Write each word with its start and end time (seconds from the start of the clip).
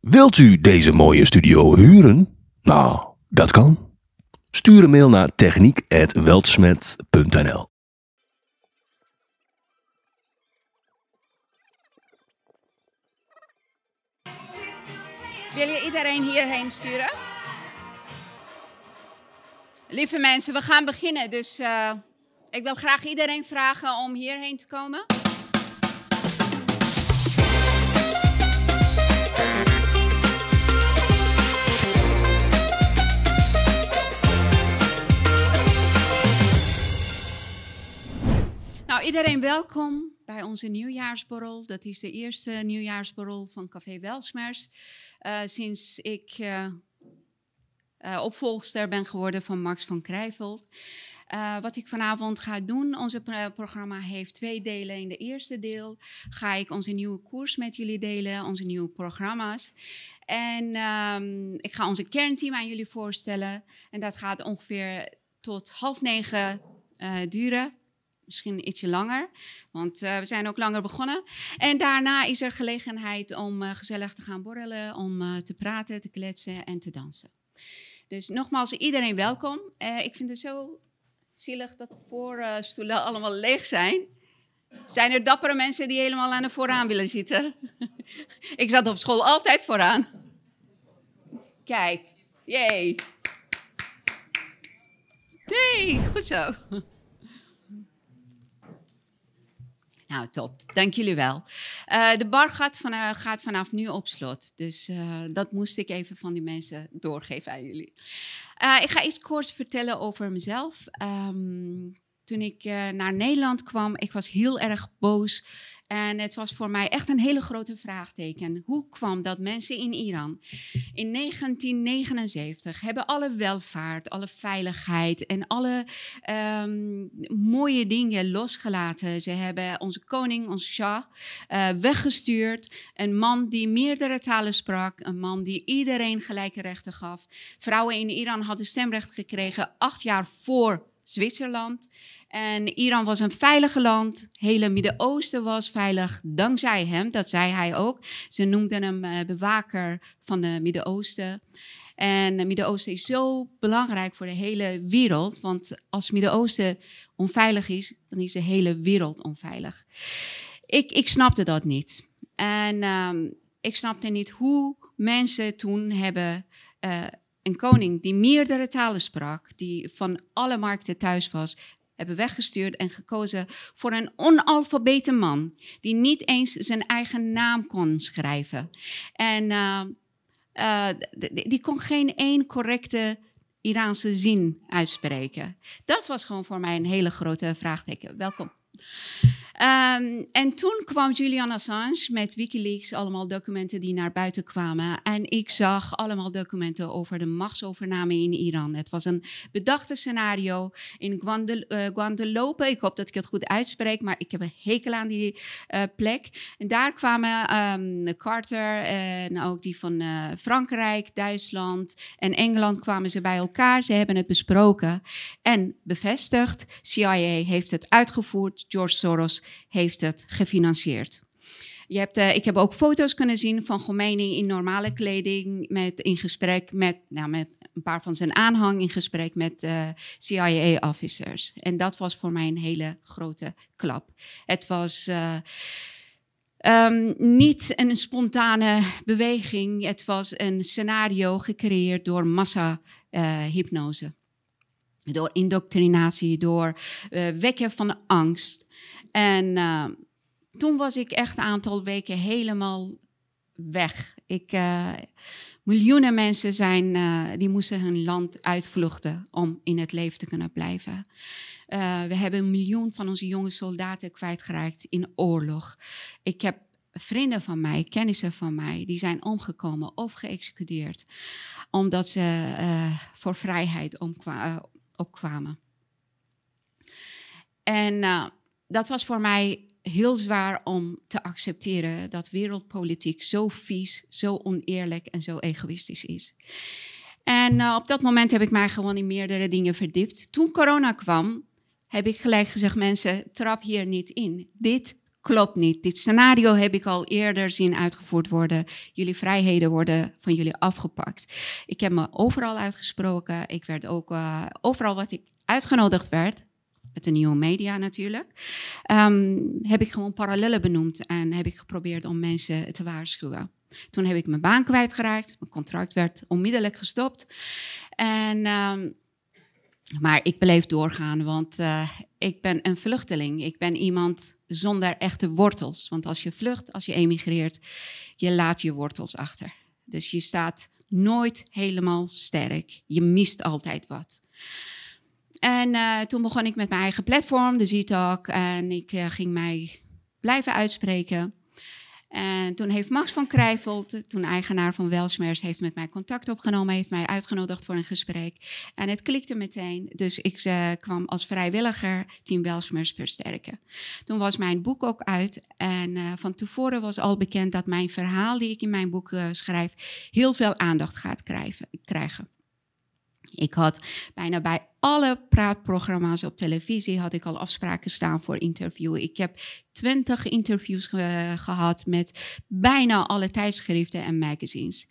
Wilt 0.00 0.38
u 0.38 0.60
deze 0.60 0.92
mooie 0.92 1.24
studio 1.24 1.76
huren? 1.76 2.38
Nou, 2.62 3.06
dat 3.28 3.50
kan. 3.50 3.92
Stuur 4.50 4.84
een 4.84 4.90
mail 4.90 5.08
naar 5.08 5.34
techniek.weltsmet.nl 5.34 7.68
Wil 15.54 15.68
je 15.68 15.82
iedereen 15.84 16.22
hierheen 16.22 16.70
sturen? 16.70 17.10
Lieve 19.88 20.18
mensen, 20.18 20.54
we 20.54 20.60
gaan 20.60 20.84
beginnen. 20.84 21.30
Dus 21.30 21.60
uh, 21.60 21.92
ik 22.50 22.62
wil 22.62 22.74
graag 22.74 23.04
iedereen 23.04 23.44
vragen 23.44 23.96
om 23.96 24.14
hierheen 24.14 24.56
te 24.56 24.66
komen. 24.66 25.19
Nou, 39.00 39.12
iedereen 39.12 39.40
welkom 39.40 40.12
bij 40.24 40.42
onze 40.42 40.66
nieuwjaarsborrel. 40.66 41.66
Dat 41.66 41.84
is 41.84 41.98
de 41.98 42.10
eerste 42.10 42.50
nieuwjaarsborrel 42.50 43.46
van 43.46 43.68
Café 43.68 43.98
Welsmers. 43.98 44.68
Uh, 45.22 45.40
sinds 45.46 45.98
ik 45.98 46.36
uh, 46.38 46.66
opvolgster 48.22 48.88
ben 48.88 49.06
geworden 49.06 49.42
van 49.42 49.62
Max 49.62 49.84
van 49.84 50.02
Krijveld. 50.02 50.68
wat 51.60 51.76
ik 51.76 51.86
vanavond 51.86 52.38
ga 52.38 52.60
doen, 52.60 52.98
onze 52.98 53.22
pro 53.22 53.50
programma 53.50 53.98
heeft 53.98 54.34
twee 54.34 54.62
delen. 54.62 54.96
In 54.96 55.08
de 55.08 55.16
eerste 55.16 55.58
deel 55.58 55.96
ga 56.30 56.54
ik 56.54 56.70
onze 56.70 56.90
nieuwe 56.90 57.18
koers 57.18 57.56
met 57.56 57.76
jullie 57.76 57.98
delen, 57.98 58.44
onze 58.44 58.64
nieuwe 58.64 58.88
programma's. 58.88 59.72
En 60.24 60.76
um, 60.76 61.54
ik 61.56 61.72
ga 61.72 61.88
onze 61.88 62.08
kernteam 62.08 62.54
aan 62.54 62.68
jullie 62.68 62.88
voorstellen. 62.88 63.64
En 63.90 64.00
dat 64.00 64.16
gaat 64.16 64.42
ongeveer 64.42 65.12
tot 65.40 65.70
half 65.70 66.00
negen 66.00 66.60
duren 67.28 67.78
misschien 68.30 68.68
ietsje 68.68 68.88
langer, 68.88 69.30
want 69.70 70.02
uh, 70.02 70.18
we 70.18 70.24
zijn 70.24 70.48
ook 70.48 70.56
langer 70.56 70.82
begonnen. 70.82 71.22
En 71.56 71.78
daarna 71.78 72.24
is 72.24 72.40
er 72.40 72.52
gelegenheid 72.52 73.34
om 73.36 73.62
uh, 73.62 73.70
gezellig 73.70 74.14
te 74.14 74.22
gaan 74.22 74.42
borrelen, 74.42 74.94
om 74.94 75.22
uh, 75.22 75.36
te 75.36 75.54
praten, 75.54 76.00
te 76.00 76.08
kletsen 76.08 76.64
en 76.64 76.78
te 76.78 76.90
dansen. 76.90 77.30
Dus 78.08 78.28
nogmaals, 78.28 78.72
iedereen 78.72 79.16
welkom. 79.16 79.60
ik 80.02 80.14
vind 80.14 80.30
het 80.30 80.38
zo 80.38 80.80
zielig 81.34 81.76
dat 81.76 81.88
de 81.88 81.98
voorstoelen 82.08 83.04
allemaal 83.06 83.32
leeg 83.34 83.64
zijn. 83.64 84.06
Zijn 84.86 85.12
er 85.12 85.24
dappere 85.24 85.54
mensen 85.54 85.88
die 85.88 86.00
helemaal 86.00 86.32
aan 86.32 86.42
de 86.42 86.50
vooraan 86.50 86.88
willen 86.88 87.08
zitten? 87.08 87.54
ik 88.56 88.70
zat 88.70 88.88
op 88.88 88.96
school 88.96 89.24
altijd 89.24 89.62
vooraan. 89.62 90.06
Kijk, 91.64 92.02
jee. 92.44 92.94
Hey, 95.44 96.00
goed 96.12 96.24
zo. 96.24 96.54
Nou, 100.10 100.28
top. 100.30 100.62
Dank 100.74 100.94
jullie 100.94 101.14
wel. 101.14 101.42
Uh, 101.92 102.16
de 102.16 102.26
bar 102.26 102.48
gaat, 102.48 102.78
uh, 102.84 103.10
gaat, 103.14 103.40
vanaf 103.40 103.72
nu 103.72 103.88
op 103.88 104.08
slot. 104.08 104.52
Dus 104.56 104.88
uh, 104.88 105.24
dat 105.32 105.52
moest 105.52 105.78
ik 105.78 105.88
even 105.90 106.16
van 106.16 106.32
die 106.32 106.42
mensen 106.42 106.88
doorgeven 106.90 107.52
aan 107.52 107.62
jullie. 107.62 107.92
ik 108.82 108.90
ga 108.90 109.02
iets 109.02 109.18
kort 109.18 109.52
vertellen 109.52 110.00
over 110.00 110.32
mezelf. 110.32 110.84
Um, 111.02 111.98
toen 112.24 112.40
ik 112.40 112.64
naar 112.94 113.14
Nederland 113.14 113.62
kwam, 113.62 113.96
ik 113.96 114.12
was 114.12 114.28
heel 114.28 114.58
erg 114.58 114.88
boos 114.98 115.44
en 115.90 116.18
het 116.18 116.34
was 116.34 116.52
voor 116.52 116.70
mij 116.70 116.88
echt 116.88 117.08
een 117.08 117.20
hele 117.20 117.40
grote 117.40 117.76
vraagteken. 117.76 118.62
Hoe 118.64 118.88
kwam 118.88 119.22
dat 119.22 119.38
mensen 119.38 119.76
in 119.76 119.92
Iran 119.92 120.40
in 120.94 121.12
1979 121.12 122.80
hebben 122.80 123.06
alle 123.06 123.34
welvaart, 123.34 124.10
alle 124.10 124.28
veiligheid 124.28 125.26
en 125.26 125.46
alle 125.46 125.86
um, 126.62 127.10
mooie 127.28 127.86
dingen 127.86 128.30
losgelaten. 128.30 129.20
Ze 129.20 129.30
hebben 129.30 129.80
onze 129.80 130.04
koning, 130.04 130.48
onze 130.48 130.66
Shah, 130.66 131.04
uh, 131.48 131.68
weggestuurd. 131.68 132.74
Een 132.94 133.18
man 133.18 133.48
die 133.48 133.68
meerdere 133.68 134.18
talen 134.18 134.54
sprak, 134.54 135.00
een 135.00 135.18
man 135.18 135.44
die 135.44 135.62
iedereen 135.64 136.20
gelijke 136.20 136.62
rechten 136.62 136.92
gaf. 136.92 137.26
Vrouwen 137.58 137.96
in 137.96 138.10
Iran 138.10 138.42
hadden 138.42 138.66
stemrecht 138.66 139.10
gekregen 139.10 139.72
acht 139.78 140.02
jaar 140.02 140.26
voor 140.42 140.88
Zwitserland. 141.02 141.88
En 142.30 142.78
Iran 142.78 143.04
was 143.04 143.20
een 143.20 143.32
veilige 143.32 143.80
land. 143.80 144.28
Hele 144.32 144.68
Midden-Oosten 144.68 145.42
was 145.42 145.70
veilig 145.70 146.20
dankzij 146.24 146.86
hem. 146.86 147.10
Dat 147.10 147.28
zei 147.28 147.52
hij 147.52 147.76
ook. 147.76 147.98
Ze 148.28 148.44
noemden 148.44 148.82
hem 148.82 149.04
uh, 149.04 149.20
bewaker 149.26 150.02
van 150.24 150.42
het 150.42 150.62
Midden-Oosten. 150.62 151.42
En 151.94 152.38
het 152.38 152.46
Midden-Oosten 152.46 152.92
is 152.92 153.04
zo 153.04 153.50
belangrijk 153.60 154.14
voor 154.14 154.26
de 154.26 154.32
hele 154.32 154.84
wereld. 154.88 155.40
Want 155.40 155.74
als 155.88 156.04
het 156.04 156.12
Midden-Oosten 156.12 156.78
onveilig 157.16 157.68
is, 157.68 157.94
dan 158.08 158.18
is 158.18 158.32
de 158.32 158.42
hele 158.42 158.76
wereld 158.76 159.22
onveilig. 159.22 159.84
Ik, 160.66 160.92
ik 160.92 161.08
snapte 161.08 161.44
dat 161.44 161.64
niet. 161.64 162.08
En 162.34 162.84
um, 162.84 163.34
ik 163.60 163.76
snapte 163.76 164.08
niet 164.08 164.30
hoe 164.30 164.76
mensen 164.96 165.56
toen 165.56 165.90
hebben 165.90 166.46
uh, 166.80 167.06
een 167.42 167.56
koning 167.56 168.02
die 168.02 168.14
meerdere 168.14 168.68
talen 168.68 169.00
sprak, 169.00 169.56
die 169.56 169.90
van 169.94 170.20
alle 170.32 170.56
markten 170.56 170.98
thuis 170.98 171.30
was, 171.30 171.56
hebben 172.00 172.16
weggestuurd 172.16 172.76
en 172.76 172.90
gekozen 172.90 173.46
voor 173.74 173.92
een 173.92 174.12
onalfabete 174.16 175.12
man 175.12 175.54
die 175.80 175.94
niet 175.94 176.28
eens 176.28 176.52
zijn 176.52 176.86
eigen 176.86 177.32
naam 177.32 177.66
kon 177.66 178.00
schrijven. 178.00 178.70
En 179.12 179.44
uh, 179.44 179.80
uh, 180.54 180.88
die 181.32 181.60
kon 181.60 181.80
geen 181.80 182.14
één 182.14 182.46
correcte 182.46 183.18
Iraanse 183.60 184.14
zin 184.14 184.62
uitspreken. 184.68 185.56
Dat 185.84 186.06
was 186.06 186.24
gewoon 186.24 186.44
voor 186.44 186.60
mij 186.60 186.76
een 186.76 186.86
hele 186.86 187.10
grote 187.10 187.54
vraagteken. 187.54 188.16
Welkom. 188.16 188.52
Um, 189.60 190.26
en 190.32 190.54
toen 190.54 190.82
kwam 190.84 191.12
Julian 191.12 191.50
Assange 191.50 192.08
met 192.12 192.34
Wikileaks, 192.34 192.92
allemaal 192.92 193.28
documenten 193.28 193.80
die 193.80 193.94
naar 193.94 194.12
buiten 194.12 194.44
kwamen. 194.44 195.02
En 195.02 195.30
ik 195.30 195.50
zag 195.50 195.96
allemaal 195.96 196.32
documenten 196.32 196.92
over 196.92 197.18
de 197.18 197.26
machtsovername 197.26 198.14
in 198.14 198.32
Iran. 198.32 198.74
Het 198.74 198.90
was 198.90 199.04
een 199.04 199.24
bedachte 199.52 199.94
scenario 199.94 200.70
in 200.98 201.20
Guadeloupe. 201.94 202.68
Ik 202.68 202.80
hoop 202.80 202.96
dat 202.96 203.08
ik 203.08 203.14
het 203.14 203.26
goed 203.26 203.46
uitspreek, 203.46 204.00
maar 204.00 204.14
ik 204.18 204.30
heb 204.30 204.40
een 204.40 204.52
hekel 204.62 204.92
aan 204.92 205.08
die 205.08 205.40
uh, 205.74 205.82
plek. 205.96 206.54
En 206.58 206.68
daar 206.68 206.92
kwamen 206.92 207.56
um, 207.56 208.16
Carter 208.16 208.82
en 208.82 209.42
ook 209.42 209.62
die 209.62 209.78
van 209.78 209.92
uh, 210.00 210.24
Frankrijk, 210.38 211.14
Duitsland 211.14 211.94
en 212.18 212.34
Engeland 212.34 212.80
kwamen 212.80 213.10
ze 213.10 213.20
bij 213.20 213.36
elkaar. 213.36 213.82
Ze 213.82 213.92
hebben 213.92 214.16
het 214.16 214.26
besproken 214.26 215.02
en 215.42 215.76
bevestigd. 215.82 216.64
CIA 216.80 217.12
heeft 217.44 217.70
het 217.70 217.86
uitgevoerd. 217.88 218.64
George 218.68 218.94
Soros 218.94 219.42
heeft 219.68 220.00
het 220.00 220.24
gefinancierd. 220.26 221.22
Je 221.90 221.98
hebt, 221.98 222.18
uh, 222.18 222.34
ik 222.34 222.44
heb 222.44 222.56
ook 222.56 222.74
foto's 222.74 223.14
kunnen 223.14 223.38
zien 223.38 223.66
van 223.66 223.82
Khomeini 223.82 224.36
in 224.36 224.46
normale 224.46 224.92
kleding, 224.92 225.68
met, 225.68 226.00
in 226.00 226.16
gesprek 226.16 226.72
met, 226.72 226.96
nou, 227.08 227.28
met 227.28 227.48
een 227.74 227.82
paar 227.82 228.02
van 228.02 228.14
zijn 228.14 228.36
aanhang, 228.36 228.80
in 228.80 228.88
gesprek 228.88 229.34
met 229.34 229.62
uh, 229.62 229.88
CIA-officers. 230.18 231.52
En 231.54 231.76
dat 231.76 231.96
was 231.96 232.16
voor 232.16 232.32
mij 232.32 232.46
een 232.46 232.58
hele 232.58 232.98
grote 233.02 233.54
klap. 233.76 234.10
Het 234.46 234.66
was 234.66 235.08
uh, 235.08 235.34
um, 236.66 237.14
niet 237.18 237.72
een 237.80 237.96
spontane 237.96 238.82
beweging, 239.04 239.84
het 239.84 240.04
was 240.04 240.38
een 240.38 240.64
scenario 240.64 241.38
gecreëerd 241.38 242.04
door 242.04 242.26
massa-hypnose. 242.26 244.14
Door 245.12 245.30
indoctrinatie, 245.32 246.38
door 246.38 246.78
wekken 247.38 247.70
van 247.70 247.98
angst. 248.06 248.66
En 249.10 249.44
uh, 249.44 249.84
toen 250.56 250.76
was 250.76 250.96
ik 250.96 251.10
echt 251.10 251.38
een 251.38 251.44
aantal 251.44 251.84
weken 251.84 252.18
helemaal 252.18 252.90
weg. 253.54 254.14
Ik, 254.26 254.52
uh, 254.52 254.92
miljoenen 255.62 256.14
mensen 256.14 256.54
zijn, 256.54 256.96
die 257.38 257.48
moesten 257.48 257.80
hun 257.80 258.04
land 258.04 258.42
uitvluchten 258.42 259.26
om 259.30 259.60
in 259.64 259.78
het 259.78 259.92
leven 259.92 260.18
te 260.18 260.26
kunnen 260.26 260.52
blijven. 260.52 261.06
we 262.08 262.14
hebben 262.14 262.40
een 262.40 262.50
miljoen 262.50 262.92
van 262.94 263.08
onze 263.08 263.26
jonge 263.26 263.50
soldaten 263.50 264.10
kwijtgeraakt 264.10 264.86
in 264.88 265.12
oorlog. 265.14 265.78
Ik 266.22 266.40
heb 266.40 266.58
vrienden 266.92 267.42
van 267.42 267.60
mij, 267.60 267.84
kennissen 267.84 268.32
van 268.32 268.54
mij, 268.54 268.84
die 268.86 268.98
zijn 268.98 269.24
omgekomen 269.24 269.96
of 269.96 270.12
geëxecuteerd 270.12 271.06
omdat 271.70 272.08
ze 272.08 272.54
voor 273.14 273.34
vrijheid 273.34 273.98
opkwamen. 275.00 275.58
En 277.62 278.32
dat 278.66 278.88
was 278.88 279.04
voor 279.04 279.20
mij 279.20 279.64
heel 279.82 280.16
zwaar 280.16 280.60
om 280.64 280.98
te 281.06 281.22
accepteren 281.22 282.10
dat 282.10 282.30
wereldpolitiek 282.30 283.22
zo 283.22 283.48
vies, 283.48 284.04
zo 284.08 284.40
oneerlijk 284.42 285.06
en 285.06 285.22
zo 285.22 285.38
egoïstisch 285.38 286.04
is. 286.04 286.34
En 287.22 287.54
uh, 287.54 287.76
op 287.78 287.88
dat 287.88 288.02
moment 288.02 288.30
heb 288.30 288.40
ik 288.40 288.50
mij 288.50 288.68
gewoon 288.68 288.96
in 288.96 289.06
meerdere 289.06 289.48
dingen 289.48 289.74
verdiept. 289.74 290.32
Toen 290.32 290.50
corona 290.50 290.92
kwam, 290.92 291.44
heb 291.86 292.06
ik 292.06 292.20
gelijk 292.20 292.48
gezegd: 292.48 292.74
mensen, 292.74 293.32
trap 293.32 293.62
hier 293.62 293.86
niet 293.86 294.10
in. 294.10 294.50
Dit 294.52 294.94
klopt 295.20 295.54
niet. 295.54 295.82
Dit 295.82 295.98
scenario 295.98 296.54
heb 296.54 296.74
ik 296.74 296.86
al 296.86 297.04
eerder 297.04 297.50
zien 297.50 297.74
uitgevoerd 297.74 298.28
worden. 298.28 298.64
Jullie 298.92 299.16
vrijheden 299.16 299.70
worden 299.70 300.14
van 300.20 300.34
jullie 300.34 300.54
afgepakt. 300.54 301.32
Ik 301.66 301.80
heb 301.80 301.92
me 301.92 302.08
overal 302.10 302.56
uitgesproken. 302.56 303.48
Ik 303.48 303.64
werd 303.64 303.86
ook 303.86 304.10
uh, 304.10 304.46
overal 304.60 304.94
wat 304.94 305.12
ik 305.12 305.22
uitgenodigd 305.44 306.08
werd, 306.08 306.44
met 306.94 307.04
de 307.04 307.10
nieuwe 307.10 307.36
media 307.36 307.76
natuurlijk, 307.76 308.26
um, 308.92 309.58
heb 309.62 309.80
ik 309.80 309.92
gewoon 309.92 310.12
parallellen 310.12 310.60
benoemd 310.60 311.06
en 311.06 311.32
heb 311.32 311.46
ik 311.46 311.58
geprobeerd 311.58 312.04
om 312.04 312.18
mensen 312.18 312.72
te 312.72 312.82
waarschuwen. 312.82 313.50
Toen 313.90 314.04
heb 314.04 314.16
ik 314.16 314.26
mijn 314.26 314.40
baan 314.40 314.64
kwijtgeraakt. 314.64 315.36
Mijn 315.38 315.52
contract 315.52 315.92
werd 315.92 316.22
onmiddellijk 316.28 316.76
gestopt. 316.76 317.26
En, 317.90 318.46
um, 318.46 318.94
maar 320.00 320.20
ik 320.22 320.38
bleef 320.38 320.64
doorgaan, 320.66 321.24
want 321.24 321.58
uh, 321.58 321.90
ik 322.18 322.42
ben 322.42 322.58
een 322.62 322.76
vluchteling. 322.76 323.44
Ik 323.44 323.58
ben 323.58 323.76
iemand 323.76 324.36
zonder 324.50 324.96
echte 324.96 325.30
wortels. 325.30 325.88
Want 325.88 326.06
als 326.06 326.22
je 326.22 326.32
vlucht, 326.32 326.72
als 326.72 326.86
je 326.86 326.94
emigreert, 326.94 327.60
je 328.16 328.32
laat 328.32 328.62
je 328.62 328.72
wortels 328.72 329.16
achter. 329.16 329.52
Dus 329.84 330.10
je 330.10 330.20
staat 330.20 330.68
nooit 330.88 331.44
helemaal 331.50 332.06
sterk. 332.06 332.82
Je 332.86 333.00
mist 333.00 333.42
altijd 333.42 333.86
wat. 333.86 334.20
En 335.38 335.74
uh, 335.74 336.00
toen 336.00 336.22
begon 336.22 336.46
ik 336.46 336.54
met 336.54 336.68
mijn 336.68 336.80
eigen 336.80 337.04
platform, 337.04 337.56
de 337.58 337.66
Z-Talk. 337.66 338.28
En 338.28 338.70
ik 338.70 338.92
uh, 338.92 339.06
ging 339.10 339.32
mij 339.32 339.80
blijven 340.20 340.54
uitspreken. 340.54 341.34
En 342.10 342.54
toen 342.54 342.68
heeft 342.68 342.88
Max 342.88 343.12
van 343.12 343.26
Krijveld, 343.26 344.02
toen 344.08 344.24
eigenaar 344.24 344.74
van 344.74 344.88
Welsmers, 344.88 345.40
heeft 345.40 345.60
met 345.60 345.74
mij 345.74 345.88
contact 345.88 346.28
opgenomen, 346.28 346.74
heeft 346.74 346.90
mij 346.90 347.06
uitgenodigd 347.06 347.64
voor 347.64 347.74
een 347.74 347.84
gesprek. 347.84 348.36
En 348.74 348.88
het 348.88 349.02
klikte 349.02 349.34
meteen, 349.34 349.90
dus 349.94 350.18
ik 350.18 350.44
uh, 350.44 350.70
kwam 350.80 351.04
als 351.04 351.26
vrijwilliger 351.26 352.20
Team 352.22 352.42
Welsmers 352.42 352.92
versterken. 352.92 353.58
Toen 354.04 354.18
was 354.18 354.36
mijn 354.36 354.62
boek 354.62 354.82
ook 354.82 355.02
uit 355.02 355.42
en 355.56 355.90
uh, 355.90 356.12
van 356.16 356.34
tevoren 356.34 356.80
was 356.80 356.98
al 356.98 357.16
bekend 357.16 357.52
dat 357.52 357.66
mijn 357.66 357.90
verhaal 357.90 358.38
die 358.38 358.50
ik 358.50 358.62
in 358.62 358.70
mijn 358.70 358.90
boek 358.90 359.10
uh, 359.10 359.26
schrijf 359.30 359.72
heel 360.10 360.34
veel 360.34 360.58
aandacht 360.58 360.96
gaat 360.96 361.22
krijgen. 361.82 362.28
Ik 363.34 363.54
had 363.54 363.80
bijna 364.14 364.40
bij 364.40 364.66
alle 364.80 365.20
praatprogramma's 365.28 366.22
op 366.22 366.36
televisie 366.36 367.00
had 367.00 367.12
ik 367.12 367.24
al 367.24 367.38
afspraken 367.38 367.90
staan 367.90 368.22
voor 368.22 368.40
interviewen. 368.40 369.02
Ik 369.02 369.16
heb 369.16 369.36
twintig 369.72 370.28
interviews 370.28 370.86
ge 370.86 371.34
gehad 371.36 371.86
met 371.86 372.40
bijna 372.46 373.06
alle 373.06 373.30
tijdschriften 373.30 374.04
en 374.04 374.18
magazines. 374.18 374.88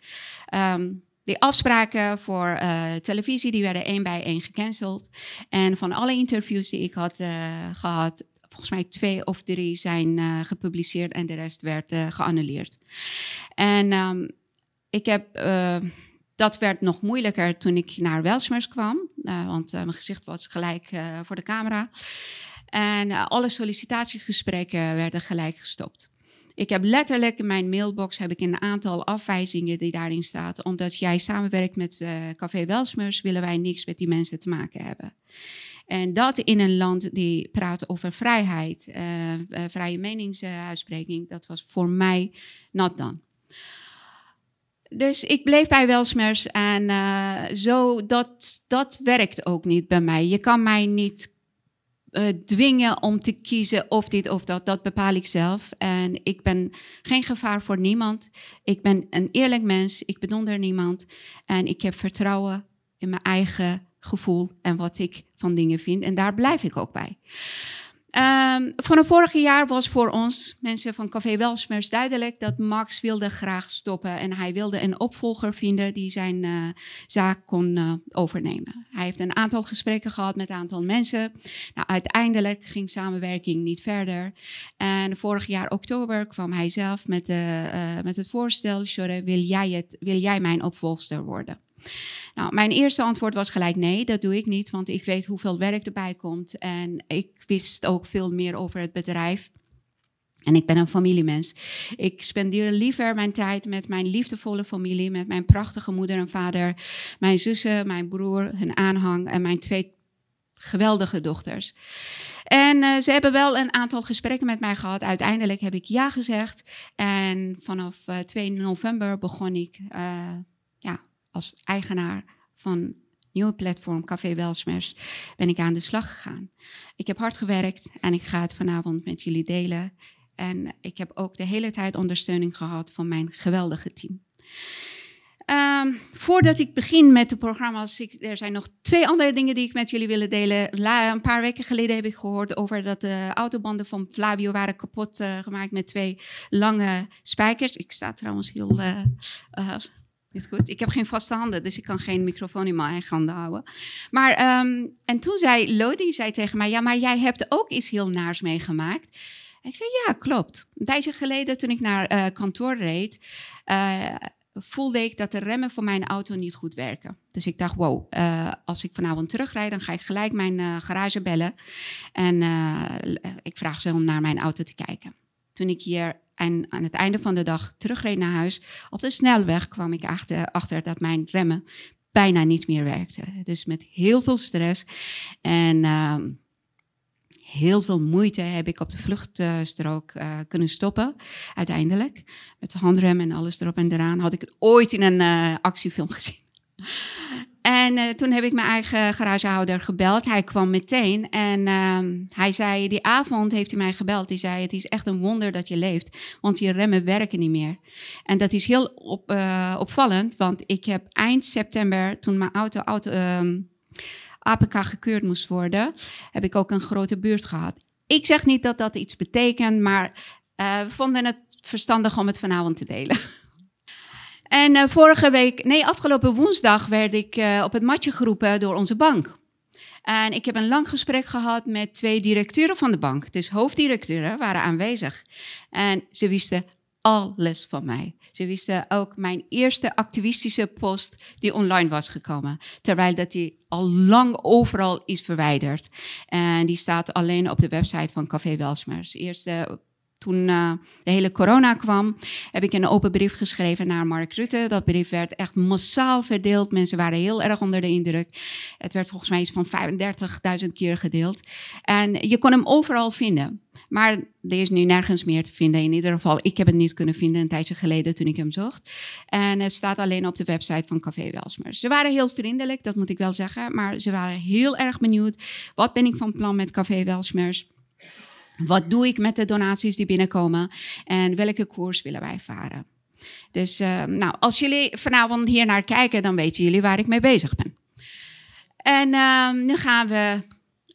Um, 0.54 1.02
die 1.24 1.40
afspraken 1.40 2.18
voor 2.18 2.58
uh, 2.62 2.94
televisie 2.94 3.50
die 3.50 3.62
werden 3.62 3.84
één 3.84 4.02
bij 4.02 4.22
één 4.22 4.40
gecanceld. 4.40 5.08
En 5.48 5.76
van 5.76 5.92
alle 5.92 6.12
interviews 6.12 6.68
die 6.68 6.80
ik 6.80 6.94
had 6.94 7.20
uh, 7.20 7.28
gehad, 7.72 8.24
volgens 8.48 8.70
mij 8.70 8.84
twee 8.84 9.24
of 9.24 9.42
drie 9.42 9.76
zijn 9.76 10.18
uh, 10.18 10.40
gepubliceerd 10.44 11.12
en 11.12 11.26
de 11.26 11.34
rest 11.34 11.62
werd 11.62 11.94
geannuleerd. 12.08 12.78
En 13.54 13.92
um, 13.92 14.30
ik 14.90 15.06
heb 15.06 15.36
dat 16.40 16.58
werd 16.58 16.80
nog 16.80 17.00
moeilijker 17.00 17.58
toen 17.58 17.76
ik 17.76 17.96
naar 17.96 18.22
Welsmers 18.22 18.68
kwam, 18.68 19.08
uh, 19.22 19.46
want 19.46 19.72
uh, 19.72 19.80
mijn 19.80 19.92
gezicht 19.92 20.24
was 20.24 20.46
gelijk 20.46 20.92
uh, 20.92 21.20
voor 21.24 21.36
de 21.36 21.42
camera. 21.42 21.90
En 22.66 23.10
alle 23.10 23.48
sollicitatiegesprekken 23.48 24.94
werden 24.94 25.20
gelijk 25.20 25.56
gestopt. 25.56 26.10
Ik 26.54 26.68
heb 26.68 26.84
letterlijk 26.84 27.38
in 27.38 27.46
mijn 27.46 27.68
mailbox 27.68 28.18
heb 28.18 28.30
ik 28.30 28.40
een 28.40 28.60
aantal 28.60 29.06
afwijzingen 29.06 29.78
die 29.78 29.90
daarin 29.90 30.22
staat. 30.22 30.64
Omdat 30.64 30.98
jij 30.98 31.18
samenwerkt 31.18 31.76
met 31.76 31.96
Café 32.36 32.64
Welsmers, 32.64 33.20
willen 33.20 33.42
wij 33.42 33.56
niks 33.56 33.86
met 33.86 33.98
die 33.98 34.08
mensen 34.08 34.38
te 34.38 34.48
maken 34.48 34.84
hebben. 34.84 35.14
En 35.86 36.12
dat 36.12 36.38
in 36.38 36.60
een 36.60 36.76
land 36.76 37.14
die 37.14 37.48
praat 37.48 37.88
over 37.88 38.12
vrijheid, 38.12 38.86
vrije 39.68 39.98
meningsuitspreking, 39.98 41.28
dat 41.28 41.46
was 41.46 41.64
voor 41.68 41.88
mij 41.88 42.32
not 42.70 42.98
done. 42.98 43.18
Dus 44.96 45.24
ik 45.24 45.44
bleef 45.44 45.68
bij 45.68 45.86
Welsmers 45.86 46.46
en 46.46 46.82
uh, 46.82 47.44
zo, 47.54 48.06
dat, 48.06 48.64
dat 48.66 48.98
werkt 49.02 49.46
ook 49.46 49.64
niet 49.64 49.88
bij 49.88 50.00
mij. 50.00 50.26
Je 50.26 50.38
kan 50.38 50.62
mij 50.62 50.86
niet 50.86 51.34
uh, 52.10 52.28
dwingen 52.28 53.02
om 53.02 53.20
te 53.20 53.32
kiezen 53.32 53.90
of 53.90 54.08
dit 54.08 54.28
of 54.28 54.44
dat. 54.44 54.66
Dat 54.66 54.82
bepaal 54.82 55.14
ik 55.14 55.26
zelf. 55.26 55.70
En 55.78 56.20
ik 56.22 56.42
ben 56.42 56.70
geen 57.02 57.22
gevaar 57.22 57.62
voor 57.62 57.78
niemand. 57.78 58.30
Ik 58.64 58.82
ben 58.82 59.06
een 59.10 59.28
eerlijk 59.32 59.62
mens. 59.62 60.02
Ik 60.02 60.18
bedonder 60.18 60.58
niemand. 60.58 61.06
En 61.46 61.66
ik 61.66 61.82
heb 61.82 61.94
vertrouwen 61.94 62.66
in 62.98 63.08
mijn 63.08 63.22
eigen 63.22 63.86
gevoel 64.00 64.50
en 64.62 64.76
wat 64.76 64.98
ik 64.98 65.22
van 65.36 65.54
dingen 65.54 65.78
vind. 65.78 66.02
En 66.02 66.14
daar 66.14 66.34
blijf 66.34 66.62
ik 66.62 66.76
ook 66.76 66.92
bij. 66.92 67.18
Um, 68.18 68.72
van 68.76 68.96
het 68.96 69.06
vorige 69.06 69.38
jaar 69.38 69.66
was 69.66 69.88
voor 69.88 70.08
ons, 70.08 70.56
mensen 70.60 70.94
van 70.94 71.08
Café 71.08 71.36
Welsmers, 71.36 71.88
duidelijk 71.88 72.40
dat 72.40 72.58
Max 72.58 73.00
wilde 73.00 73.30
graag 73.30 73.70
stoppen. 73.70 74.18
En 74.18 74.32
hij 74.32 74.52
wilde 74.52 74.82
een 74.82 75.00
opvolger 75.00 75.54
vinden 75.54 75.94
die 75.94 76.10
zijn 76.10 76.42
uh, 76.42 76.68
zaak 77.06 77.46
kon 77.46 77.76
uh, 77.76 77.92
overnemen. 78.08 78.86
Hij 78.90 79.04
heeft 79.04 79.20
een 79.20 79.36
aantal 79.36 79.62
gesprekken 79.62 80.10
gehad 80.10 80.36
met 80.36 80.50
een 80.50 80.56
aantal 80.56 80.82
mensen. 80.82 81.32
Nou, 81.74 81.88
uiteindelijk 81.88 82.64
ging 82.64 82.90
samenwerking 82.90 83.62
niet 83.62 83.82
verder. 83.82 84.32
En 84.76 85.16
vorig 85.16 85.46
jaar 85.46 85.70
oktober 85.70 86.26
kwam 86.26 86.52
hij 86.52 86.70
zelf 86.70 87.06
met, 87.06 87.26
de, 87.26 87.70
uh, 87.74 88.02
met 88.02 88.16
het 88.16 88.30
voorstel, 88.30 88.84
wil 89.24 89.38
jij, 89.38 89.86
wil 90.00 90.16
jij 90.16 90.40
mijn 90.40 90.62
opvolgster 90.62 91.24
worden? 91.24 91.60
Nou, 92.34 92.54
mijn 92.54 92.70
eerste 92.70 93.02
antwoord 93.02 93.34
was 93.34 93.50
gelijk 93.50 93.76
nee, 93.76 94.04
dat 94.04 94.20
doe 94.20 94.36
ik 94.36 94.46
niet, 94.46 94.70
want 94.70 94.88
ik 94.88 95.04
weet 95.04 95.26
hoeveel 95.26 95.58
werk 95.58 95.86
erbij 95.86 96.14
komt. 96.14 96.58
En 96.58 97.04
ik 97.06 97.44
wist 97.46 97.86
ook 97.86 98.06
veel 98.06 98.32
meer 98.32 98.54
over 98.54 98.80
het 98.80 98.92
bedrijf. 98.92 99.50
En 100.40 100.54
ik 100.54 100.66
ben 100.66 100.76
een 100.76 100.86
familiemens. 100.86 101.54
Ik 101.96 102.22
spendeer 102.22 102.72
liever 102.72 103.14
mijn 103.14 103.32
tijd 103.32 103.64
met 103.64 103.88
mijn 103.88 104.06
liefdevolle 104.06 104.64
familie, 104.64 105.10
met 105.10 105.28
mijn 105.28 105.44
prachtige 105.44 105.92
moeder 105.92 106.16
en 106.16 106.28
vader, 106.28 106.74
mijn 107.18 107.38
zussen, 107.38 107.86
mijn 107.86 108.08
broer, 108.08 108.50
hun 108.54 108.76
aanhang 108.76 109.28
en 109.28 109.42
mijn 109.42 109.58
twee 109.58 109.98
geweldige 110.54 111.20
dochters. 111.20 111.74
En 112.44 112.76
uh, 112.76 113.00
ze 113.00 113.10
hebben 113.10 113.32
wel 113.32 113.58
een 113.58 113.74
aantal 113.74 114.02
gesprekken 114.02 114.46
met 114.46 114.60
mij 114.60 114.76
gehad. 114.76 115.02
Uiteindelijk 115.02 115.60
heb 115.60 115.74
ik 115.74 115.84
ja 115.84 116.10
gezegd. 116.10 116.70
En 116.96 117.56
vanaf 117.60 117.96
uh, 118.06 118.18
eh, 118.18 118.24
2 118.24 118.52
november 118.52 119.18
begon 119.18 119.54
ik 119.54 119.80
ja, 119.90 120.44
als 121.30 121.54
eigenaar 121.64 122.24
van 122.56 122.94
nieuwe 123.32 123.54
platform 123.54 124.04
Café 124.04 124.34
Welsmers 124.34 124.96
ben 125.36 125.48
ik 125.48 125.58
aan 125.58 125.74
de 125.74 125.80
slag 125.80 126.12
gegaan. 126.12 126.50
Ik 126.96 127.06
heb 127.06 127.18
hard 127.18 127.38
gewerkt 127.38 127.86
en 128.00 128.12
ik 128.12 128.22
ga 128.22 128.40
het 128.40 128.54
vanavond 128.54 129.04
met 129.04 129.22
jullie 129.22 129.44
delen. 129.44 129.92
En 130.34 130.74
ik 130.80 130.98
heb 130.98 131.10
ook 131.14 131.36
de 131.36 131.44
hele 131.44 131.70
tijd 131.70 131.96
ondersteuning 131.96 132.56
gehad 132.56 132.92
van 132.92 133.08
mijn 133.08 133.32
geweldige 133.32 133.92
team. 133.92 134.20
Um, 135.50 136.00
voordat 136.12 136.58
ik 136.58 136.74
begin 136.74 137.12
met 137.12 137.28
de 137.28 137.36
programma's, 137.36 138.06
er 138.20 138.36
zijn 138.36 138.52
nog 138.52 138.68
twee 138.82 139.06
andere 139.06 139.32
dingen 139.32 139.54
die 139.54 139.66
ik 139.66 139.72
met 139.72 139.90
jullie 139.90 140.06
willen 140.06 140.30
delen. 140.30 140.68
La, 140.70 141.12
een 141.12 141.20
paar 141.20 141.40
weken 141.40 141.64
geleden 141.64 141.96
heb 141.96 142.04
ik 142.04 142.14
gehoord 142.14 142.56
over 142.56 142.82
dat 142.82 143.00
de 143.00 143.30
autobanden 143.34 143.86
van 143.86 144.08
Flavio 144.10 144.52
waren 144.52 144.76
kapot 144.76 145.20
uh, 145.20 145.38
gemaakt 145.38 145.70
met 145.70 145.86
twee 145.86 146.20
lange 146.48 147.06
spijkers. 147.22 147.76
Ik 147.76 147.92
sta 147.92 148.12
trouwens 148.12 148.52
heel 148.52 148.80
uh, 148.80 149.04
uh, 149.58 149.76
is 150.32 150.46
goed. 150.46 150.68
Ik 150.68 150.80
heb 150.80 150.88
geen 150.88 151.06
vaste 151.06 151.34
handen, 151.34 151.62
dus 151.62 151.78
ik 151.78 151.84
kan 151.84 151.98
geen 151.98 152.24
microfoon 152.24 152.66
in 152.66 152.74
mijn 152.74 152.90
eigen 152.90 153.16
handen 153.16 153.34
houden. 153.34 153.62
Maar, 154.10 154.60
um, 154.60 154.96
en 155.04 155.18
toen 155.18 155.38
zei 155.38 155.76
Lodi 155.76 156.12
zei 156.12 156.30
tegen 156.30 156.58
mij, 156.58 156.70
ja, 156.70 156.80
maar 156.80 156.98
jij 156.98 157.18
hebt 157.18 157.46
ook 157.48 157.68
iets 157.68 157.90
heel 157.90 158.08
naars 158.08 158.40
meegemaakt. 158.40 159.18
Ik 159.62 159.76
zei, 159.76 159.88
ja, 160.06 160.12
klopt. 160.12 160.66
Een 160.74 160.86
tijdje 160.86 161.12
geleden, 161.12 161.56
toen 161.56 161.70
ik 161.70 161.80
naar 161.80 162.12
uh, 162.12 162.26
kantoor 162.32 162.76
reed, 162.76 163.18
uh, 163.66 164.14
voelde 164.54 164.98
ik 164.98 165.16
dat 165.16 165.32
de 165.32 165.38
remmen 165.38 165.70
van 165.70 165.84
mijn 165.84 166.04
auto 166.04 166.34
niet 166.34 166.54
goed 166.54 166.74
werken. 166.74 167.16
Dus 167.30 167.46
ik 167.46 167.58
dacht, 167.58 167.74
wow, 167.74 168.12
uh, 168.14 168.52
als 168.64 168.84
ik 168.84 168.90
vanavond 168.92 169.28
terugrijd, 169.28 169.70
dan 169.70 169.80
ga 169.80 169.92
ik 169.92 170.00
gelijk 170.00 170.32
mijn 170.32 170.80
garage 170.80 171.20
bellen. 171.20 171.54
En 172.12 172.42
ik 173.42 173.58
vraag 173.58 173.80
ze 173.80 173.92
om 173.92 174.04
naar 174.04 174.20
mijn 174.20 174.38
auto 174.38 174.62
te 174.62 174.74
kijken. 174.74 175.14
Toen 175.52 175.68
ik 175.68 175.82
hier 175.82 176.20
en 176.40 176.66
aan 176.68 176.82
het 176.82 176.92
einde 176.92 177.18
van 177.18 177.34
de 177.34 177.42
dag 177.42 177.74
terugreed 177.78 178.18
naar 178.18 178.32
huis, 178.32 178.62
op 178.90 179.00
de 179.00 179.10
snelweg 179.10 179.68
kwam 179.68 179.92
ik 179.92 180.04
achter, 180.04 180.46
achter 180.46 180.82
dat 180.82 181.00
mijn 181.00 181.28
remmen 181.30 181.64
bijna 182.12 182.44
niet 182.44 182.66
meer 182.66 182.84
werkten. 182.84 183.42
Dus 183.44 183.64
met 183.64 183.82
heel 183.82 184.22
veel 184.22 184.36
stress 184.36 184.84
en 185.40 185.76
uh, 185.76 186.16
heel 187.44 187.82
veel 187.82 188.00
moeite 188.00 188.40
heb 188.40 188.68
ik 188.68 188.80
op 188.80 188.90
de 188.90 188.98
vluchtstrook 188.98 190.14
uh, 190.14 190.38
kunnen 190.48 190.68
stoppen. 190.68 191.16
Uiteindelijk. 191.54 192.22
Met 192.58 192.72
handrem 192.72 193.20
en 193.20 193.32
alles 193.32 193.60
erop 193.60 193.76
en 193.76 193.92
eraan. 193.92 194.18
Had 194.18 194.32
ik 194.32 194.40
het 194.40 194.54
ooit 194.58 194.92
in 194.92 195.02
een 195.02 195.20
uh, 195.20 195.54
actiefilm 195.60 196.10
gezien. 196.10 196.38
En 197.62 197.96
uh, 197.96 198.08
toen 198.08 198.32
heb 198.32 198.44
ik 198.44 198.52
mijn 198.52 198.66
eigen 198.66 199.14
garagehouder 199.14 199.80
gebeld. 199.80 200.24
Hij 200.24 200.42
kwam 200.42 200.70
meteen 200.70 201.30
en 201.30 201.60
uh, 201.60 201.98
hij 202.28 202.52
zei, 202.52 202.88
die 202.88 203.04
avond 203.04 203.52
heeft 203.52 203.70
hij 203.70 203.78
mij 203.78 203.92
gebeld. 203.92 204.28
Die 204.28 204.38
zei, 204.38 204.62
het 204.62 204.72
is 204.72 204.86
echt 204.86 205.06
een 205.06 205.18
wonder 205.18 205.52
dat 205.52 205.68
je 205.68 205.76
leeft, 205.76 206.18
want 206.40 206.58
je 206.58 206.72
remmen 206.72 207.04
werken 207.04 207.38
niet 207.38 207.50
meer. 207.50 207.76
En 208.24 208.38
dat 208.38 208.52
is 208.52 208.66
heel 208.66 208.84
op, 208.84 209.30
uh, 209.30 209.76
opvallend, 209.78 210.36
want 210.36 210.62
ik 210.66 210.84
heb 210.84 211.06
eind 211.08 211.44
september, 211.44 212.18
toen 212.18 212.38
mijn 212.38 212.52
auto, 212.52 212.80
auto 212.80 213.10
um, 213.10 213.68
APK 214.38 214.74
gekeurd 214.74 215.22
moest 215.22 215.48
worden, 215.48 215.94
heb 216.30 216.44
ik 216.44 216.54
ook 216.54 216.70
een 216.70 216.80
grote 216.80 217.18
buurt 217.18 217.44
gehad. 217.44 217.80
ik 218.06 218.26
zeg 218.26 218.46
niet 218.46 218.62
dat 218.62 218.78
dat 218.78 218.96
iets 218.96 219.16
betekent, 219.16 219.80
maar 219.80 220.12
uh, 220.56 220.82
we 220.82 220.90
vonden 220.90 221.26
het 221.26 221.38
verstandig 221.60 222.18
om 222.18 222.26
het 222.26 222.38
vanavond 222.38 222.76
te 222.76 222.84
delen. 222.84 223.16
En 224.50 224.76
uh, 224.76 224.84
vorige 224.88 225.30
week, 225.30 225.64
nee, 225.64 225.86
afgelopen 225.86 226.34
woensdag 226.34 226.86
werd 226.86 227.14
ik 227.14 227.36
uh, 227.36 227.62
op 227.64 227.72
het 227.72 227.82
matje 227.82 228.10
geroepen 228.10 228.60
door 228.60 228.74
onze 228.74 228.96
bank. 228.96 229.38
En 230.02 230.32
ik 230.32 230.44
heb 230.44 230.56
een 230.56 230.68
lang 230.68 230.88
gesprek 230.88 231.26
gehad 231.26 231.66
met 231.66 231.94
twee 231.94 232.20
directeuren 232.20 232.76
van 232.76 232.90
de 232.90 232.98
bank. 232.98 233.32
Dus 233.32 233.48
hoofddirecteuren 233.48 234.38
waren 234.38 234.60
aanwezig. 234.60 235.24
En 235.70 236.04
ze 236.10 236.28
wisten 236.28 236.64
alles 237.00 237.66
van 237.68 237.84
mij. 237.84 238.14
Ze 238.32 238.46
wisten 238.46 238.84
ook 238.88 239.16
mijn 239.16 239.44
eerste 239.48 239.96
activistische 239.96 240.66
post 240.66 241.22
die 241.38 241.54
online 241.54 241.88
was 241.88 242.08
gekomen. 242.08 242.58
Terwijl 242.80 243.14
dat 243.14 243.32
die 243.32 243.64
al 243.68 243.90
lang 243.90 244.38
overal 244.42 245.02
is 245.04 245.20
verwijderd. 245.20 245.88
En 246.26 246.66
die 246.66 246.76
staat 246.76 247.12
alleen 247.12 247.50
op 247.50 247.58
de 247.58 247.68
website 247.68 248.12
van 248.12 248.26
Café 248.26 248.56
Welsmers. 248.56 249.14
Eerste 249.14 249.80
toen 250.20 250.48
uh, 250.48 250.72
de 251.02 251.10
hele 251.10 251.32
corona 251.32 251.74
kwam, 251.74 252.16
heb 252.52 252.62
ik 252.62 252.72
een 252.72 252.86
open 252.86 253.10
brief 253.10 253.36
geschreven 253.36 253.86
naar 253.86 254.06
Mark 254.06 254.34
Rutte. 254.34 254.66
Dat 254.68 254.84
brief 254.84 255.08
werd 255.08 255.34
echt 255.34 255.54
massaal 255.54 256.22
verdeeld. 256.22 256.72
Mensen 256.72 256.98
waren 256.98 257.18
heel 257.18 257.42
erg 257.42 257.60
onder 257.60 257.80
de 257.80 257.88
indruk. 257.88 258.28
Het 258.78 258.92
werd 258.92 259.08
volgens 259.08 259.30
mij 259.30 259.40
iets 259.40 259.52
van 259.52 259.66
35.000 260.62 260.72
keer 260.72 260.96
gedeeld. 260.96 261.40
En 261.82 262.28
je 262.28 262.38
kon 262.38 262.50
hem 262.50 262.66
overal 262.66 263.10
vinden. 263.10 263.60
Maar 263.88 264.12
er 264.42 264.60
is 264.60 264.70
nu 264.70 264.84
nergens 264.84 265.24
meer 265.24 265.42
te 265.42 265.52
vinden. 265.52 265.82
In 265.82 265.92
ieder 265.92 266.12
geval, 266.12 266.38
ik 266.42 266.56
heb 266.56 266.66
het 266.66 266.76
niet 266.76 266.94
kunnen 266.94 267.14
vinden 267.14 267.40
een 267.40 267.48
tijdje 267.48 267.74
geleden 267.74 268.14
toen 268.14 268.26
ik 268.26 268.36
hem 268.36 268.52
zocht. 268.52 268.90
En 269.26 269.60
het 269.60 269.72
staat 269.72 269.98
alleen 269.98 270.26
op 270.26 270.36
de 270.36 270.44
website 270.44 270.86
van 270.86 271.00
Café 271.00 271.30
Welsmer. 271.30 271.74
Ze 271.74 271.88
waren 271.88 272.12
heel 272.12 272.28
vriendelijk, 272.28 272.82
dat 272.82 272.94
moet 272.94 273.10
ik 273.10 273.18
wel 273.18 273.32
zeggen. 273.32 273.74
Maar 273.74 274.00
ze 274.00 274.10
waren 274.10 274.40
heel 274.40 274.76
erg 274.76 274.98
benieuwd. 274.98 275.36
Wat 275.74 275.92
ben 275.92 276.06
ik 276.06 276.16
van 276.16 276.32
plan 276.32 276.56
met 276.56 276.70
Café 276.70 277.04
Welsmers? 277.04 277.68
Wat 278.66 278.90
doe 278.90 279.06
ik 279.06 279.18
met 279.18 279.36
de 279.36 279.44
donaties 279.44 279.96
die 279.96 280.06
binnenkomen? 280.06 280.70
En 281.04 281.34
welke 281.34 281.64
koers 281.64 282.02
willen 282.02 282.20
wij 282.20 282.38
varen? 282.38 282.86
Dus 283.50 283.80
uh, 283.80 284.04
nou, 284.04 284.34
als 284.38 284.58
jullie 284.58 284.96
vanavond 284.96 285.48
hier 285.48 285.66
naar 285.66 285.82
kijken, 285.82 286.22
dan 286.22 286.36
weten 286.36 286.64
jullie 286.64 286.82
waar 286.82 286.98
ik 286.98 287.06
mee 287.06 287.20
bezig 287.20 287.54
ben. 287.54 287.76
En 288.76 289.14
uh, 289.14 289.52
nu 289.52 289.76
gaan 289.76 290.08
we 290.08 290.42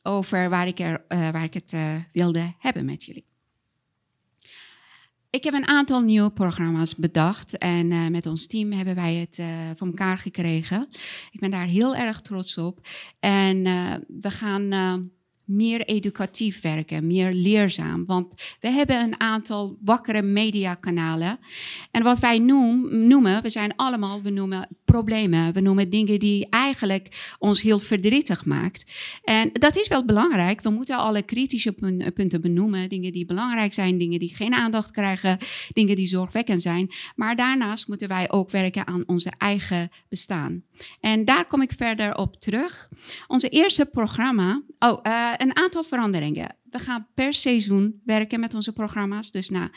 over 0.04 0.50
waar 0.50 0.68
ik, 0.68 0.80
er, 0.80 1.06
uh, 1.10 1.30
waar 1.30 1.44
ik 1.44 1.54
het 1.54 1.74
uh, 1.74 1.96
wilde 2.12 2.54
hebben 2.60 2.86
met 2.86 3.04
jullie. 3.04 3.26
Ik 5.30 5.44
heb 5.44 5.54
een 5.54 5.68
aantal 5.68 6.02
nieuwe 6.02 6.32
programma's 6.32 6.96
bedacht 6.96 7.58
en 7.58 7.92
uh, 7.92 8.08
met 8.08 8.26
ons 8.26 8.48
team 8.48 8.72
hebben 8.72 8.96
wij 8.96 9.14
het 9.14 9.40
voor 9.78 9.88
elkaar 9.88 10.18
gekregen. 10.18 10.88
Ik 11.32 11.40
ben 11.40 11.52
daar 11.52 11.66
heel 11.66 11.96
erg 11.96 12.22
trots 12.22 12.58
op. 12.58 12.88
En 13.20 13.64
we 14.22 14.32
gaan 14.32 14.70
meer 15.46 15.82
educatief 15.82 16.62
werken, 16.62 17.08
meer 17.08 17.34
leerzaam. 17.34 18.06
Want 18.06 18.34
we 18.60 18.70
hebben 18.70 19.00
een 19.00 19.20
aantal 19.20 19.78
wakkere 19.82 20.22
mediakanalen. 20.22 21.40
En 21.92 22.04
wat 22.04 22.20
wij 22.20 22.40
noem, 22.40 23.08
noemen, 23.08 23.42
we 23.42 23.50
zijn 23.50 23.76
allemaal, 23.76 24.22
we 24.22 24.30
noemen 24.30 24.68
problemen. 24.86 25.54
We 25.54 25.60
noemen 25.60 25.90
dingen 25.90 26.20
die 26.20 26.48
eigenlijk 26.50 27.36
ons 27.40 27.62
heel 27.62 27.80
verdrietig 27.80 28.46
maakt. 28.46 28.86
En 29.24 29.50
dat 29.54 29.78
is 29.78 29.88
wel 29.88 30.06
belangrijk. 30.06 30.62
We 30.62 30.70
moeten 30.70 30.98
alle 30.98 31.22
kritische 31.22 31.72
punten 32.14 32.42
benoemen. 32.42 32.90
Dingen 32.90 33.12
die 33.12 33.26
belangrijk 33.26 33.74
zijn, 33.74 33.98
dingen 33.98 34.20
die 34.20 34.36
geen 34.36 34.54
aandacht 34.54 34.92
krijgen, 34.92 35.38
dingen 35.74 35.96
die 35.96 36.08
zorgwekkend 36.08 36.62
zijn. 36.62 36.92
Maar 37.16 37.36
daarnaast 37.36 37.88
moeten 37.88 38.08
wij 38.08 38.32
ook 38.32 38.50
werken 38.50 38.88
aan 38.88 39.04
onze 39.06 39.32
eigen 39.38 39.90
bestaan. 40.10 40.64
En 41.00 41.26
daar 41.26 41.46
kom 41.46 41.62
ik 41.62 41.72
verder 41.78 42.16
op 42.16 42.40
terug. 42.40 42.90
Onze 43.28 43.50
eerste 43.50 43.86
programma. 43.86 44.62
Oh, 44.80 45.00
uh, 45.04 45.32
een 45.38 45.58
aantal 45.58 45.84
veranderingen. 45.84 46.56
We 46.70 46.80
gaan 46.80 47.08
per 47.14 47.34
seizoen 47.34 48.02
werken 48.06 48.40
met 48.40 48.54
onze 48.54 48.72
programma's. 48.72 49.32
Dus 49.32 49.50
na, 49.50 49.70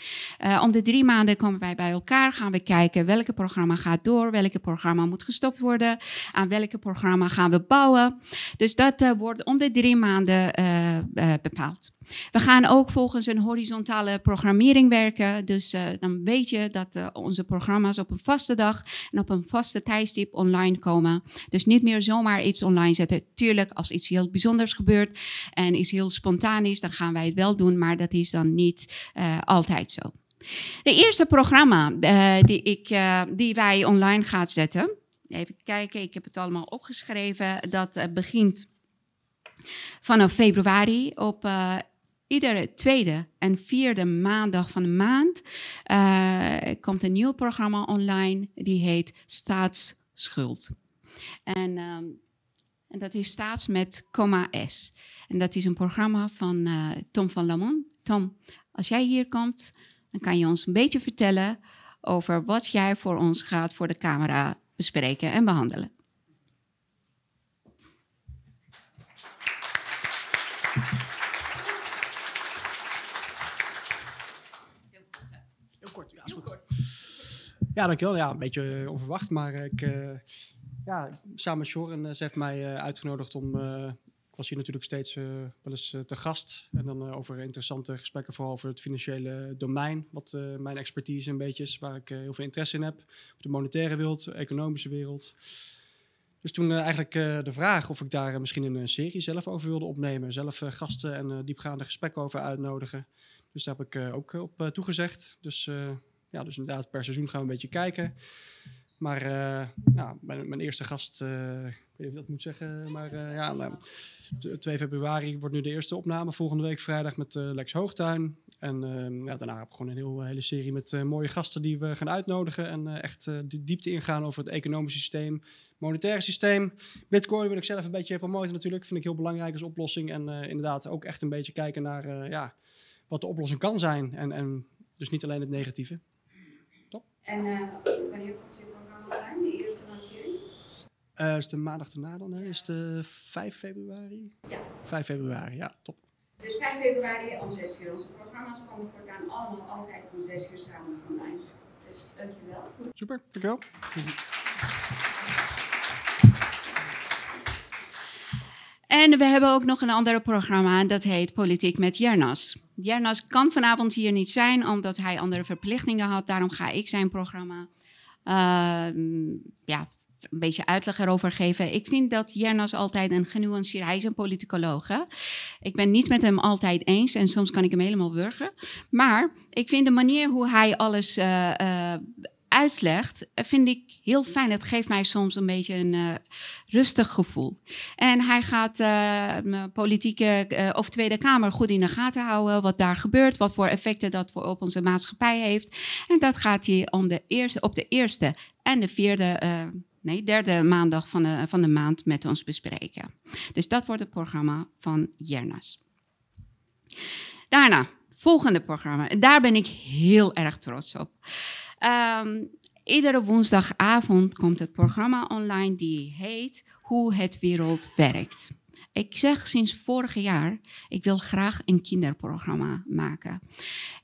uh, 0.44 0.60
om 0.62 0.70
de 0.70 0.82
drie 0.82 1.04
maanden 1.04 1.36
komen 1.36 1.60
wij 1.60 1.74
bij 1.74 1.90
elkaar. 1.90 2.32
Gaan 2.32 2.52
we 2.52 2.60
kijken 2.60 3.06
welke 3.06 3.32
programma 3.32 3.76
gaat 3.76 4.04
door, 4.04 4.30
welke 4.30 4.58
programma 4.58 5.06
moet 5.06 5.22
gestopt 5.22 5.58
worden, 5.58 5.98
aan 6.32 6.48
welke 6.48 6.78
programma 6.78 7.28
gaan 7.28 7.50
we 7.50 7.60
bouwen. 7.60 8.20
Dus 8.56 8.74
dat 8.74 9.02
uh, 9.02 9.10
wordt 9.18 9.44
om 9.44 9.56
de 9.56 9.70
drie 9.70 9.96
maanden 9.96 10.60
uh, 10.60 11.34
bepaald. 11.42 11.96
We 12.30 12.38
gaan 12.38 12.66
ook 12.66 12.90
volgens 12.90 13.26
een 13.26 13.38
horizontale 13.38 14.18
programmering 14.18 14.88
werken. 14.88 15.44
Dus 15.44 15.74
dan 16.00 16.24
weet 16.24 16.48
je 16.48 16.68
dat 16.70 17.10
onze 17.12 17.44
programma's 17.44 17.98
op 17.98 18.10
een 18.10 18.20
vaste 18.22 18.54
dag 18.54 18.84
en 19.10 19.18
op 19.18 19.30
een 19.30 19.44
vaste 19.46 19.82
tijdstip 19.82 20.34
online 20.34 20.78
komen. 20.78 21.22
Dus 21.48 21.64
niet 21.64 21.82
meer 21.82 22.02
zomaar 22.02 22.42
iets 22.42 22.62
online 22.62 22.94
zetten. 22.94 23.22
Tuurlijk, 23.34 23.72
als 23.72 23.90
iets 23.90 24.08
heel 24.08 24.30
bijzonders 24.30 24.72
gebeurt 24.72 25.18
en 25.52 25.74
iets 25.74 25.90
heel 25.90 26.10
spontaan 26.10 26.64
is, 26.64 26.80
gaan 26.90 27.12
wij 27.12 27.26
het 27.26 27.34
wel 27.34 27.56
doen. 27.56 27.78
Maar 27.78 27.96
dat 27.96 28.12
is 28.12 28.30
dan 28.30 28.54
niet 28.54 29.10
uh, 29.14 29.38
altijd 29.40 29.90
zo. 29.90 30.00
De 30.82 30.94
eerste 30.94 31.26
programma 31.26 31.90
die, 32.40 32.62
ik, 32.62 32.98
die 33.36 33.54
wij 33.54 33.84
online 33.84 34.22
gaan 34.22 34.48
zetten. 34.48 34.90
Even 35.28 35.56
kijken, 35.64 36.00
ik 36.00 36.14
heb 36.14 36.24
het 36.24 36.36
allemaal 36.36 36.62
opgeschreven. 36.62 37.70
Dat 37.70 38.08
begint 38.14 38.68
vanaf 40.00 40.32
februari 40.32 41.10
op 41.14 41.48
iedere 42.26 42.74
tweede 42.74 43.26
en 43.38 43.58
vierde 43.58 44.04
maandag 44.04 44.70
van 44.70 44.82
de 44.82 44.88
maand 44.88 45.42
komt 46.80 47.02
een 47.02 47.12
nieuw 47.12 47.32
programma 47.32 47.82
online. 47.82 48.48
Die 48.54 48.80
heet 48.80 49.22
Staatsschuld. 49.26 50.68
En, 51.44 51.78
um, 51.78 52.20
en 52.88 52.98
dat 52.98 53.14
is 53.14 53.30
Staats 53.30 53.66
met 53.66 54.06
comma 54.10 54.48
S. 54.66 54.92
En 55.28 55.38
dat 55.38 55.54
is 55.54 55.64
een 55.64 55.74
programma 55.74 56.28
van 56.28 56.56
uh, 56.56 56.90
Tom 57.10 57.30
van 57.30 57.46
Lamon. 57.46 57.86
Tom, 58.02 58.36
als 58.72 58.88
jij 58.88 59.04
hier 59.04 59.28
komt, 59.28 59.72
dan 60.10 60.20
kan 60.20 60.38
je 60.38 60.46
ons 60.46 60.66
een 60.66 60.72
beetje 60.72 61.00
vertellen 61.00 61.58
over 62.00 62.44
wat 62.44 62.66
jij 62.66 62.96
voor 62.96 63.16
ons 63.16 63.42
gaat 63.42 63.74
voor 63.74 63.88
de 63.88 63.98
camera 63.98 64.60
bespreken 64.76 65.32
en 65.32 65.44
behandelen. 65.44 65.92
Ja, 77.74 77.86
dankjewel. 77.86 78.16
Ja, 78.16 78.30
een 78.30 78.38
beetje 78.38 78.62
uh, 78.62 78.90
onverwacht, 78.90 79.30
maar 79.30 79.54
ik, 79.54 79.80
uh, 79.82 80.10
ja, 80.88 81.20
samen 81.34 81.66
met 81.74 81.92
en 81.92 82.04
uh, 82.04 82.10
ze 82.10 82.22
heeft 82.22 82.36
mij 82.36 82.76
uitgenodigd 82.76 83.34
om. 83.34 83.58
ik 84.30 84.36
was 84.36 84.48
hier 84.48 84.58
natuurlijk 84.58 84.84
steeds 84.84 85.14
wel 85.14 85.52
eens 85.62 85.96
te 86.06 86.16
gast. 86.16 86.68
En 86.72 86.84
dan 86.84 87.14
over 87.14 87.38
interessante 87.38 87.98
gesprekken, 87.98 88.34
vooral 88.34 88.52
over 88.52 88.68
het 88.68 88.80
financiële 88.80 89.54
domein. 89.56 90.06
Wat 90.10 90.38
mijn 90.58 90.76
expertise 90.76 91.30
een 91.30 91.38
beetje 91.38 91.62
is, 91.62 91.78
waar 91.78 91.96
ik 91.96 92.08
heel 92.08 92.34
veel 92.34 92.44
interesse 92.44 92.76
in 92.76 92.82
heb. 92.82 93.04
De 93.38 93.48
monetaire 93.48 93.96
wereld, 93.96 94.24
de 94.24 94.32
economische 94.32 94.88
wereld. 94.88 95.34
Dus 96.40 96.52
toen 96.52 96.72
eigenlijk 96.72 97.12
de 97.44 97.52
vraag 97.52 97.90
of 97.90 98.00
ik 98.00 98.10
daar 98.10 98.40
misschien 98.40 98.62
een 98.62 98.88
serie 98.88 99.20
zelf 99.20 99.48
over 99.48 99.68
wilde 99.68 99.84
opnemen. 99.84 100.32
Zelf 100.32 100.62
gasten 100.64 101.14
en 101.14 101.44
diepgaande 101.44 101.84
gesprekken 101.84 102.22
over 102.22 102.40
uitnodigen. 102.40 103.06
Dus 103.52 103.64
daar 103.64 103.76
heb 103.76 103.86
ik 103.86 104.12
ook 104.14 104.32
op 104.32 104.70
toegezegd. 104.72 105.38
Dus 105.40 105.64
ja, 106.30 106.44
dus 106.44 106.58
inderdaad, 106.58 106.90
per 106.90 107.04
seizoen 107.04 107.28
gaan 107.28 107.40
we 107.40 107.46
een 107.46 107.52
beetje 107.52 107.68
kijken. 107.68 108.14
Maar 108.98 109.22
uh, 109.22 109.68
nou, 109.94 110.16
mijn, 110.20 110.48
mijn, 110.48 110.60
eerste 110.60 110.84
gast, 110.84 111.20
uh, 111.22 111.66
ik 111.66 111.84
weet 111.96 111.98
niet 111.98 112.06
of 112.06 112.06
ik 112.06 112.14
dat 112.14 112.28
moet 112.28 112.42
zeggen, 112.42 112.92
maar 112.92 113.12
uh, 113.12 113.34
ja, 113.34 113.52
nou, 113.52 113.74
2 114.58 114.78
februari 114.78 115.38
wordt 115.38 115.54
nu 115.54 115.60
de 115.60 115.70
eerste 115.70 115.96
opname. 115.96 116.32
Volgende 116.32 116.62
week 116.62 116.78
vrijdag 116.78 117.16
met 117.16 117.34
Lex 117.34 117.72
Hoogtuin. 117.72 118.38
En 118.58 118.80
ja, 119.24 119.36
daarna 119.36 119.58
heb 119.58 119.66
ik 119.66 119.72
gewoon 119.72 119.90
een 119.90 119.96
heel, 119.96 120.22
hele 120.22 120.40
serie 120.40 120.72
met 120.72 121.04
mooie 121.04 121.28
gasten 121.28 121.62
die 121.62 121.78
we 121.78 121.94
gaan 121.94 122.08
uitnodigen. 122.08 122.68
En 122.68 123.02
echt 123.02 123.24
de 123.24 123.64
diepte 123.64 123.90
ingaan 123.90 124.24
over 124.24 124.44
het 124.44 124.52
economische 124.52 124.98
systeem, 124.98 125.42
monetaire 125.78 126.20
systeem. 126.20 126.72
Bitcoin 127.08 127.48
wil 127.48 127.56
ik 127.56 127.64
zelf 127.64 127.84
een 127.84 127.90
beetje 127.90 128.18
promoten 128.18 128.52
natuurlijk. 128.52 128.84
Vind 128.84 128.98
ik 128.98 129.04
heel 129.04 129.14
belangrijk 129.14 129.52
als 129.52 129.62
oplossing. 129.62 130.12
En 130.12 130.28
inderdaad 130.28 130.88
ook 130.88 131.04
echt 131.04 131.22
een 131.22 131.28
beetje 131.28 131.52
kijken 131.52 131.82
naar 131.82 132.30
ja, 132.30 132.54
wat 133.08 133.20
de 133.20 133.26
oplossing 133.26 133.60
kan 133.60 133.78
zijn. 133.78 134.14
En, 134.14 134.32
en 134.32 134.66
dus 134.94 135.10
niet 135.10 135.24
alleen 135.24 135.40
het 135.40 135.50
negatieve. 135.50 136.00
En 137.28 137.44
uh, 137.44 137.60
wanneer 138.10 138.34
komt 138.34 138.58
je 138.58 138.64
programma 138.64 139.04
online? 139.04 139.50
De 139.50 139.64
eerste 139.64 139.82
van 139.86 139.96
de 139.96 140.02
serie? 140.02 140.38
Uh, 141.20 141.36
is 141.36 141.48
de 141.48 141.56
maandag 141.56 141.88
daarna 141.88 142.18
dan? 142.18 142.32
Hè? 142.32 142.44
Is 142.44 142.62
de 142.62 143.00
5 143.02 143.56
februari? 143.56 144.32
Ja. 144.48 144.58
5 144.82 145.06
februari, 145.06 145.56
ja, 145.56 145.74
top. 145.82 145.96
Dus 146.40 146.56
5 146.56 146.80
februari 146.80 147.36
om 147.40 147.52
6 147.52 147.80
uur. 147.80 147.92
Onze 147.92 148.08
programma's 148.08 148.58
komen 148.68 148.90
voortaan 148.90 149.30
allemaal 149.30 149.68
altijd 149.68 150.04
om 150.12 150.24
6 150.24 150.52
uur 150.52 150.58
s'avonds 150.58 151.00
online. 151.08 151.38
Dus 151.88 152.06
dankjewel. 152.16 152.72
Super, 152.94 153.20
dankjewel. 153.30 153.58
En 158.86 159.18
we 159.18 159.24
hebben 159.24 159.50
ook 159.50 159.64
nog 159.64 159.80
een 159.80 159.90
ander 159.90 160.20
programma, 160.20 160.84
dat 160.84 161.02
heet 161.02 161.34
Politiek 161.34 161.78
met 161.78 161.96
Jernas. 161.96 162.58
Jernas 162.74 163.26
kan 163.26 163.52
vanavond 163.52 163.94
hier 163.94 164.12
niet 164.12 164.30
zijn, 164.30 164.66
omdat 164.66 164.96
hij 164.96 165.20
andere 165.20 165.44
verplichtingen 165.44 166.06
had. 166.06 166.26
Daarom 166.26 166.50
ga 166.50 166.68
ik 166.68 166.88
zijn 166.88 167.10
programma 167.10 167.68
uh, 168.24 168.88
ja, 169.64 169.88
een 170.20 170.38
beetje 170.38 170.66
uitleg 170.66 170.98
erover 170.98 171.32
geven. 171.32 171.74
Ik 171.74 171.86
vind 171.86 172.10
dat 172.10 172.32
Jernas 172.34 172.74
altijd 172.74 173.12
een 173.12 173.24
genuanceerd... 173.24 173.84
Hij 173.84 173.96
is 173.96 174.04
een 174.04 174.14
politicoloog? 174.14 174.88
Ik 175.60 175.74
ben 175.74 175.90
niet 175.90 176.08
met 176.08 176.22
hem 176.22 176.38
altijd 176.38 176.86
eens 176.86 177.14
en 177.14 177.28
soms 177.28 177.50
kan 177.50 177.64
ik 177.64 177.70
hem 177.70 177.80
helemaal 177.80 178.14
wurgen. 178.14 178.52
Maar 178.90 179.32
ik 179.50 179.68
vind 179.68 179.86
de 179.86 179.92
manier 179.92 180.28
hoe 180.28 180.48
hij 180.48 180.76
alles 180.76 181.18
uh, 181.18 181.94
uitlegt, 182.48 183.26
vind 183.34 183.68
ik 183.68 183.98
heel 184.02 184.24
fijn. 184.24 184.50
Het 184.50 184.64
geeft 184.64 184.88
mij 184.88 185.04
soms 185.04 185.34
een 185.34 185.46
beetje 185.46 185.74
een 185.74 185.92
uh, 185.92 186.14
rustig 186.66 187.10
gevoel. 187.10 187.60
En 187.96 188.20
hij 188.20 188.42
gaat 188.42 188.80
uh, 188.80 189.64
politieke 189.72 190.72
of 190.76 190.88
Tweede 190.88 191.18
Kamer 191.18 191.52
goed 191.52 191.70
in 191.70 191.80
de 191.80 191.88
gaten 191.88 192.26
houden. 192.26 192.62
Wat 192.62 192.78
daar 192.78 192.96
gebeurt, 192.96 193.36
wat 193.36 193.54
voor 193.54 193.66
effecten 193.66 194.10
dat 194.10 194.32
op 194.34 194.62
onze 194.62 194.82
maatschappij 194.82 195.40
heeft. 195.40 195.76
En 196.06 196.18
dat 196.18 196.36
gaat 196.36 196.66
hij 196.66 196.88
om 196.90 197.08
de 197.08 197.22
eerste, 197.26 197.60
op 197.60 197.74
de 197.74 197.86
eerste 197.88 198.34
en 198.62 198.80
de 198.80 198.88
vierde 198.88 199.40
nee, 200.08 200.22
derde 200.22 200.62
maandag 200.62 201.08
van 201.08 201.22
de, 201.22 201.44
van 201.48 201.62
de 201.62 201.68
maand 201.68 202.04
met 202.04 202.24
ons 202.24 202.44
bespreken. 202.44 203.14
Dus 203.52 203.68
dat 203.68 203.86
wordt 203.86 204.00
het 204.00 204.10
programma 204.10 204.66
van 204.78 205.08
Jernas. 205.16 205.80
Daarna, 207.48 207.86
volgende 208.14 208.60
programma. 208.60 209.08
Daar 209.08 209.40
ben 209.40 209.54
ik 209.54 209.66
heel 209.66 210.34
erg 210.34 210.58
trots 210.58 210.94
op. 210.94 211.10
Um, 212.22 212.50
iedere 212.84 213.22
woensdagavond 213.22 214.34
komt 214.34 214.58
het 214.58 214.72
programma 214.72 215.24
online 215.24 215.74
die 215.74 216.14
heet 216.18 216.64
Hoe 216.82 217.14
het 217.14 217.38
wereld 217.38 217.88
werkt. 217.96 218.50
Ik 218.98 219.16
zeg 219.16 219.48
sinds 219.48 219.74
vorig 219.74 220.14
jaar, 220.14 220.60
ik 220.88 221.04
wil 221.04 221.16
graag 221.16 221.60
een 221.64 221.82
kinderprogramma 221.82 222.82
maken. 222.86 223.40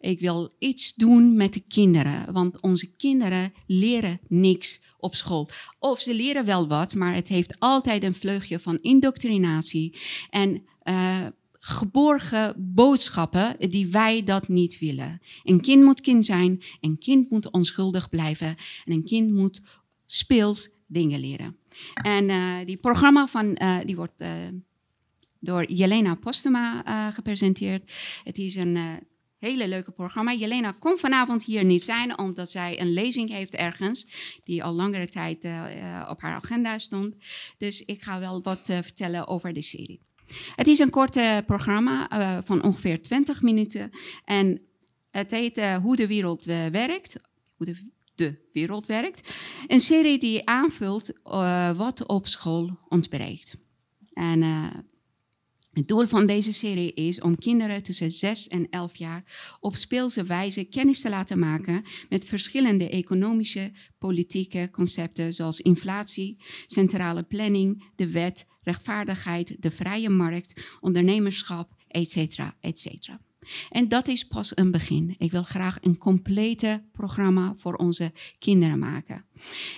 Ik 0.01 0.21
wil 0.21 0.55
iets 0.59 0.95
doen 0.95 1.37
met 1.37 1.53
de 1.53 1.61
kinderen, 1.61 2.33
want 2.33 2.61
onze 2.61 2.87
kinderen 2.97 3.53
leren 3.67 4.21
niks 4.29 4.81
op 4.99 5.15
school. 5.15 5.49
Of 5.79 6.01
ze 6.01 6.15
leren 6.15 6.45
wel 6.45 6.69
wat, 6.69 6.95
maar 6.95 7.15
het 7.15 7.29
heeft 7.29 7.59
altijd 7.59 8.05
een 8.05 8.15
vleugje 8.15 8.61
van 8.61 8.79
indoctrinatie 8.81 9.99
en 10.31 10.63
uh, 10.85 11.27
geborgen 11.53 12.55
boodschappen 12.59 13.71
die 13.71 13.87
wij 13.87 14.25
dat 14.25 14.49
niet 14.49 14.79
willen. 14.79 15.21
Een 15.43 15.61
kind 15.61 15.85
moet 15.85 16.01
kind 16.01 16.25
zijn, 16.25 16.63
een 16.81 16.99
kind 16.99 17.31
moet 17.31 17.51
onschuldig 17.51 18.09
blijven 18.09 18.57
en 18.85 18.93
een 18.93 19.05
kind 19.05 19.33
moet 19.33 19.61
speels 20.07 20.69
dingen 20.87 21.21
leren. 21.21 21.57
En 22.03 22.29
uh, 22.29 22.57
die 22.65 22.77
programma 22.77 23.27
van, 23.27 23.59
uh, 23.63 23.79
die 23.85 23.97
wordt 23.97 24.25
door 25.45 25.73
Jelena 25.73 26.15
Postema 26.15 26.83
gepresenteerd. 27.11 27.93
Het 28.25 28.39
is 28.39 28.55
een 28.55 29.03
hele 29.45 29.69
leuke 29.69 29.91
programma. 29.91 30.33
Jelena 30.33 30.73
kon 30.79 30.99
vanavond 30.99 31.45
hier 31.45 31.65
niet 31.65 31.83
zijn, 31.83 32.19
omdat 32.19 32.51
zij 32.51 32.81
een 32.81 32.93
lezing 32.93 33.31
heeft 33.31 33.55
ergens, 33.55 34.07
die 34.45 34.65
al 34.65 34.73
langere 34.73 35.09
tijd 35.09 35.37
op 36.09 36.21
haar 36.21 36.35
agenda 36.35 36.79
stond. 36.79 37.17
Dus 37.59 37.83
ik 37.85 38.03
ga 38.03 38.21
wel 38.21 38.43
wat 38.43 38.67
vertellen 38.67 39.27
over 39.27 39.53
de 39.53 39.63
serie. 39.63 40.01
Het 40.57 40.67
is 40.67 40.79
een 40.79 40.91
korte 40.91 41.43
programma 41.47 42.09
van 42.45 42.63
ongeveer 42.63 43.03
20 43.03 43.43
minuten. 43.43 43.91
En 44.25 44.61
het 45.11 45.31
heet 45.31 45.61
Hoe 45.83 45.97
de 45.97 46.07
wereld 46.07 46.45
werkt. 46.45 47.17
Hoe 47.57 47.67
de, 47.67 47.91
de, 48.15 48.49
wereld 48.53 48.87
werkt. 48.87 49.35
Een 49.67 49.81
serie 49.81 50.19
die 50.19 50.47
aanvult 50.47 51.13
wat 51.77 52.07
op 52.07 52.27
school 52.27 52.79
ontbreekt. 52.89 53.57
En 54.13 54.43
het 55.75 55.89
doel 55.89 56.07
van 56.07 56.27
deze 56.27 56.53
serie 56.53 56.93
is 56.93 57.21
om 57.21 57.39
kinderen 57.39 57.83
tussen 57.83 58.11
6 58.11 58.49
en 58.49 58.67
11 58.71 58.97
jaar 58.97 59.25
op 59.61 59.77
speelse 59.77 60.25
wijze 60.25 60.65
kennis 60.65 61.01
te 61.01 61.09
laten 61.09 61.39
maken 61.39 61.85
met 62.09 62.25
verschillende 62.25 62.89
economische, 62.89 63.73
politieke 63.99 64.69
concepten 64.73 65.35
zoals 65.35 65.61
inflatie, 65.61 66.37
centrale 66.67 67.23
planning, 67.23 67.85
de 67.97 68.11
wet, 68.11 68.47
rechtvaardigheid, 68.63 69.57
de 69.63 69.71
vrije 69.71 70.09
markt, 70.09 70.77
ondernemerschap, 70.81 71.75
etc. 71.89 72.39
etc. 72.61 73.09
En 73.71 73.89
dat 73.89 74.09
is 74.09 74.25
pas 74.25 74.57
een 74.57 74.71
begin. 74.71 75.15
Ik 75.19 75.31
wil 75.31 75.43
graag 75.43 75.79
een 75.81 75.99
complete 75.99 76.85
programma 76.93 77.55
voor 77.57 77.75
onze 77.75 78.13
kinderen 78.39 78.79
maken. 78.79 79.25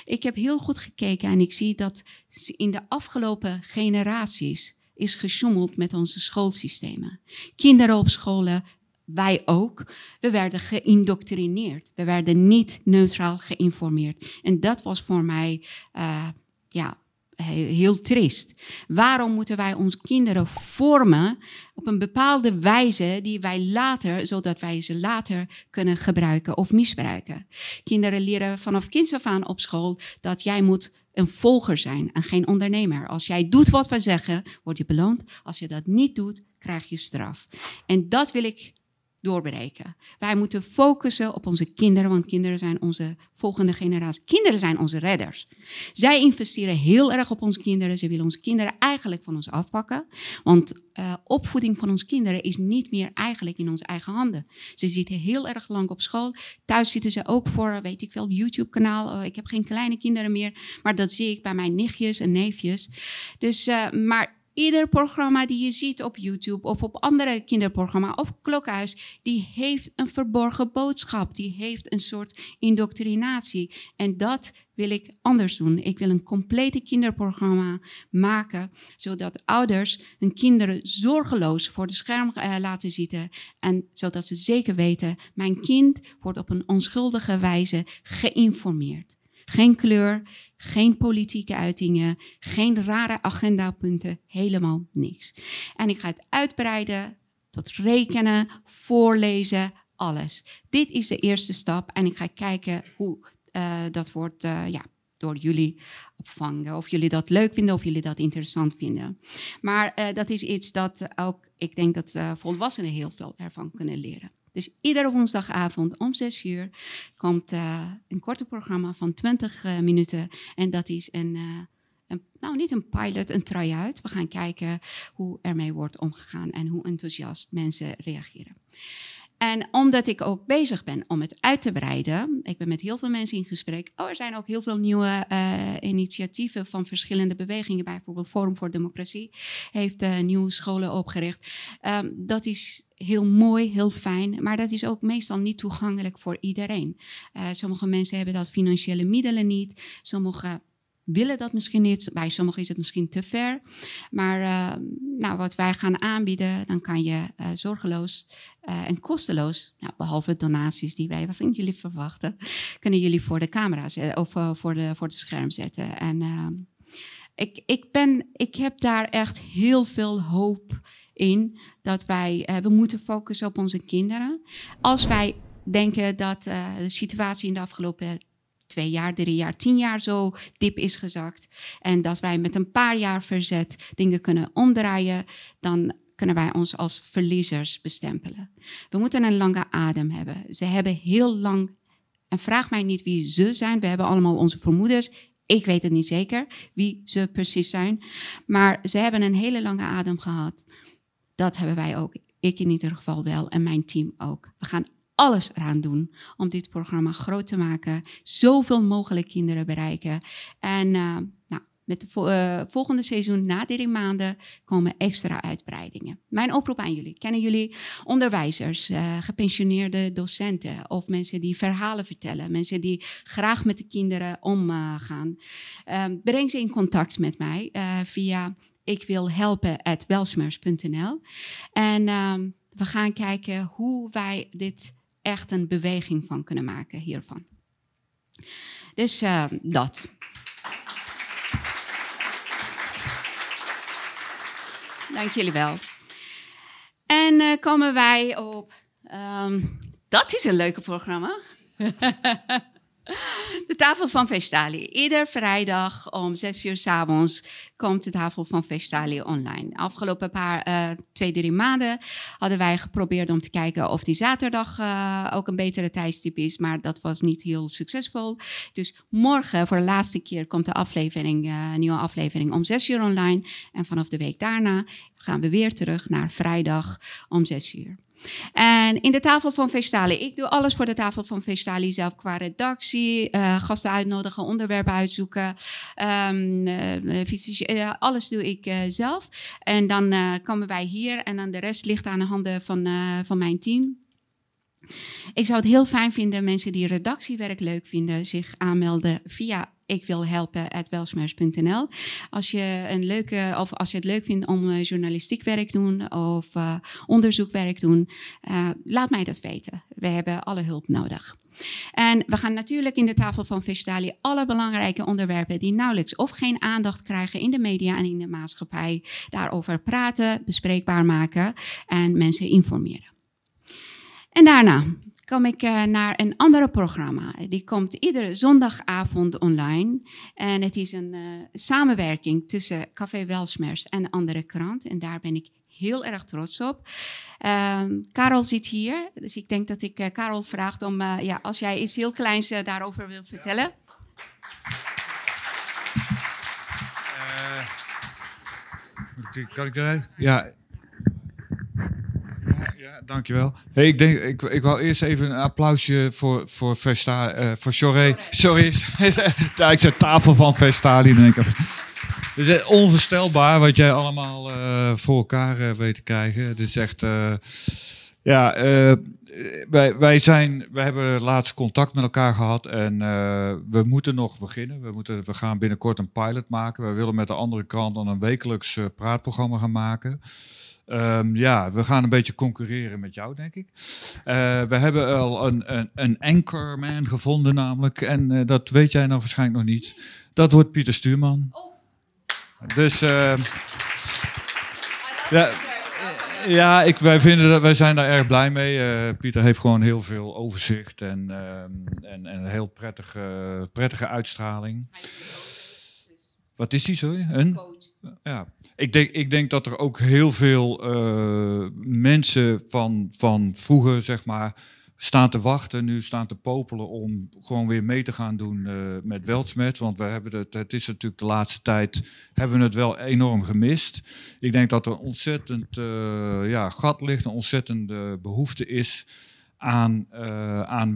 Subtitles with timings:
[0.04, 2.02] Ik heb heel goed gekeken en ik zie dat
[2.46, 7.20] in de afgelopen generaties is gesjoemeld met onze schoolsystemen.
[7.56, 8.64] Kinderen op scholen,
[9.04, 11.92] wij ook, we werden geïndoctrineerd.
[11.94, 14.40] We werden niet neutraal geïnformeerd.
[14.42, 16.28] En dat was voor mij uh,
[16.68, 16.98] ja,
[17.42, 18.54] heel triest.
[18.88, 21.38] Waarom moeten wij onze kinderen vormen
[21.74, 27.46] op een bepaalde wijze die wij later, zodat wij ze later kunnen gebruiken of misbruiken?
[27.84, 32.22] Kinderen leren vanaf kinds af aan op school dat jij moet een volger zijn en
[32.22, 33.08] geen ondernemer.
[33.08, 35.24] Als jij doet wat we zeggen, word je beloond.
[35.42, 37.48] Als je dat niet doet, krijg je straf.
[37.86, 38.72] En dat wil ik
[39.26, 39.96] doorbreken.
[40.18, 44.22] Wij moeten focussen op onze kinderen, want kinderen zijn onze volgende generatie.
[44.24, 45.48] Kinderen zijn onze redders.
[45.92, 47.98] Zij investeren heel erg op onze kinderen.
[47.98, 50.06] Ze willen onze kinderen eigenlijk van ons afpakken.
[50.42, 54.46] Want uh, opvoeding van onze kinderen is niet meer eigenlijk in onze eigen handen.
[54.74, 56.34] Ze zitten heel erg lang op school.
[56.64, 59.18] Thuis zitten ze ook voor, weet ik wel, YouTube-kanaal.
[59.18, 62.32] Uh, ik heb geen kleine kinderen meer, maar dat zie ik bij mijn nichtjes en
[62.32, 62.88] neefjes.
[63.38, 68.32] Dus, uh, maar Ieder programma die je ziet op YouTube of op andere kinderprogramma of
[68.42, 71.34] klokhuis, die heeft een verborgen boodschap.
[71.34, 73.74] Die heeft een soort indoctrinatie.
[73.96, 75.78] En dat wil ik anders doen.
[75.78, 77.78] Ik wil een complete kinderprogramma
[78.10, 83.28] maken, zodat ouders hun kinderen zorgeloos voor de scherm uh, laten zitten.
[83.58, 89.15] En zodat ze zeker weten, mijn kind wordt op een onschuldige wijze geïnformeerd.
[89.48, 90.22] Geen kleur,
[90.56, 95.34] geen politieke uitingen, geen rare agendapunten, helemaal niks.
[95.76, 97.16] En ik ga het uitbreiden
[97.50, 100.44] tot rekenen, voorlezen, alles.
[100.70, 103.18] Dit is de eerste stap en ik ga kijken hoe
[103.52, 105.80] uh, dat wordt uh, ja, door jullie
[106.16, 106.76] opvangen.
[106.76, 109.18] Of jullie dat leuk vinden of jullie dat interessant vinden.
[109.60, 113.98] Maar uh, dat is iets dat ook, ik denk dat volwassenen heel veel ervan kunnen
[113.98, 114.30] leren.
[114.56, 116.70] Dus iedere woensdagavond om 6 uur
[117.16, 120.28] komt uh, een korte programma van 20 uh, minuten.
[120.54, 121.58] En dat is een, uh,
[122.06, 124.00] een, nou niet een pilot, een try-out.
[124.00, 124.78] We gaan kijken
[125.14, 128.56] hoe ermee wordt omgegaan en hoe enthousiast mensen reageren.
[129.38, 132.98] En omdat ik ook bezig ben om het uit te breiden, ik ben met heel
[132.98, 133.92] veel mensen in gesprek.
[133.96, 137.84] Oh, er zijn ook heel veel nieuwe uh, initiatieven van verschillende bewegingen.
[137.84, 139.30] Bijvoorbeeld Forum voor Democratie
[139.70, 141.46] heeft uh, nieuwe scholen opgericht.
[141.82, 146.36] Um, dat is heel mooi, heel fijn, maar dat is ook meestal niet toegankelijk voor
[146.40, 146.96] iedereen.
[147.34, 150.00] Uh, sommige mensen hebben dat financiële middelen niet.
[150.02, 150.60] Sommige
[151.06, 152.10] willen dat misschien niet.
[152.12, 153.60] Bij sommigen is het misschien te ver.
[154.10, 154.86] Maar uh,
[155.18, 158.28] nou, wat wij gaan aanbieden, dan kan je uh, zorgeloos
[158.68, 162.36] uh, en kosteloos, nou, behalve donaties die wij van jullie verwachten,
[162.80, 165.98] kunnen jullie voor de camera zetten, of voor, de, voor het scherm zetten.
[165.98, 166.68] En
[167.34, 170.80] ik, ik, ben, ik heb daar echt heel veel hoop
[171.12, 174.40] in dat wij, we moeten focussen op onze kinderen.
[174.80, 178.18] Als wij denken dat de situatie in de afgelopen
[178.76, 181.48] twee jaar, drie jaar, tien jaar zo diep is gezakt.
[181.80, 185.24] En dat wij met een paar jaar verzet dingen kunnen omdraaien,
[185.60, 188.50] dan kunnen wij ons als verliezers bestempelen.
[188.90, 190.44] We moeten een lange adem hebben.
[190.54, 191.70] Ze hebben heel lang,
[192.28, 195.10] en vraag mij niet wie ze zijn, we hebben allemaal onze vermoedens.
[195.46, 198.02] Ik weet het niet zeker wie ze precies zijn,
[198.46, 200.64] maar ze hebben een hele lange adem gehad.
[201.34, 202.16] Dat hebben wij ook.
[202.40, 204.52] Ik in ieder geval wel en mijn team ook.
[204.58, 208.02] We gaan alles eraan doen om dit programma groot te maken.
[208.22, 210.20] Zoveel mogelijk kinderen bereiken.
[210.60, 211.16] En uh,
[211.48, 216.20] nou, met de uh, volgende seizoen, na drie maanden, komen extra uitbreidingen.
[216.28, 217.18] Mijn oproep aan jullie.
[217.18, 217.74] Kennen jullie
[218.04, 224.36] onderwijzers, uh, gepensioneerde docenten of mensen die verhalen vertellen, mensen die graag met de kinderen
[224.40, 225.36] omgaan?
[225.84, 227.70] Ehm, breng ze in contact met mij
[228.04, 229.82] via ik wil helpen
[231.72, 234.95] En ehm, we gaan kijken hoe wij dit
[235.26, 237.46] echt een beweging van kunnen maken hiervan.
[238.94, 240.08] Dus uh, dat.
[245.14, 245.78] Dank jullie wel.
[247.06, 248.72] En uh, komen wij op.
[249.12, 251.38] Um, dat is een leuke programma.
[253.66, 254.86] De tafel van Vestali.
[254.86, 257.44] Ieder vrijdag om zes uur s avonds
[257.76, 259.68] komt de tafel van Vestali online.
[259.72, 261.98] Afgelopen paar, uh, twee, drie maanden
[262.38, 266.58] hadden wij geprobeerd om te kijken of die zaterdag uh, ook een betere tijdstip is,
[266.58, 268.38] maar dat was niet heel succesvol.
[268.72, 273.02] Dus morgen voor de laatste keer komt de aflevering, uh, nieuwe aflevering om zes uur
[273.02, 273.44] online.
[273.72, 278.05] En vanaf de week daarna gaan we weer terug naar vrijdag om zes uur.
[278.52, 282.14] En in de tafel van Vestali, ik doe alles voor de tafel van Vestali zelf
[282.16, 285.54] qua redactie, uh, gasten uitnodigen, onderwerpen uitzoeken,
[286.30, 289.28] um, uh, alles doe ik zelf.
[289.58, 292.88] En dan komen wij hier en dan de rest ligt aan de handen van,
[293.24, 294.05] van mijn team.
[295.34, 300.06] Ik zou het heel fijn vinden, mensen die redactiewerk leuk vinden, zich aanmelden via ik
[300.06, 300.26] wil
[300.90, 301.88] welsmers.nl.
[302.30, 306.12] Als je een leuke of als je het leuk vindt om uh, journalistiek werk doen
[306.12, 306.74] of uh,
[307.06, 308.08] onderzoekwerk doen,
[308.50, 309.82] uh, laat mij dat weten.
[309.88, 311.36] We hebben alle hulp nodig.
[311.92, 316.30] En we gaan natuurlijk in de tafel van Vestali alle belangrijke onderwerpen die nauwelijks of
[316.30, 321.52] geen aandacht krijgen in de media en in de maatschappij, daarover praten, bespreekbaar maken
[321.86, 323.15] en mensen informeren.
[324.36, 324.84] En daarna
[325.24, 327.34] kom ik uh, naar een andere programma.
[327.48, 330.00] Die komt iedere zondagavond online.
[330.34, 331.20] En het is een uh,
[331.52, 334.88] samenwerking tussen Café Welsmers en andere krant.
[334.88, 336.88] En daar ben ik heel erg trots op.
[337.46, 341.58] Uh, Karel zit hier, dus ik denk dat ik uh, Karel vraag om, ja, als
[341.58, 343.70] jij iets heel kleins daarover wil vertellen.
[349.54, 350.08] kan ik eruit?
[350.16, 350.52] Ja,
[352.86, 353.52] ja, dankjewel.
[353.72, 357.72] Hey, ik, denk, ik, ik wil eerst even een applausje voor, voor, Vesta, uh, voor
[357.72, 358.16] Sorry.
[358.30, 358.66] Sorry.
[358.66, 361.14] ik zei tafel van Vestali.
[361.14, 361.46] Denk ik.
[362.34, 366.48] Het is onvoorstelbaar wat jij allemaal uh, voor elkaar uh, weet te krijgen.
[366.48, 367.00] Het is echt...
[368.22, 368.54] ja,
[369.70, 372.98] wij, wij, zijn, wij hebben laatst contact met elkaar gehad en
[373.70, 374.80] we moeten nog beginnen.
[374.80, 376.84] We, moeten, we gaan binnenkort een pilot maken.
[376.84, 380.20] We willen met de andere krant dan een wekelijks praatprogramma gaan maken.
[380.86, 383.68] Um, ja, we gaan een beetje concurreren met jou, denk ik.
[383.74, 388.00] Uh, we hebben al een, een, een anchorman gevonden namelijk.
[388.00, 389.94] En uh, dat weet jij nou waarschijnlijk nog niet.
[390.32, 391.48] Dat wordt Pieter Stuurman.
[391.50, 391.74] Oh.
[392.74, 393.02] Dus...
[393.02, 393.36] Uh,
[395.30, 395.50] ja,
[396.46, 399.14] ja, ik, wij, vinden dat, wij zijn daar erg blij mee.
[399.14, 404.86] Pieter heeft gewoon heel veel overzicht en, ehm, en, en een heel prettige, prettige uitstraling.
[406.56, 407.26] Wat is hij, sorry?
[407.30, 407.54] Een?
[407.54, 408.12] Coach.
[408.22, 408.46] Ja,
[408.76, 414.24] ik denk, ik denk dat er ook heel veel uh, mensen van, van vroeger, zeg
[414.24, 414.54] maar,
[414.96, 418.96] staan te wachten, nu staan te popelen om gewoon weer mee te gaan doen uh,
[419.02, 419.78] met Weltsmet.
[419.78, 424.02] Want we hebben het, is natuurlijk de laatste tijd, hebben we het wel enorm gemist.
[424.40, 425.84] Ik denk dat er ontzettend uh,
[426.50, 429.06] ja, gat ligt, een ontzettende behoefte is
[429.56, 430.92] aan, uh, aan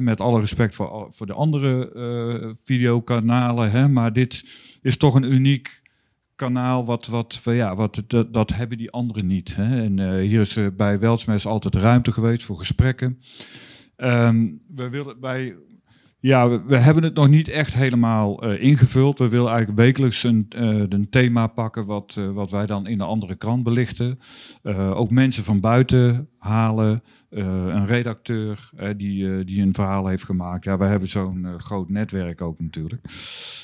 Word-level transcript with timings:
met 0.00 0.20
alle 0.20 0.40
respect 0.40 0.74
voor, 0.74 1.06
voor 1.10 1.26
de 1.26 1.32
andere 1.32 2.56
videokanalen. 2.64 3.70
Hè, 3.70 3.88
maar 3.88 4.12
dit 4.12 4.44
is 4.82 4.96
toch 4.96 5.14
een 5.14 5.32
uniek 5.32 5.80
kanaal, 6.38 6.84
wat, 6.84 7.06
wat, 7.06 7.40
ja, 7.44 7.74
wat, 7.74 8.02
dat, 8.06 8.32
dat 8.32 8.50
hebben 8.50 8.78
die 8.78 8.90
anderen 8.90 9.26
niet. 9.26 9.56
Hè? 9.56 9.82
En 9.82 9.98
uh, 9.98 10.10
hier 10.12 10.40
is 10.40 10.56
uh, 10.56 10.66
bij 10.76 10.98
Welsmes 10.98 11.46
altijd 11.46 11.74
ruimte 11.74 12.12
geweest 12.12 12.44
voor 12.44 12.58
gesprekken. 12.58 13.18
Um, 13.96 14.60
we 14.74 14.88
willen 14.88 15.20
bij, 15.20 15.56
Ja, 16.20 16.62
we, 16.64 16.76
hebben 16.76 17.02
het 17.02 17.14
nog 17.14 17.28
niet 17.28 17.48
echt 17.48 17.74
helemaal 17.74 18.42
eh, 18.42 18.62
ingevuld. 18.62 19.18
We 19.18 19.28
willen 19.28 19.48
eigenlijk 19.48 19.78
wekelijks 19.78 20.24
een, 20.24 20.46
eh, 20.48 20.82
een 20.88 21.08
thema 21.10 21.46
pakken 21.46 21.86
wat, 21.86 22.14
eh, 22.18 22.30
wat 22.30 22.50
wij 22.50 22.66
dan 22.66 22.86
in 22.86 22.98
de 22.98 23.04
andere 23.04 23.34
krant 23.34 23.62
belichten. 23.62 24.18
Ook 24.94 25.10
mensen 25.10 25.44
van 25.44 25.60
buiten 25.60 26.28
halen. 26.38 27.02
een 27.30 27.86
redacteur 27.86 28.70
die, 28.96 29.44
die 29.44 29.62
een 29.62 29.74
verhaal 29.74 30.06
heeft 30.06 30.24
gemaakt. 30.24 30.64
Ja, 30.64 30.78
we 30.78 30.84
hebben 30.84 31.08
zo'n 31.08 31.46
groot 31.56 31.88
netwerk 31.88 32.40
ook 32.40 32.60
natuurlijk. 32.60 33.02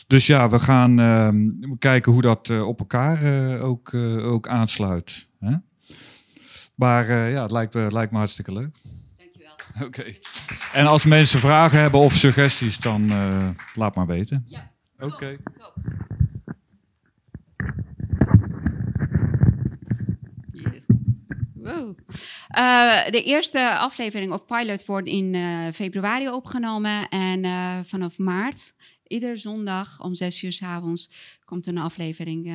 Dus 0.07 0.27
ja, 0.27 0.51
we 0.51 0.59
gaan 0.59 0.99
ehm, 0.99 1.51
kijken 1.79 2.12
hoe 2.12 2.23
dat 2.23 2.61
op 2.61 2.79
elkaar 2.79 3.61
ook, 3.61 3.95
ook 4.23 4.49
aansluit. 4.49 5.29
Hè? 5.38 5.55
Maar 6.75 7.31
ja, 7.31 7.43
het 7.43 7.51
lijkt, 7.51 7.75
lijkt 7.75 8.12
me 8.12 8.19
hartstikke 8.19 8.53
leuk. 8.53 8.81
Oké. 9.87 10.15
En 10.73 10.87
als 10.87 11.05
mensen 11.05 11.41
vragen 11.41 11.79
hebben 11.81 12.01
of 12.01 12.13
suggesties, 12.13 12.79
dan 12.79 13.11
eh, 13.11 13.49
laat 13.75 13.95
maar 13.95 14.07
weten. 14.07 14.45
Ja. 14.47 14.73
Oké. 14.99 15.37
Wow. 21.55 21.99
Eh, 22.49 23.11
de 23.11 23.23
eerste 23.23 23.79
aflevering 23.79 24.33
of 24.33 24.47
pilot 24.47 24.85
wordt 24.85 25.09
in 25.09 25.35
eh, 25.35 25.67
februari 25.75 26.29
opgenomen 26.29 27.09
en 27.09 27.45
vanaf 27.87 28.19
maart, 28.19 28.75
ieder 29.07 29.39
zondag 29.39 30.01
om 30.01 30.15
zes 30.15 30.43
uur 30.43 30.53
s 30.53 30.63
avonds, 30.63 31.11
komt 31.45 31.67
een 31.67 31.79
aflevering 31.79 32.47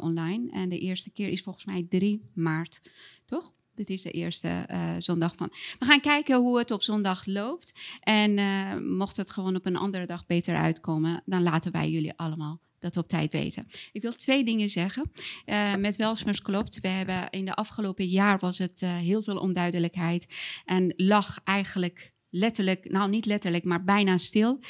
online. 0.00 0.50
En 0.50 0.68
de 0.68 0.78
eerste 0.78 1.10
keer 1.10 1.28
is 1.28 1.42
volgens 1.42 1.64
mij 1.64 1.86
3 1.88 2.30
maart, 2.34 2.80
toch? 3.24 3.52
Dit 3.74 3.90
is 3.90 4.02
de 4.02 4.10
eerste 4.10 4.48
eh, 4.48 4.94
zondag 4.98 5.34
van. 5.36 5.52
We 5.78 5.86
gaan 5.86 6.00
kijken 6.00 6.36
hoe 6.36 6.58
het 6.58 6.70
op 6.70 6.82
zondag 6.82 7.26
loopt. 7.26 7.72
En 8.00 8.38
eh, 8.38 8.76
mocht 8.76 9.16
het 9.16 9.30
gewoon 9.30 9.56
op 9.56 9.66
een 9.66 9.76
andere 9.76 10.06
dag 10.06 10.26
beter 10.26 10.56
uitkomen, 10.56 11.22
dan 11.26 11.42
laten 11.42 11.72
wij 11.72 11.90
jullie 11.90 12.12
allemaal 12.16 12.60
dat 12.78 12.96
op 12.96 13.08
tijd 13.08 13.32
weten. 13.32 13.66
Ik 13.92 14.02
wil 14.02 14.12
twee 14.12 14.44
dingen 14.44 14.68
zeggen. 14.68 15.12
Eh, 15.44 15.74
met 15.74 15.96
Welsmers 15.96 16.42
klopt. 16.42 16.80
We 16.80 16.88
hebben 16.88 17.30
in 17.30 17.44
de 17.44 17.54
afgelopen 17.54 18.06
jaar 18.06 18.38
was 18.38 18.58
het 18.58 18.80
heel 18.80 19.22
veel 19.22 19.38
onduidelijkheid 19.38 20.26
en 20.64 20.92
lag 20.96 21.40
eigenlijk 21.44 22.11
letterlijk, 22.32 22.90
nou 22.90 23.10
niet 23.10 23.26
letterlijk, 23.26 23.64
maar 23.64 23.84
bijna 23.84 24.18
stil. 24.18 24.60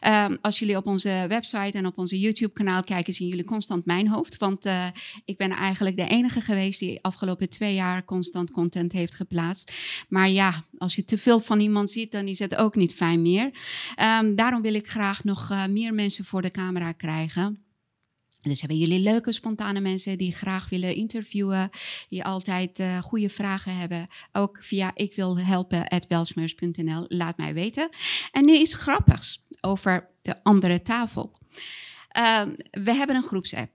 Ehm, 0.00 0.36
als 0.40 0.58
jullie 0.58 0.76
op 0.76 0.86
onze 0.86 1.24
website 1.28 1.78
en 1.78 1.86
op 1.86 1.98
onze 1.98 2.18
YouTube-kanaal 2.18 2.82
kijken, 2.82 3.14
zien 3.14 3.28
jullie 3.28 3.44
constant 3.44 3.84
mijn 3.84 4.08
hoofd. 4.08 4.36
Want 4.36 4.64
eh, 4.64 4.86
ik 5.24 5.36
ben 5.36 5.50
eigenlijk 5.50 5.96
de 5.96 6.06
enige 6.06 6.40
geweest 6.40 6.78
die 6.78 6.98
afgelopen 7.02 7.48
twee 7.48 7.74
jaar 7.74 8.04
constant 8.04 8.50
content 8.50 8.92
heeft 8.92 9.14
geplaatst. 9.14 9.72
Maar 10.08 10.28
ja, 10.28 10.64
als 10.78 10.94
je 10.94 11.04
te 11.04 11.18
veel 11.18 11.40
van 11.40 11.60
iemand 11.60 11.90
ziet, 11.90 12.12
dan 12.12 12.26
is 12.26 12.38
het 12.38 12.56
ook 12.56 12.74
niet 12.74 12.94
fijn 12.94 13.22
meer. 13.22 13.50
Ehm, 13.94 14.34
daarom 14.34 14.62
wil 14.62 14.74
ik 14.74 14.90
graag 14.90 15.24
nog 15.24 15.50
eh, 15.50 15.66
meer 15.66 15.94
mensen 15.94 16.24
voor 16.24 16.42
de 16.42 16.50
camera 16.50 16.92
krijgen. 16.92 17.69
Dus 18.42 18.60
hebben 18.60 18.78
jullie 18.78 19.00
leuke, 19.00 19.32
spontane 19.32 19.80
mensen 19.80 20.18
die 20.18 20.34
graag 20.34 20.68
willen 20.68 20.94
interviewen, 20.94 21.70
die 22.08 22.24
altijd 22.24 22.78
eh, 22.78 22.98
goede 22.98 23.28
vragen 23.28 23.76
hebben, 23.76 24.06
ook 24.32 24.58
via 24.60 24.90
ik 24.94 25.14
wil 25.14 25.38
helpen@welsmers.nl, 25.38 27.04
laat 27.08 27.36
mij 27.36 27.54
weten. 27.54 27.88
En 28.32 28.44
nu 28.44 28.52
iets 28.52 28.74
grappigs 28.74 29.44
over 29.60 30.10
de 30.22 30.42
andere 30.42 30.82
tafel. 30.82 31.38
Ehm, 32.08 32.50
we 32.70 32.94
hebben 32.94 33.16
een 33.16 33.22
groepsapp. 33.22 33.70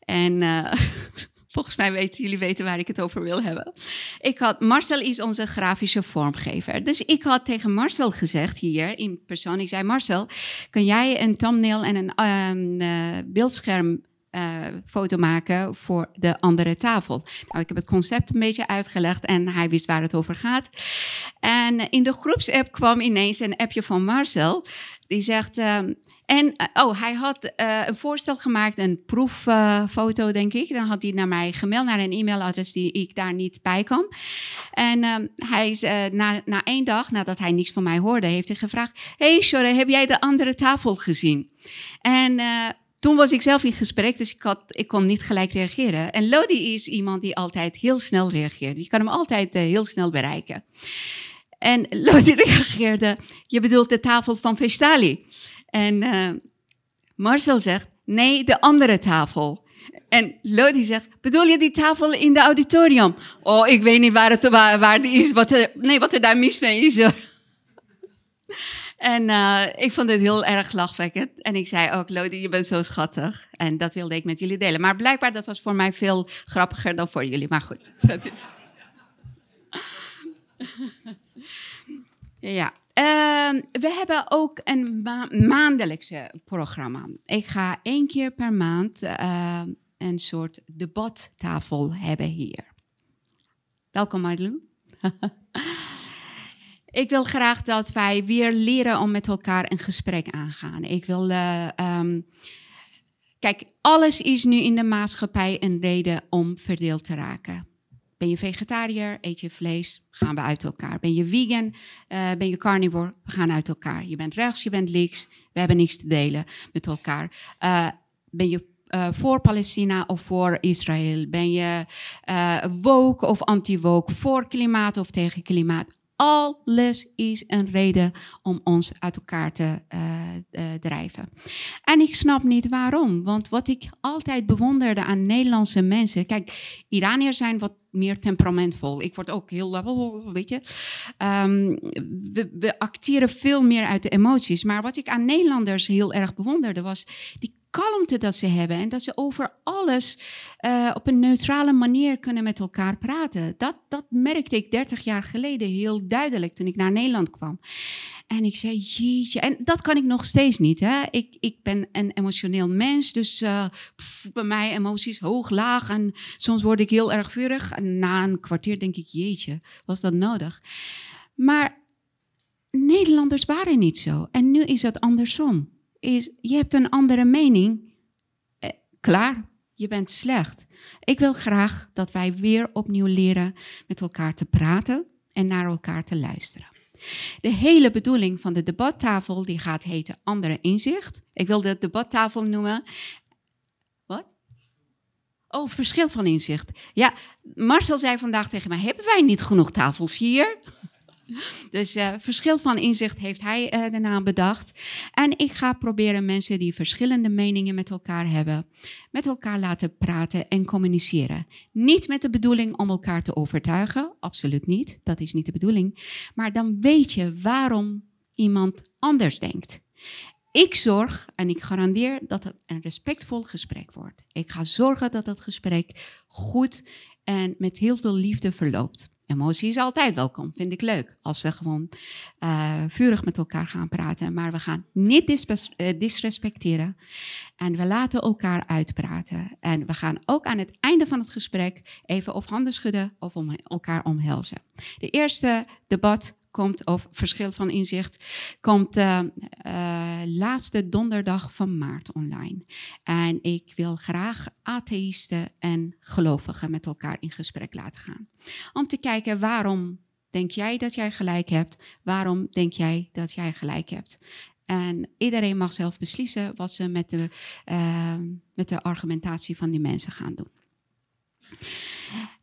En 0.00 0.42
eh, 0.42 0.72
volgens 1.52 1.76
mij 1.76 1.92
weten 1.92 2.22
jullie 2.22 2.38
weten 2.38 2.64
waar 2.64 2.78
ik 2.78 2.86
het 2.86 3.00
over 3.00 3.22
wil 3.22 3.42
hebben. 3.42 3.72
Ik 4.20 4.38
had, 4.38 4.60
Marcel 4.60 5.00
is 5.00 5.20
onze 5.20 5.46
grafische 5.46 6.02
vormgever. 6.02 6.84
Dus 6.84 7.00
ik 7.00 7.22
had 7.22 7.44
tegen 7.44 7.74
Marcel 7.74 8.10
gezegd 8.10 8.58
hier 8.58 8.98
in 8.98 9.24
persoon. 9.26 9.60
Ik 9.60 9.68
zei, 9.68 9.82
Marcel, 9.82 10.28
kan 10.70 10.84
jij 10.84 11.22
een 11.22 11.36
thumbnail 11.36 11.82
en 11.82 11.96
een 11.96 12.80
eh, 12.80 13.22
beeldscherm 13.26 14.02
eh, 14.30 14.66
foto 14.86 15.16
maken 15.16 15.74
voor 15.74 16.08
de 16.14 16.40
andere 16.40 16.76
tafel. 16.76 17.22
Nou, 17.48 17.60
ik 17.62 17.68
heb 17.68 17.76
het 17.76 17.86
concept 17.86 18.34
een 18.34 18.40
beetje 18.40 18.66
uitgelegd 18.66 19.24
en 19.24 19.48
hij 19.48 19.68
wist 19.68 19.86
waar 19.86 20.02
het 20.02 20.14
over 20.14 20.34
gaat. 20.34 20.68
En 21.40 21.90
in 21.90 22.02
de 22.02 22.12
groepsapp 22.12 22.72
kwam 22.72 23.00
ineens 23.00 23.40
een 23.40 23.56
appje 23.56 23.82
van 23.82 24.04
Marcel. 24.04 24.66
Die 25.06 25.22
zegt... 25.22 25.58
ehm, 25.58 25.92
en 26.26 26.56
eh, 26.56 26.84
oh, 26.84 27.00
hij 27.00 27.12
had 27.12 27.52
eh, 27.56 27.80
een 27.86 27.96
voorstel 27.96 28.36
gemaakt, 28.36 28.78
een 28.78 29.02
proeffoto, 29.06 30.32
denk 30.32 30.52
ik. 30.52 30.68
Dan 30.68 30.84
had 30.84 31.02
hij 31.02 31.10
naar 31.10 31.28
mij 31.28 31.52
gemaild, 31.52 31.86
naar 31.86 31.98
een 31.98 32.12
e-mailadres 32.12 32.72
die 32.72 32.92
ik 32.92 33.14
daar 33.14 33.34
niet 33.34 33.58
bij 33.62 33.82
kan. 33.82 34.14
En 34.72 35.04
ehm, 35.04 35.26
hij 35.34 35.70
is, 35.70 35.82
eh, 35.82 36.04
na, 36.10 36.40
na 36.44 36.62
één 36.62 36.84
dag, 36.84 37.10
nadat 37.10 37.38
hij 37.38 37.52
niks 37.52 37.72
van 37.72 37.82
mij 37.82 37.98
hoorde, 37.98 38.26
heeft 38.26 38.48
hij 38.48 38.56
gevraagd: 38.56 38.98
Hey, 39.16 39.40
Shore, 39.40 39.66
heb 39.66 39.88
jij 39.88 40.06
de 40.06 40.20
andere 40.20 40.54
tafel 40.54 40.94
gezien? 40.94 41.50
En 42.00 42.40
toen 42.98 43.16
was 43.16 43.32
ik 43.32 43.42
zelf 43.42 43.64
in 43.64 43.72
gesprek, 43.72 44.18
dus 44.18 44.34
ik, 44.34 44.42
had, 44.42 44.62
ik 44.66 44.88
kon 44.88 45.06
niet 45.06 45.22
gelijk 45.22 45.52
reageren. 45.52 46.12
En 46.12 46.28
Lodi 46.28 46.74
is 46.74 46.86
iemand 46.86 47.22
die 47.22 47.36
altijd 47.36 47.76
heel 47.76 48.00
snel 48.00 48.30
reageert. 48.30 48.78
Je 48.78 48.88
kan 48.88 49.00
hem 49.00 49.08
altijd 49.08 49.54
heel 49.54 49.84
snel 49.84 50.10
bereiken. 50.10 50.64
En 51.58 51.86
Lodi 52.06 52.34
reageerde: 52.34 53.16
Je 53.46 53.60
bedoelt 53.60 53.88
de 53.88 54.00
tafel 54.00 54.36
van 54.36 54.56
Vestali? 54.56 55.24
En 55.72 56.02
eh, 56.02 56.30
Marcel 57.14 57.60
zegt, 57.60 57.88
nee, 58.04 58.44
de 58.44 58.60
andere 58.60 58.98
tafel. 58.98 59.64
En 60.08 60.34
Lodi 60.42 60.84
zegt, 60.84 61.08
bedoel 61.20 61.42
je 61.42 61.58
die 61.58 61.70
tafel 61.70 62.12
in 62.12 62.32
de 62.32 62.40
auditorium? 62.40 63.14
Oh, 63.42 63.68
ik 63.68 63.82
weet 63.82 64.00
niet 64.00 64.12
waar, 64.12 64.30
het, 64.30 64.48
waar, 64.48 65.02
die 65.02 65.20
is, 65.20 65.32
wat 65.32 65.50
er, 65.50 65.70
nee, 65.74 65.98
wat 65.98 66.12
er 66.12 66.20
daar 66.20 66.38
mis 66.38 66.60
mee 66.60 66.84
is. 66.84 66.96
En 68.96 69.28
eh, 69.28 69.66
ik 69.76 69.92
vond 69.92 70.10
het 70.10 70.20
heel 70.20 70.44
erg 70.44 70.72
lachwekkend. 70.72 71.42
En 71.42 71.54
ik 71.54 71.66
zei 71.66 71.92
ook, 71.92 72.08
Lodi, 72.08 72.40
je 72.40 72.48
bent 72.48 72.66
zo 72.66 72.82
schattig. 72.82 73.48
En 73.50 73.76
dat 73.76 73.94
wilde 73.94 74.14
ik 74.14 74.24
met 74.24 74.38
jullie 74.38 74.58
delen. 74.58 74.80
Maar 74.80 74.96
blijkbaar, 74.96 75.32
dat 75.32 75.46
was 75.46 75.60
voor 75.60 75.74
mij 75.74 75.92
veel 75.92 76.28
grappiger 76.44 76.96
dan 76.96 77.08
voor 77.08 77.24
jullie. 77.24 77.48
Maar 77.48 77.60
goed, 77.60 77.92
dat 78.00 78.30
is... 78.32 78.46
Ja, 82.40 82.72
we 83.72 83.92
hebben 83.98 84.24
ook 84.28 84.60
een 84.64 85.02
ma- 85.02 85.28
maandelijkse 85.30 86.34
programma. 86.44 87.08
Ik 87.24 87.46
ga 87.46 87.80
één 87.82 88.06
keer 88.06 88.30
per 88.30 88.52
maand 88.52 89.02
eh, 89.02 89.62
een 89.98 90.18
soort 90.18 90.60
debattafel 90.66 91.94
hebben 91.94 92.26
hier. 92.26 92.72
Welkom 93.90 94.20
Marlou. 94.20 94.60
Ik 96.92 97.10
wil 97.10 97.24
graag 97.24 97.62
dat 97.62 97.92
wij 97.92 98.24
weer 98.24 98.52
leren 98.52 99.00
om 99.00 99.10
met 99.10 99.28
elkaar 99.28 99.70
een 99.70 99.78
gesprek 99.78 100.30
aangaan. 100.30 100.84
Ik 100.84 101.04
wil, 101.04 101.30
ehm, 101.30 102.20
kijk, 103.38 103.64
alles 103.80 104.20
is 104.20 104.44
nu 104.44 104.56
in 104.56 104.74
de 104.76 104.84
maatschappij 104.84 105.56
een 105.62 105.80
reden 105.80 106.22
om 106.30 106.56
verdeeld 106.56 107.04
te 107.04 107.14
raken. 107.14 107.66
Ben 108.22 108.30
je 108.30 108.36
vegetariër, 108.36 109.18
eet 109.20 109.40
je 109.40 109.50
vlees, 109.50 110.02
gaan 110.10 110.34
we 110.34 110.40
uit 110.40 110.64
elkaar. 110.64 110.98
Ben 110.98 111.14
je 111.14 111.26
vegan, 111.26 111.74
eh, 112.08 112.30
ben 112.38 112.48
je 112.48 112.56
carnivore, 112.56 113.14
we 113.24 113.30
gaan 113.32 113.52
uit 113.52 113.68
elkaar. 113.68 114.06
Je 114.06 114.16
bent 114.16 114.34
rechts, 114.34 114.62
je 114.62 114.70
bent 114.70 114.88
links, 114.88 115.28
we 115.52 115.58
hebben 115.58 115.76
niks 115.76 115.96
te 115.96 116.06
delen 116.06 116.44
met 116.72 116.86
elkaar. 116.86 117.54
Eh, 117.58 117.88
ben 118.30 118.48
je 118.48 118.66
eh, 118.86 119.08
voor 119.12 119.40
Palestina 119.40 120.04
of 120.06 120.20
voor 120.20 120.58
Israël? 120.60 121.26
Ben 121.28 121.52
je 121.52 121.84
woke 122.80 123.26
of 123.26 123.42
anti-woke, 123.42 124.14
voor 124.14 124.48
klimaat 124.48 124.96
of 124.96 125.10
tegen 125.10 125.42
klimaat? 125.42 125.96
Alles 126.16 127.06
is 127.16 127.44
een 127.46 127.70
reden 127.70 128.12
om 128.42 128.60
ons 128.64 128.92
uit 128.98 129.16
elkaar 129.16 129.52
te 129.52 129.82
eh, 129.88 130.00
eh, 130.50 130.80
drijven. 130.80 131.28
En 131.84 132.00
ik 132.00 132.14
snap 132.14 132.42
niet 132.42 132.68
waarom. 132.68 133.22
Want 133.22 133.48
wat 133.48 133.68
ik 133.68 133.90
altijd 134.00 134.46
bewonderde 134.46 135.04
aan 135.04 135.26
Nederlandse 135.26 135.82
mensen. 135.82 136.26
Kijk, 136.26 136.84
Iraniërs 136.88 137.36
zijn 137.36 137.58
wat 137.58 137.74
meer 137.90 138.20
temperamentvol. 138.20 139.02
Ik 139.02 139.14
word 139.14 139.30
ook 139.30 139.50
heel, 139.50 140.32
weet 140.32 140.48
je. 140.48 140.62
Ehm, 141.16 141.66
we, 142.32 142.50
we 142.58 142.78
acteren 142.78 143.28
veel 143.28 143.62
meer 143.62 143.86
uit 143.86 144.02
de 144.02 144.08
emoties. 144.08 144.64
Maar 144.64 144.82
wat 144.82 144.96
ik 144.96 145.08
aan 145.08 145.24
Nederlanders 145.24 145.86
heel 145.86 146.12
erg 146.12 146.34
bewonderde 146.34 146.82
was 146.82 147.06
die 147.38 147.60
kalmte 147.72 148.18
dat 148.18 148.34
ze 148.34 148.46
hebben 148.46 148.76
en 148.76 148.88
dat 148.88 149.02
ze 149.02 149.12
over 149.14 149.52
alles 149.62 150.18
eh, 150.56 150.90
op 150.94 151.06
een 151.06 151.18
neutrale 151.18 151.72
manier 151.72 152.18
kunnen 152.18 152.42
met 152.42 152.60
elkaar 152.60 152.96
praten. 152.96 153.54
Dat, 153.56 153.76
dat 153.88 154.04
merkte 154.08 154.56
ik 154.56 154.70
30 154.70 155.04
jaar 155.04 155.22
geleden 155.22 155.68
heel 155.68 156.08
duidelijk 156.08 156.54
toen 156.54 156.66
ik 156.66 156.76
naar 156.76 156.92
Nederland 156.92 157.30
kwam. 157.30 157.60
En 158.26 158.44
ik 158.44 158.56
zei, 158.56 158.78
jeetje, 158.78 159.40
en 159.40 159.56
dat 159.64 159.82
kan 159.82 159.96
ik 159.96 160.04
nog 160.04 160.24
steeds 160.24 160.58
niet. 160.58 160.80
Hè? 160.80 161.02
Ik, 161.10 161.36
ik 161.40 161.62
ben 161.62 161.88
een 161.92 162.10
emotioneel 162.10 162.68
mens, 162.68 163.12
dus 163.12 163.40
eh, 163.40 163.66
bij 164.32 164.44
mij 164.44 164.72
emoties 164.72 165.18
hoog, 165.18 165.50
laag 165.50 165.88
en 165.88 166.12
soms 166.36 166.62
word 166.62 166.80
ik 166.80 166.90
heel 166.90 167.12
erg 167.12 167.32
vurig. 167.32 167.72
En 167.72 167.98
na 167.98 168.24
een 168.24 168.40
kwartier 168.40 168.78
denk 168.78 168.96
ik, 168.96 169.06
jeetje, 169.06 169.60
was 169.84 170.00
dat 170.00 170.12
nodig? 170.12 170.62
Maar 171.34 171.80
Nederlanders 172.70 173.44
waren 173.44 173.78
niet 173.78 173.98
zo. 173.98 174.28
En 174.30 174.50
nu 174.50 174.62
is 174.62 174.82
het 174.82 175.00
andersom. 175.00 175.71
Is, 176.02 176.30
je 176.40 176.54
hebt 176.54 176.74
een 176.74 176.88
andere 176.88 177.24
mening, 177.24 177.92
eh, 178.58 178.70
klaar, 179.00 179.48
je 179.74 179.88
bent 179.88 180.10
slecht. 180.10 180.66
Ik 181.00 181.18
wil 181.18 181.32
graag 181.32 181.90
dat 181.92 182.12
wij 182.12 182.34
weer 182.34 182.70
opnieuw 182.72 183.06
leren 183.06 183.54
met 183.86 184.00
elkaar 184.00 184.34
te 184.34 184.44
praten 184.44 185.06
en 185.32 185.46
naar 185.46 185.64
elkaar 185.64 186.04
te 186.04 186.16
luisteren. 186.16 186.66
De 187.40 187.52
hele 187.52 187.90
bedoeling 187.90 188.40
van 188.40 188.52
de 188.52 188.62
debattafel 188.62 189.44
die 189.44 189.58
gaat 189.58 189.82
heten 189.82 190.18
Andere 190.24 190.58
Inzicht. 190.60 191.22
Ik 191.32 191.46
wil 191.46 191.60
de 191.62 191.76
debattafel 191.78 192.42
noemen. 192.42 192.82
Wat? 194.06 194.24
Oh, 195.48 195.68
verschil 195.68 196.08
van 196.08 196.26
inzicht. 196.26 196.70
Ja, 196.92 197.14
Marcel 197.54 197.98
zei 197.98 198.18
vandaag 198.18 198.48
tegen 198.48 198.68
mij: 198.68 198.78
Hebben 198.78 199.04
wij 199.04 199.22
niet 199.22 199.42
genoeg 199.42 199.70
tafels 199.70 200.18
hier? 200.18 200.58
Dus 201.70 201.96
uh, 201.96 202.14
verschil 202.18 202.58
van 202.58 202.78
inzicht 202.78 203.18
heeft 203.18 203.40
hij 203.42 203.74
uh, 203.74 203.92
de 203.92 203.98
naam 203.98 204.24
bedacht. 204.24 204.80
En 205.12 205.38
ik 205.38 205.52
ga 205.52 205.72
proberen 205.72 206.24
mensen 206.24 206.58
die 206.58 206.74
verschillende 206.74 207.28
meningen 207.28 207.74
met 207.74 207.90
elkaar 207.90 208.30
hebben, 208.30 208.66
met 209.10 209.26
elkaar 209.26 209.58
laten 209.58 209.96
praten 209.96 210.48
en 210.48 210.64
communiceren. 210.64 211.46
Niet 211.72 212.08
met 212.08 212.22
de 212.22 212.30
bedoeling 212.30 212.76
om 212.76 212.90
elkaar 212.90 213.22
te 213.22 213.36
overtuigen, 213.36 214.12
absoluut 214.20 214.66
niet, 214.66 215.00
dat 215.02 215.20
is 215.20 215.32
niet 215.32 215.46
de 215.46 215.52
bedoeling. 215.52 216.20
Maar 216.34 216.52
dan 216.52 216.80
weet 216.80 217.12
je 217.12 217.34
waarom 217.40 218.04
iemand 218.34 218.82
anders 218.98 219.38
denkt. 219.38 219.80
Ik 220.52 220.74
zorg 220.74 221.28
en 221.34 221.48
ik 221.48 221.62
garandeer 221.62 222.20
dat 222.26 222.44
het 222.44 222.54
een 222.66 222.80
respectvol 222.80 223.42
gesprek 223.42 223.92
wordt. 223.92 224.24
Ik 224.32 224.50
ga 224.50 224.64
zorgen 224.64 225.10
dat 225.10 225.26
het 225.26 225.40
gesprek 225.40 226.20
goed 226.26 226.82
en 227.24 227.54
met 227.58 227.78
heel 227.78 227.96
veel 227.96 228.14
liefde 228.14 228.52
verloopt. 228.52 229.10
Emotie 229.32 229.68
is 229.68 229.76
altijd 229.76 230.14
welkom, 230.14 230.52
vind 230.54 230.72
ik 230.72 230.80
leuk. 230.80 231.16
Als 231.22 231.40
ze 231.40 231.52
gewoon 231.52 231.88
uh, 232.40 232.84
vurig 232.88 233.24
met 233.24 233.38
elkaar 233.38 233.66
gaan 233.66 233.88
praten. 233.88 234.34
Maar 234.34 234.52
we 234.52 234.58
gaan 234.58 234.86
niet 234.92 235.30
uh, 235.76 235.98
disrespecteren. 235.98 236.96
En 237.56 237.76
we 237.76 237.86
laten 237.86 238.20
elkaar 238.20 238.64
uitpraten. 238.66 239.56
En 239.60 239.86
we 239.86 239.94
gaan 239.94 240.18
ook 240.24 240.44
aan 240.44 240.58
het 240.58 240.70
einde 240.80 241.06
van 241.06 241.18
het 241.18 241.30
gesprek 241.30 242.00
even 242.04 242.34
of 242.34 242.46
handen 242.46 242.72
schudden 242.72 243.12
of 243.18 243.36
om 243.36 243.56
elkaar 243.64 244.04
omhelzen. 244.04 244.62
De 244.98 245.08
eerste 245.08 245.66
debat 245.86 246.34
komt, 246.52 246.86
of 246.86 247.08
verschil 247.10 247.52
van 247.52 247.70
inzicht, 247.70 248.24
komt 248.60 248.96
uh, 248.96 249.20
uh, 249.66 250.22
laatste 250.24 250.88
donderdag 250.88 251.54
van 251.54 251.78
maart 251.78 252.12
online. 252.12 252.64
En 253.02 253.38
ik 253.42 253.72
wil 253.76 253.96
graag 253.96 254.46
atheïsten 254.62 255.48
en 255.58 255.96
gelovigen 256.00 256.70
met 256.70 256.86
elkaar 256.86 257.16
in 257.20 257.30
gesprek 257.30 257.74
laten 257.74 258.00
gaan. 258.00 258.28
Om 258.72 258.86
te 258.86 258.96
kijken 258.96 259.38
waarom 259.38 259.98
denk 260.30 260.50
jij 260.50 260.76
dat 260.76 260.94
jij 260.94 261.10
gelijk 261.10 261.48
hebt? 261.48 261.76
Waarom 262.02 262.48
denk 262.50 262.72
jij 262.72 263.08
dat 263.12 263.32
jij 263.32 263.52
gelijk 263.52 263.88
hebt? 263.88 264.18
En 264.64 265.08
iedereen 265.18 265.56
mag 265.56 265.72
zelf 265.72 265.98
beslissen 265.98 266.52
wat 266.56 266.72
ze 266.72 266.88
met 266.88 267.10
de, 267.10 267.28
uh, 267.70 268.16
met 268.54 268.68
de 268.68 268.82
argumentatie 268.82 269.56
van 269.56 269.70
die 269.70 269.80
mensen 269.80 270.12
gaan 270.12 270.34
doen. 270.34 270.50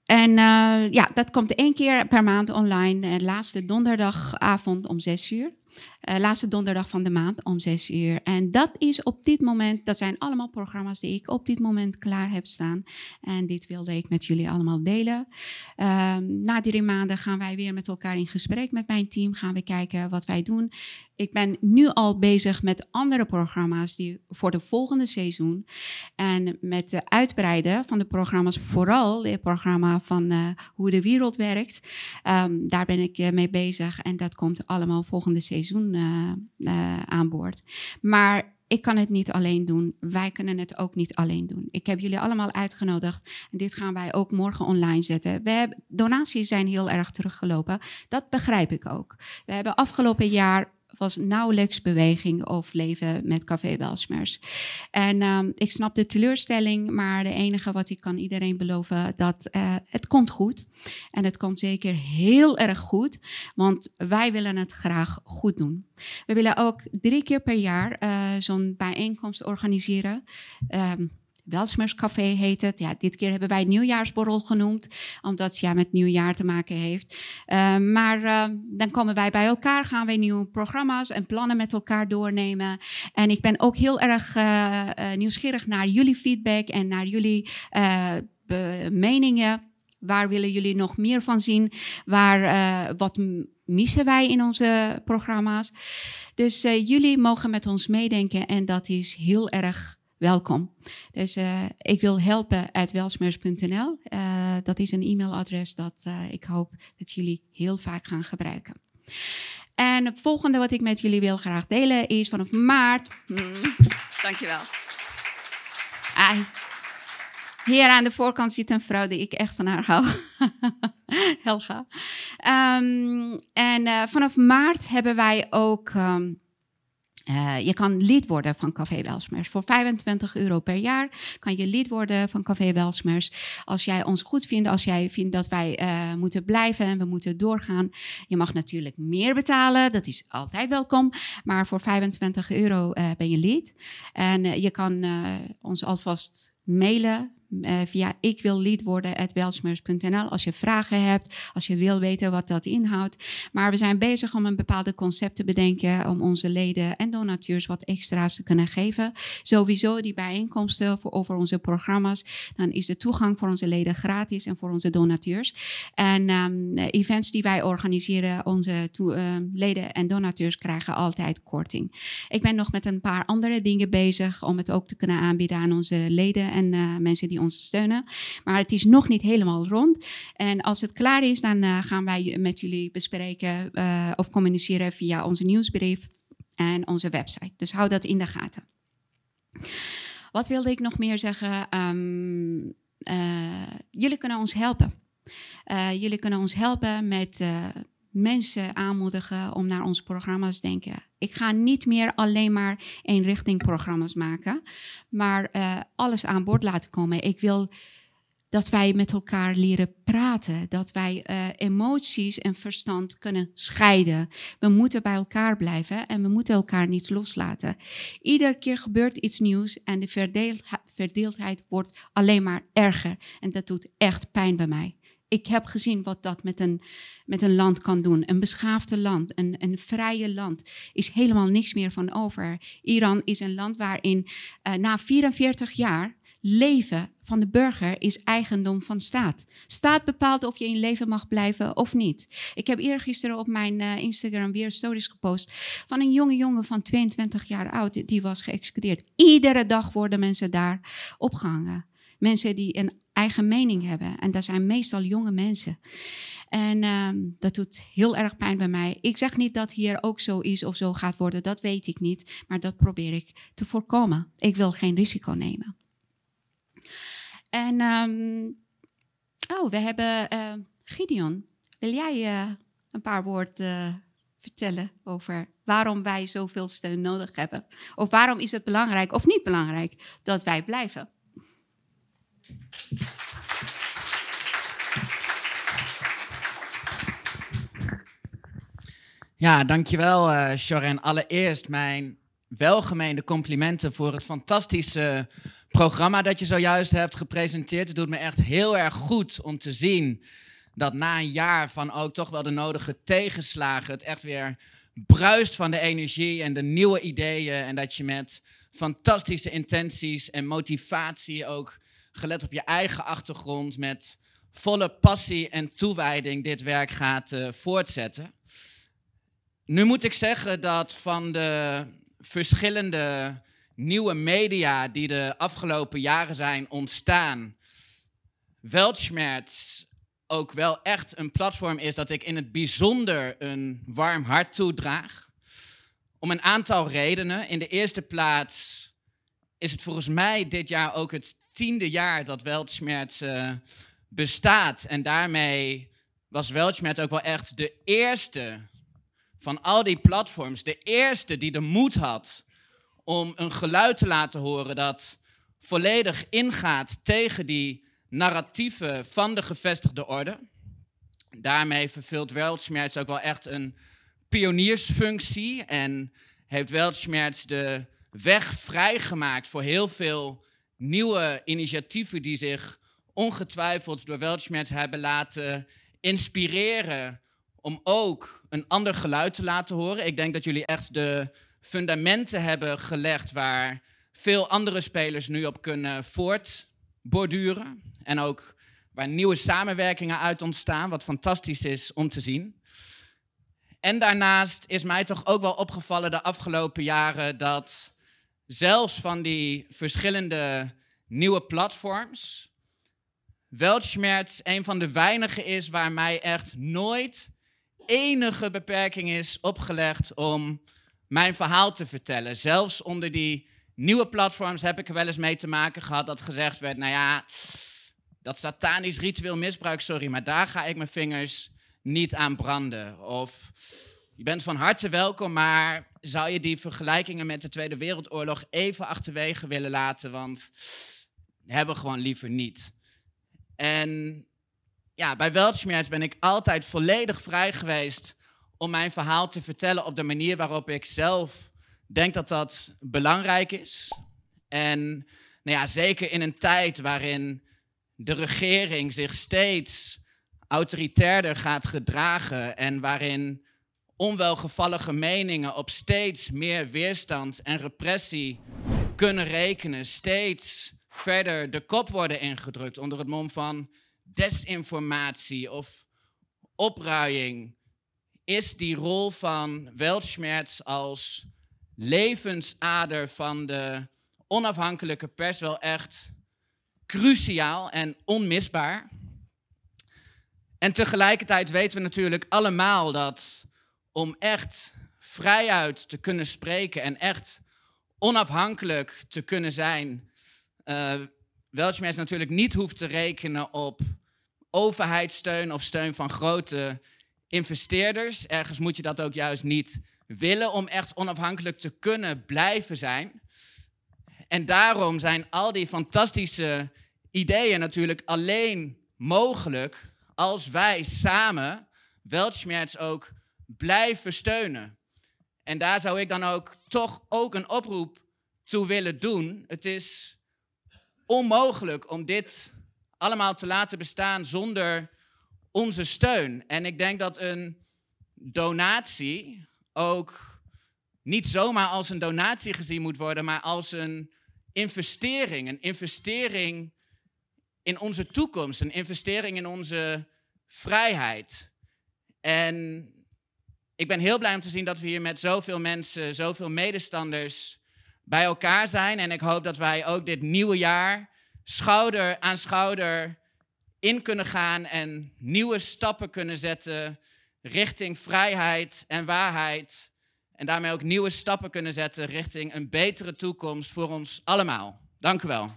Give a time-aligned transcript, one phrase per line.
[0.10, 3.22] En uh, ja, dat komt één keer per maand online.
[3.22, 5.52] Laatste donderdagavond om zes uur.
[6.10, 8.20] Uh, laatste donderdag van de maand om zes uur.
[8.24, 11.98] En dat is op dit moment, dat zijn allemaal programma's die ik op dit moment
[11.98, 12.84] klaar heb staan.
[13.22, 15.28] En dit wilde ik met jullie allemaal delen.
[15.78, 19.34] Uh, na drie maanden gaan wij weer met elkaar in gesprek met mijn team.
[19.34, 20.72] Gaan we kijken wat wij doen.
[21.16, 25.66] Ik ben nu al bezig met andere programma's die voor de volgende seizoen.
[26.16, 31.36] En met het uitbreiden van de programma's, vooral het programma van uh, hoe de wereld
[31.36, 31.90] werkt.
[32.28, 37.30] Um, daar ben ik uh, mee bezig en dat komt allemaal volgende seizoen uh, aan
[37.30, 37.64] boord.
[38.02, 39.96] Maar ik kan het niet alleen doen.
[40.00, 41.64] Wij kunnen het ook niet alleen doen.
[41.68, 43.30] Ik heb jullie allemaal uitgenodigd.
[43.52, 45.44] En dit gaan wij ook morgen online zetten.
[45.44, 47.80] We hebben, donaties zijn heel erg teruggelopen.
[48.10, 49.16] Dat begrijp ik ook.
[49.46, 54.40] We hebben afgelopen jaar was nauwelijks beweging of leven met Café Welsmers.
[54.92, 59.48] En um, ik snap de teleurstelling, maar de enige wat ik kan iedereen beloven, dat
[59.52, 60.68] uh, het komt goed.
[61.12, 63.20] En het komt zeker heel erg goed,
[63.56, 65.86] want wij willen het graag goed doen.
[66.26, 70.24] We willen ook drie keer per jaar uh, zo'n bijeenkomst organiseren.
[70.76, 71.12] Um,
[71.50, 72.80] Welsmerscafé heet het.
[72.80, 74.88] Ja, dit keer hebben wij nieuwjaarsborrel genoemd,
[75.22, 77.16] omdat het ja, met nieuwjaar te maken heeft.
[77.48, 81.74] Uh, maar uh, dan komen wij bij elkaar, gaan wij nieuwe programma's en plannen met
[81.74, 82.78] elkaar doornemen.
[83.14, 87.50] En ik ben ook heel erg uh, nieuwsgierig naar jullie feedback en naar jullie
[88.92, 89.62] meningen.
[90.00, 91.72] Waar willen jullie nog meer van zien?
[92.06, 93.20] Waar, wat
[93.66, 95.72] missen wij in onze programma's?
[96.36, 100.74] Dus jullie mogen met ons meedenken en dat is heel erg welkom.
[101.12, 104.00] Dus uh, ik wil helpen at welsmers.nl.
[104.14, 108.82] Uh, dat is een e-mailadres dat uh, ik hoop dat jullie heel vaak gaan gebruiken.
[109.76, 113.10] En het volgende wat ik met jullie wil graag delen is vanaf maart.
[113.26, 113.52] Hmm,
[114.22, 114.62] dankjewel.
[116.16, 116.46] Ai.
[117.66, 120.06] Hier aan de voorkant zit een vrouw die ik echt van haar hou.
[121.44, 121.86] Helga.
[122.78, 125.90] Um, en vanaf maart hebben wij ook.
[125.96, 126.42] Um,
[127.30, 129.50] uh, je kan lid worden van Café Welsmers.
[129.50, 133.32] Voor 25 euro per jaar kan je lid worden van Café Welsmers.
[133.66, 137.06] Als jij ons goed vindt, als jij vindt dat wij uh, moeten blijven en we
[137.06, 137.90] moeten doorgaan.
[138.28, 141.12] Je mag natuurlijk meer betalen, dat is altijd welkom.
[141.44, 143.74] Maar voor 25 euro uh, ben je lid.
[144.14, 145.06] En je kan
[145.62, 149.18] ons alvast mailen uh, via ik wil lid worden
[150.30, 153.26] als je vragen hebt, als je wil weten wat dat inhoudt.
[153.52, 157.66] Maar we zijn bezig om een bepaalde concept te bedenken om onze leden en donateurs
[157.66, 159.12] wat extra's te kunnen geven.
[159.44, 164.46] Sowieso die bijeenkomsten voor, over onze programma's, dan is de toegang voor onze leden gratis
[164.46, 165.54] en voor onze donateurs.
[165.94, 171.92] En um, events die wij organiseren, onze uh, leden en donateurs krijgen altijd korting.
[172.28, 175.58] Ik ben nog met een paar andere dingen bezig om het ook te kunnen aanbieden
[175.58, 178.04] aan onze leden en uh, mensen die ons steunen.
[178.44, 180.06] Maar het is nog niet helemaal rond.
[180.34, 184.92] En als het klaar is, dan uh, gaan wij met jullie bespreken uh, of communiceren
[184.92, 186.08] via onze nieuwsbrief
[186.56, 187.54] en onze website.
[187.56, 188.64] Dus hou dat in de gaten.
[190.32, 191.68] Wat wilde ik nog meer zeggen?
[191.80, 194.94] Um, uh, jullie kunnen ons helpen.
[196.00, 197.40] jullie kunnen ons helpen met
[198.10, 201.04] mensen aanmoedigen om naar onze programma's te denken.
[201.18, 204.62] Ik ga niet meer alleen maar eenrichting programma's maken,
[205.10, 207.24] maar uh, alles aan boord laten komen.
[207.24, 207.72] Ik wil
[208.50, 214.30] dat wij met elkaar leren praten, dat wij uh, emoties en verstand kunnen scheiden.
[214.60, 217.76] We moeten bij elkaar blijven en we moeten elkaar niet loslaten.
[218.22, 220.08] Iedere keer gebeurt iets nieuws en de
[220.96, 223.18] verdeeldheid wordt alleen maar erger.
[223.40, 224.98] En dat doet echt pijn bij mij.
[225.30, 226.82] Ik heb gezien wat dat met een,
[227.26, 228.24] met een land kan doen.
[228.26, 230.62] Een beschaafde land, een, een vrije land,
[230.94, 232.62] is helemaal niks meer van over.
[232.82, 234.28] Iran is een land waarin
[234.68, 239.46] uh, na 44 jaar leven van de burger is eigendom van staat.
[239.68, 242.28] Staat bepaalt of je in leven mag blijven of niet.
[242.54, 245.52] Ik heb eergisteren op mijn uh, Instagram weer stories gepost
[245.88, 249.04] van een jonge jongen van 22 jaar oud, die was geëxecuteerd.
[249.16, 251.86] Iedere dag worden mensen daar opgehangen.
[252.18, 254.20] Mensen die een eigen mening hebben.
[254.20, 255.80] En dat zijn meestal jonge mensen.
[256.50, 258.98] En um, dat doet heel erg pijn bij mij.
[259.02, 262.00] Ik zeg niet dat hier ook zo is of zo gaat worden, dat weet ik
[262.00, 262.44] niet.
[262.48, 264.32] Maar dat probeer ik te voorkomen.
[264.38, 265.76] Ik wil geen risico nemen.
[267.50, 268.58] En, um,
[269.58, 270.54] oh, we hebben uh,
[270.84, 271.46] Gideon.
[271.80, 272.52] Wil jij uh,
[272.92, 273.94] een paar woorden uh,
[274.40, 277.66] vertellen over waarom wij zoveel steun nodig hebben?
[277.96, 281.10] Of waarom is het belangrijk of niet belangrijk dat wij blijven?
[289.38, 290.96] Ja, dankjewel, uh.
[291.02, 295.28] Allereerst mijn welgemeende complimenten voor het fantastische
[295.70, 297.88] programma dat je zojuist hebt gepresenteerd.
[297.88, 300.24] Het doet me echt heel erg goed om te zien
[300.74, 304.58] dat na een jaar van ook toch wel de nodige tegenslagen het echt weer
[304.94, 310.46] bruist van de energie en de nieuwe ideeën en dat je met fantastische intenties en
[310.46, 311.78] motivatie ook
[312.20, 314.18] gelet op je eigen achtergrond met
[314.52, 318.34] volle passie en toewijding dit werk gaat uh, voortzetten.
[319.66, 321.84] Nu moet ik zeggen dat van de
[322.20, 323.36] verschillende
[323.76, 327.56] nieuwe media die de afgelopen jaren zijn ontstaan,
[328.60, 329.84] Weltschmerz
[330.28, 335.30] ook wel echt een platform is dat ik in het bijzonder een warm hart toedraag.
[336.20, 337.48] Om een aantal redenen.
[337.50, 338.88] In de eerste plaats
[339.58, 343.52] is het volgens mij dit jaar ook het tiende jaar dat Weltschmerz uh,
[344.08, 344.84] bestaat.
[344.84, 345.92] En daarmee
[346.28, 348.60] was Weltschmerz ook wel echt de eerste
[349.38, 352.46] van al die platforms, de eerste die de moed had
[353.04, 355.18] om een geluid te laten horen dat
[355.58, 360.40] volledig ingaat tegen die narratieven van de gevestigde orde.
[361.38, 363.76] Daarmee vervult Weltschmerz ook wel echt een
[364.30, 366.14] pioniersfunctie en
[366.48, 370.48] heeft Weltschmerz de weg vrijgemaakt voor heel veel
[370.80, 372.80] nieuwe initiatieven die zich
[373.14, 375.68] ongetwijfeld door Weltschmerz hebben laten
[376.00, 377.22] inspireren
[377.62, 380.06] om ook een ander geluid te laten horen.
[380.06, 381.30] Ik denk dat jullie echt de
[381.62, 387.82] fundamenten hebben gelegd waar veel andere spelers nu op kunnen voortborduren.
[388.04, 388.56] En ook
[388.94, 392.62] waar nieuwe samenwerkingen uit ontstaan, wat fantastisch is om te zien.
[393.80, 397.94] En daarnaast is mij toch ook wel opgevallen de afgelopen jaren dat
[398.50, 400.76] zelfs van die verschillende
[401.08, 402.52] nieuwe platforms,
[403.48, 407.30] Weltschmerz een van de weinigen is waar mij echt nooit
[407.86, 410.62] enige beperking is opgelegd om
[411.08, 412.38] mijn verhaal te vertellen.
[412.38, 416.22] Zelfs onder die nieuwe platforms heb ik er wel eens mee te maken gehad dat
[416.22, 417.26] gezegd werd, nou ja,
[418.22, 423.00] dat satanisch ritueel misbruik, sorry, maar daar ga ik mijn vingers niet aan branden.
[423.00, 423.52] Of
[424.16, 428.88] je bent van harte welkom, maar zou je die vergelijkingen met de Tweede Wereldoorlog even
[428.88, 430.12] achterwege willen laten?
[430.12, 430.52] Want
[431.48, 432.72] hebben we gewoon liever niet.
[433.56, 434.26] En
[434.96, 438.16] ja, bij Weltschmerz ben ik altijd volledig vrij geweest
[438.58, 441.52] om mijn verhaal te vertellen op de manier waarop ik zelf
[441.88, 443.92] denk dat dat belangrijk is.
[444.48, 444.90] En
[445.44, 447.44] nou ja, zeker in een tijd waarin
[447.96, 450.00] de regering zich steeds
[450.48, 453.46] autoritairder gaat gedragen en waarin
[454.00, 458.40] onwelgevallige meningen op steeds meer weerstand en repressie
[458.96, 463.70] kunnen rekenen, steeds verder de kop worden ingedrukt onder het mom van
[464.04, 465.86] desinformatie of
[466.56, 467.56] opruiing,
[468.24, 471.26] is die rol van Weltschmerz als
[471.76, 473.88] levensader van de
[474.28, 476.12] onafhankelijke pers wel echt
[476.86, 478.90] cruciaal en onmisbaar.
[480.58, 483.48] En tegelijkertijd weten we natuurlijk allemaal dat
[484.00, 487.42] om echt vrijuit te kunnen spreken en echt
[487.98, 490.12] onafhankelijk te kunnen zijn,
[490.66, 490.94] uh,
[491.52, 493.80] natuurlijk niet hoeft te rekenen op
[494.50, 496.82] overheidssteun of steun van grote
[497.28, 498.28] investeerders.
[498.28, 503.22] Ergens moet je dat ook juist niet willen om echt onafhankelijk te kunnen blijven zijn.
[504.28, 506.70] En daarom zijn al die fantastische
[507.12, 511.68] ideeën natuurlijk alleen mogelijk als wij samen
[512.02, 513.18] Weltschmerz ook
[513.58, 514.78] blijven steunen.
[515.44, 518.00] En daar zou ik dan ook toch ook een oproep
[518.44, 519.44] toe willen doen.
[519.48, 520.18] Het is
[521.06, 522.54] onmogelijk om dit
[522.98, 524.90] allemaal te laten bestaan zonder
[525.52, 526.48] onze steun.
[526.48, 527.66] En ik denk dat een
[528.14, 530.42] donatie ook
[531.02, 534.14] niet zomaar als een donatie gezien moet worden, maar als een
[534.52, 535.48] investering.
[535.48, 536.74] Een investering
[537.64, 540.08] in onze toekomst, een investering in onze
[540.46, 541.52] vrijheid.
[542.22, 542.88] En
[543.80, 547.60] ik ben heel blij om te zien dat we hier met zoveel mensen, zoveel medestanders
[548.04, 549.00] bij elkaar zijn.
[549.00, 551.10] En ik hoop dat wij ook dit nieuwe jaar
[551.44, 553.18] schouder aan schouder
[553.80, 557.00] in kunnen gaan en nieuwe stappen kunnen zetten
[557.42, 559.92] richting vrijheid en waarheid.
[560.36, 564.82] En daarmee ook nieuwe stappen kunnen zetten richting een betere toekomst voor ons allemaal.
[565.00, 565.56] Dank u wel.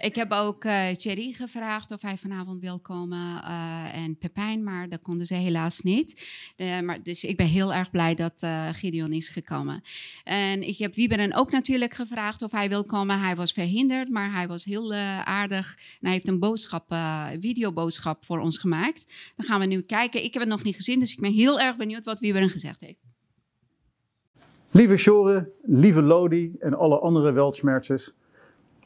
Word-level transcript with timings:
Ik 0.00 0.14
heb 0.14 0.32
ook 0.32 0.64
uh, 0.64 0.88
Thierry 0.88 1.32
gevraagd 1.32 1.90
of 1.90 2.02
hij 2.02 2.16
vanavond 2.16 2.60
wil 2.60 2.78
komen 2.78 3.18
uh, 3.18 3.96
en 3.96 4.18
Pepijn, 4.18 4.62
maar 4.64 4.88
dat 4.88 5.02
konden 5.02 5.26
ze 5.26 5.34
helaas 5.34 5.80
niet. 5.80 6.26
De, 6.56 6.80
maar, 6.84 7.02
dus 7.02 7.24
ik 7.24 7.36
ben 7.36 7.46
heel 7.46 7.74
erg 7.74 7.90
blij 7.90 8.14
dat 8.14 8.42
uh, 8.44 8.68
Gideon 8.72 9.12
is 9.12 9.28
gekomen. 9.28 9.82
En 10.24 10.62
ik 10.68 10.78
heb 10.78 10.94
Wieberen 10.94 11.34
ook 11.34 11.50
natuurlijk 11.50 11.94
gevraagd 11.94 12.42
of 12.42 12.50
hij 12.50 12.68
wil 12.68 12.84
komen. 12.84 13.20
Hij 13.20 13.36
was 13.36 13.52
verhinderd, 13.52 14.08
maar 14.08 14.32
hij 14.32 14.48
was 14.48 14.64
heel 14.64 14.94
aardig. 15.24 15.76
En 15.76 16.06
hij 16.06 16.12
heeft 16.12 16.28
een 16.28 16.38
boodschap, 16.38 16.94
videoboodschap 17.40 18.24
voor 18.24 18.38
ons 18.38 18.58
gemaakt. 18.58 19.06
Dan 19.36 19.46
gaan 19.46 19.60
we 19.60 19.66
nu 19.66 19.80
kijken. 19.80 20.24
Ik 20.24 20.32
heb 20.32 20.42
het 20.42 20.52
nog 20.52 20.62
niet 20.62 20.74
gezien, 20.74 21.00
dus 21.00 21.12
ik 21.12 21.20
ben 21.20 21.32
heel 21.32 21.60
erg 21.60 21.76
benieuwd 21.76 22.04
wat 22.04 22.20
Wieberen 22.20 22.48
gezegd 22.48 22.80
heeft. 22.80 23.00
Lieve 24.70 24.96
Shore, 24.96 25.52
lieve 25.62 26.02
Lodi 26.02 26.52
en 26.58 26.74
alle 26.74 26.98
andere 26.98 27.32
Weltschmerzers. 27.32 28.12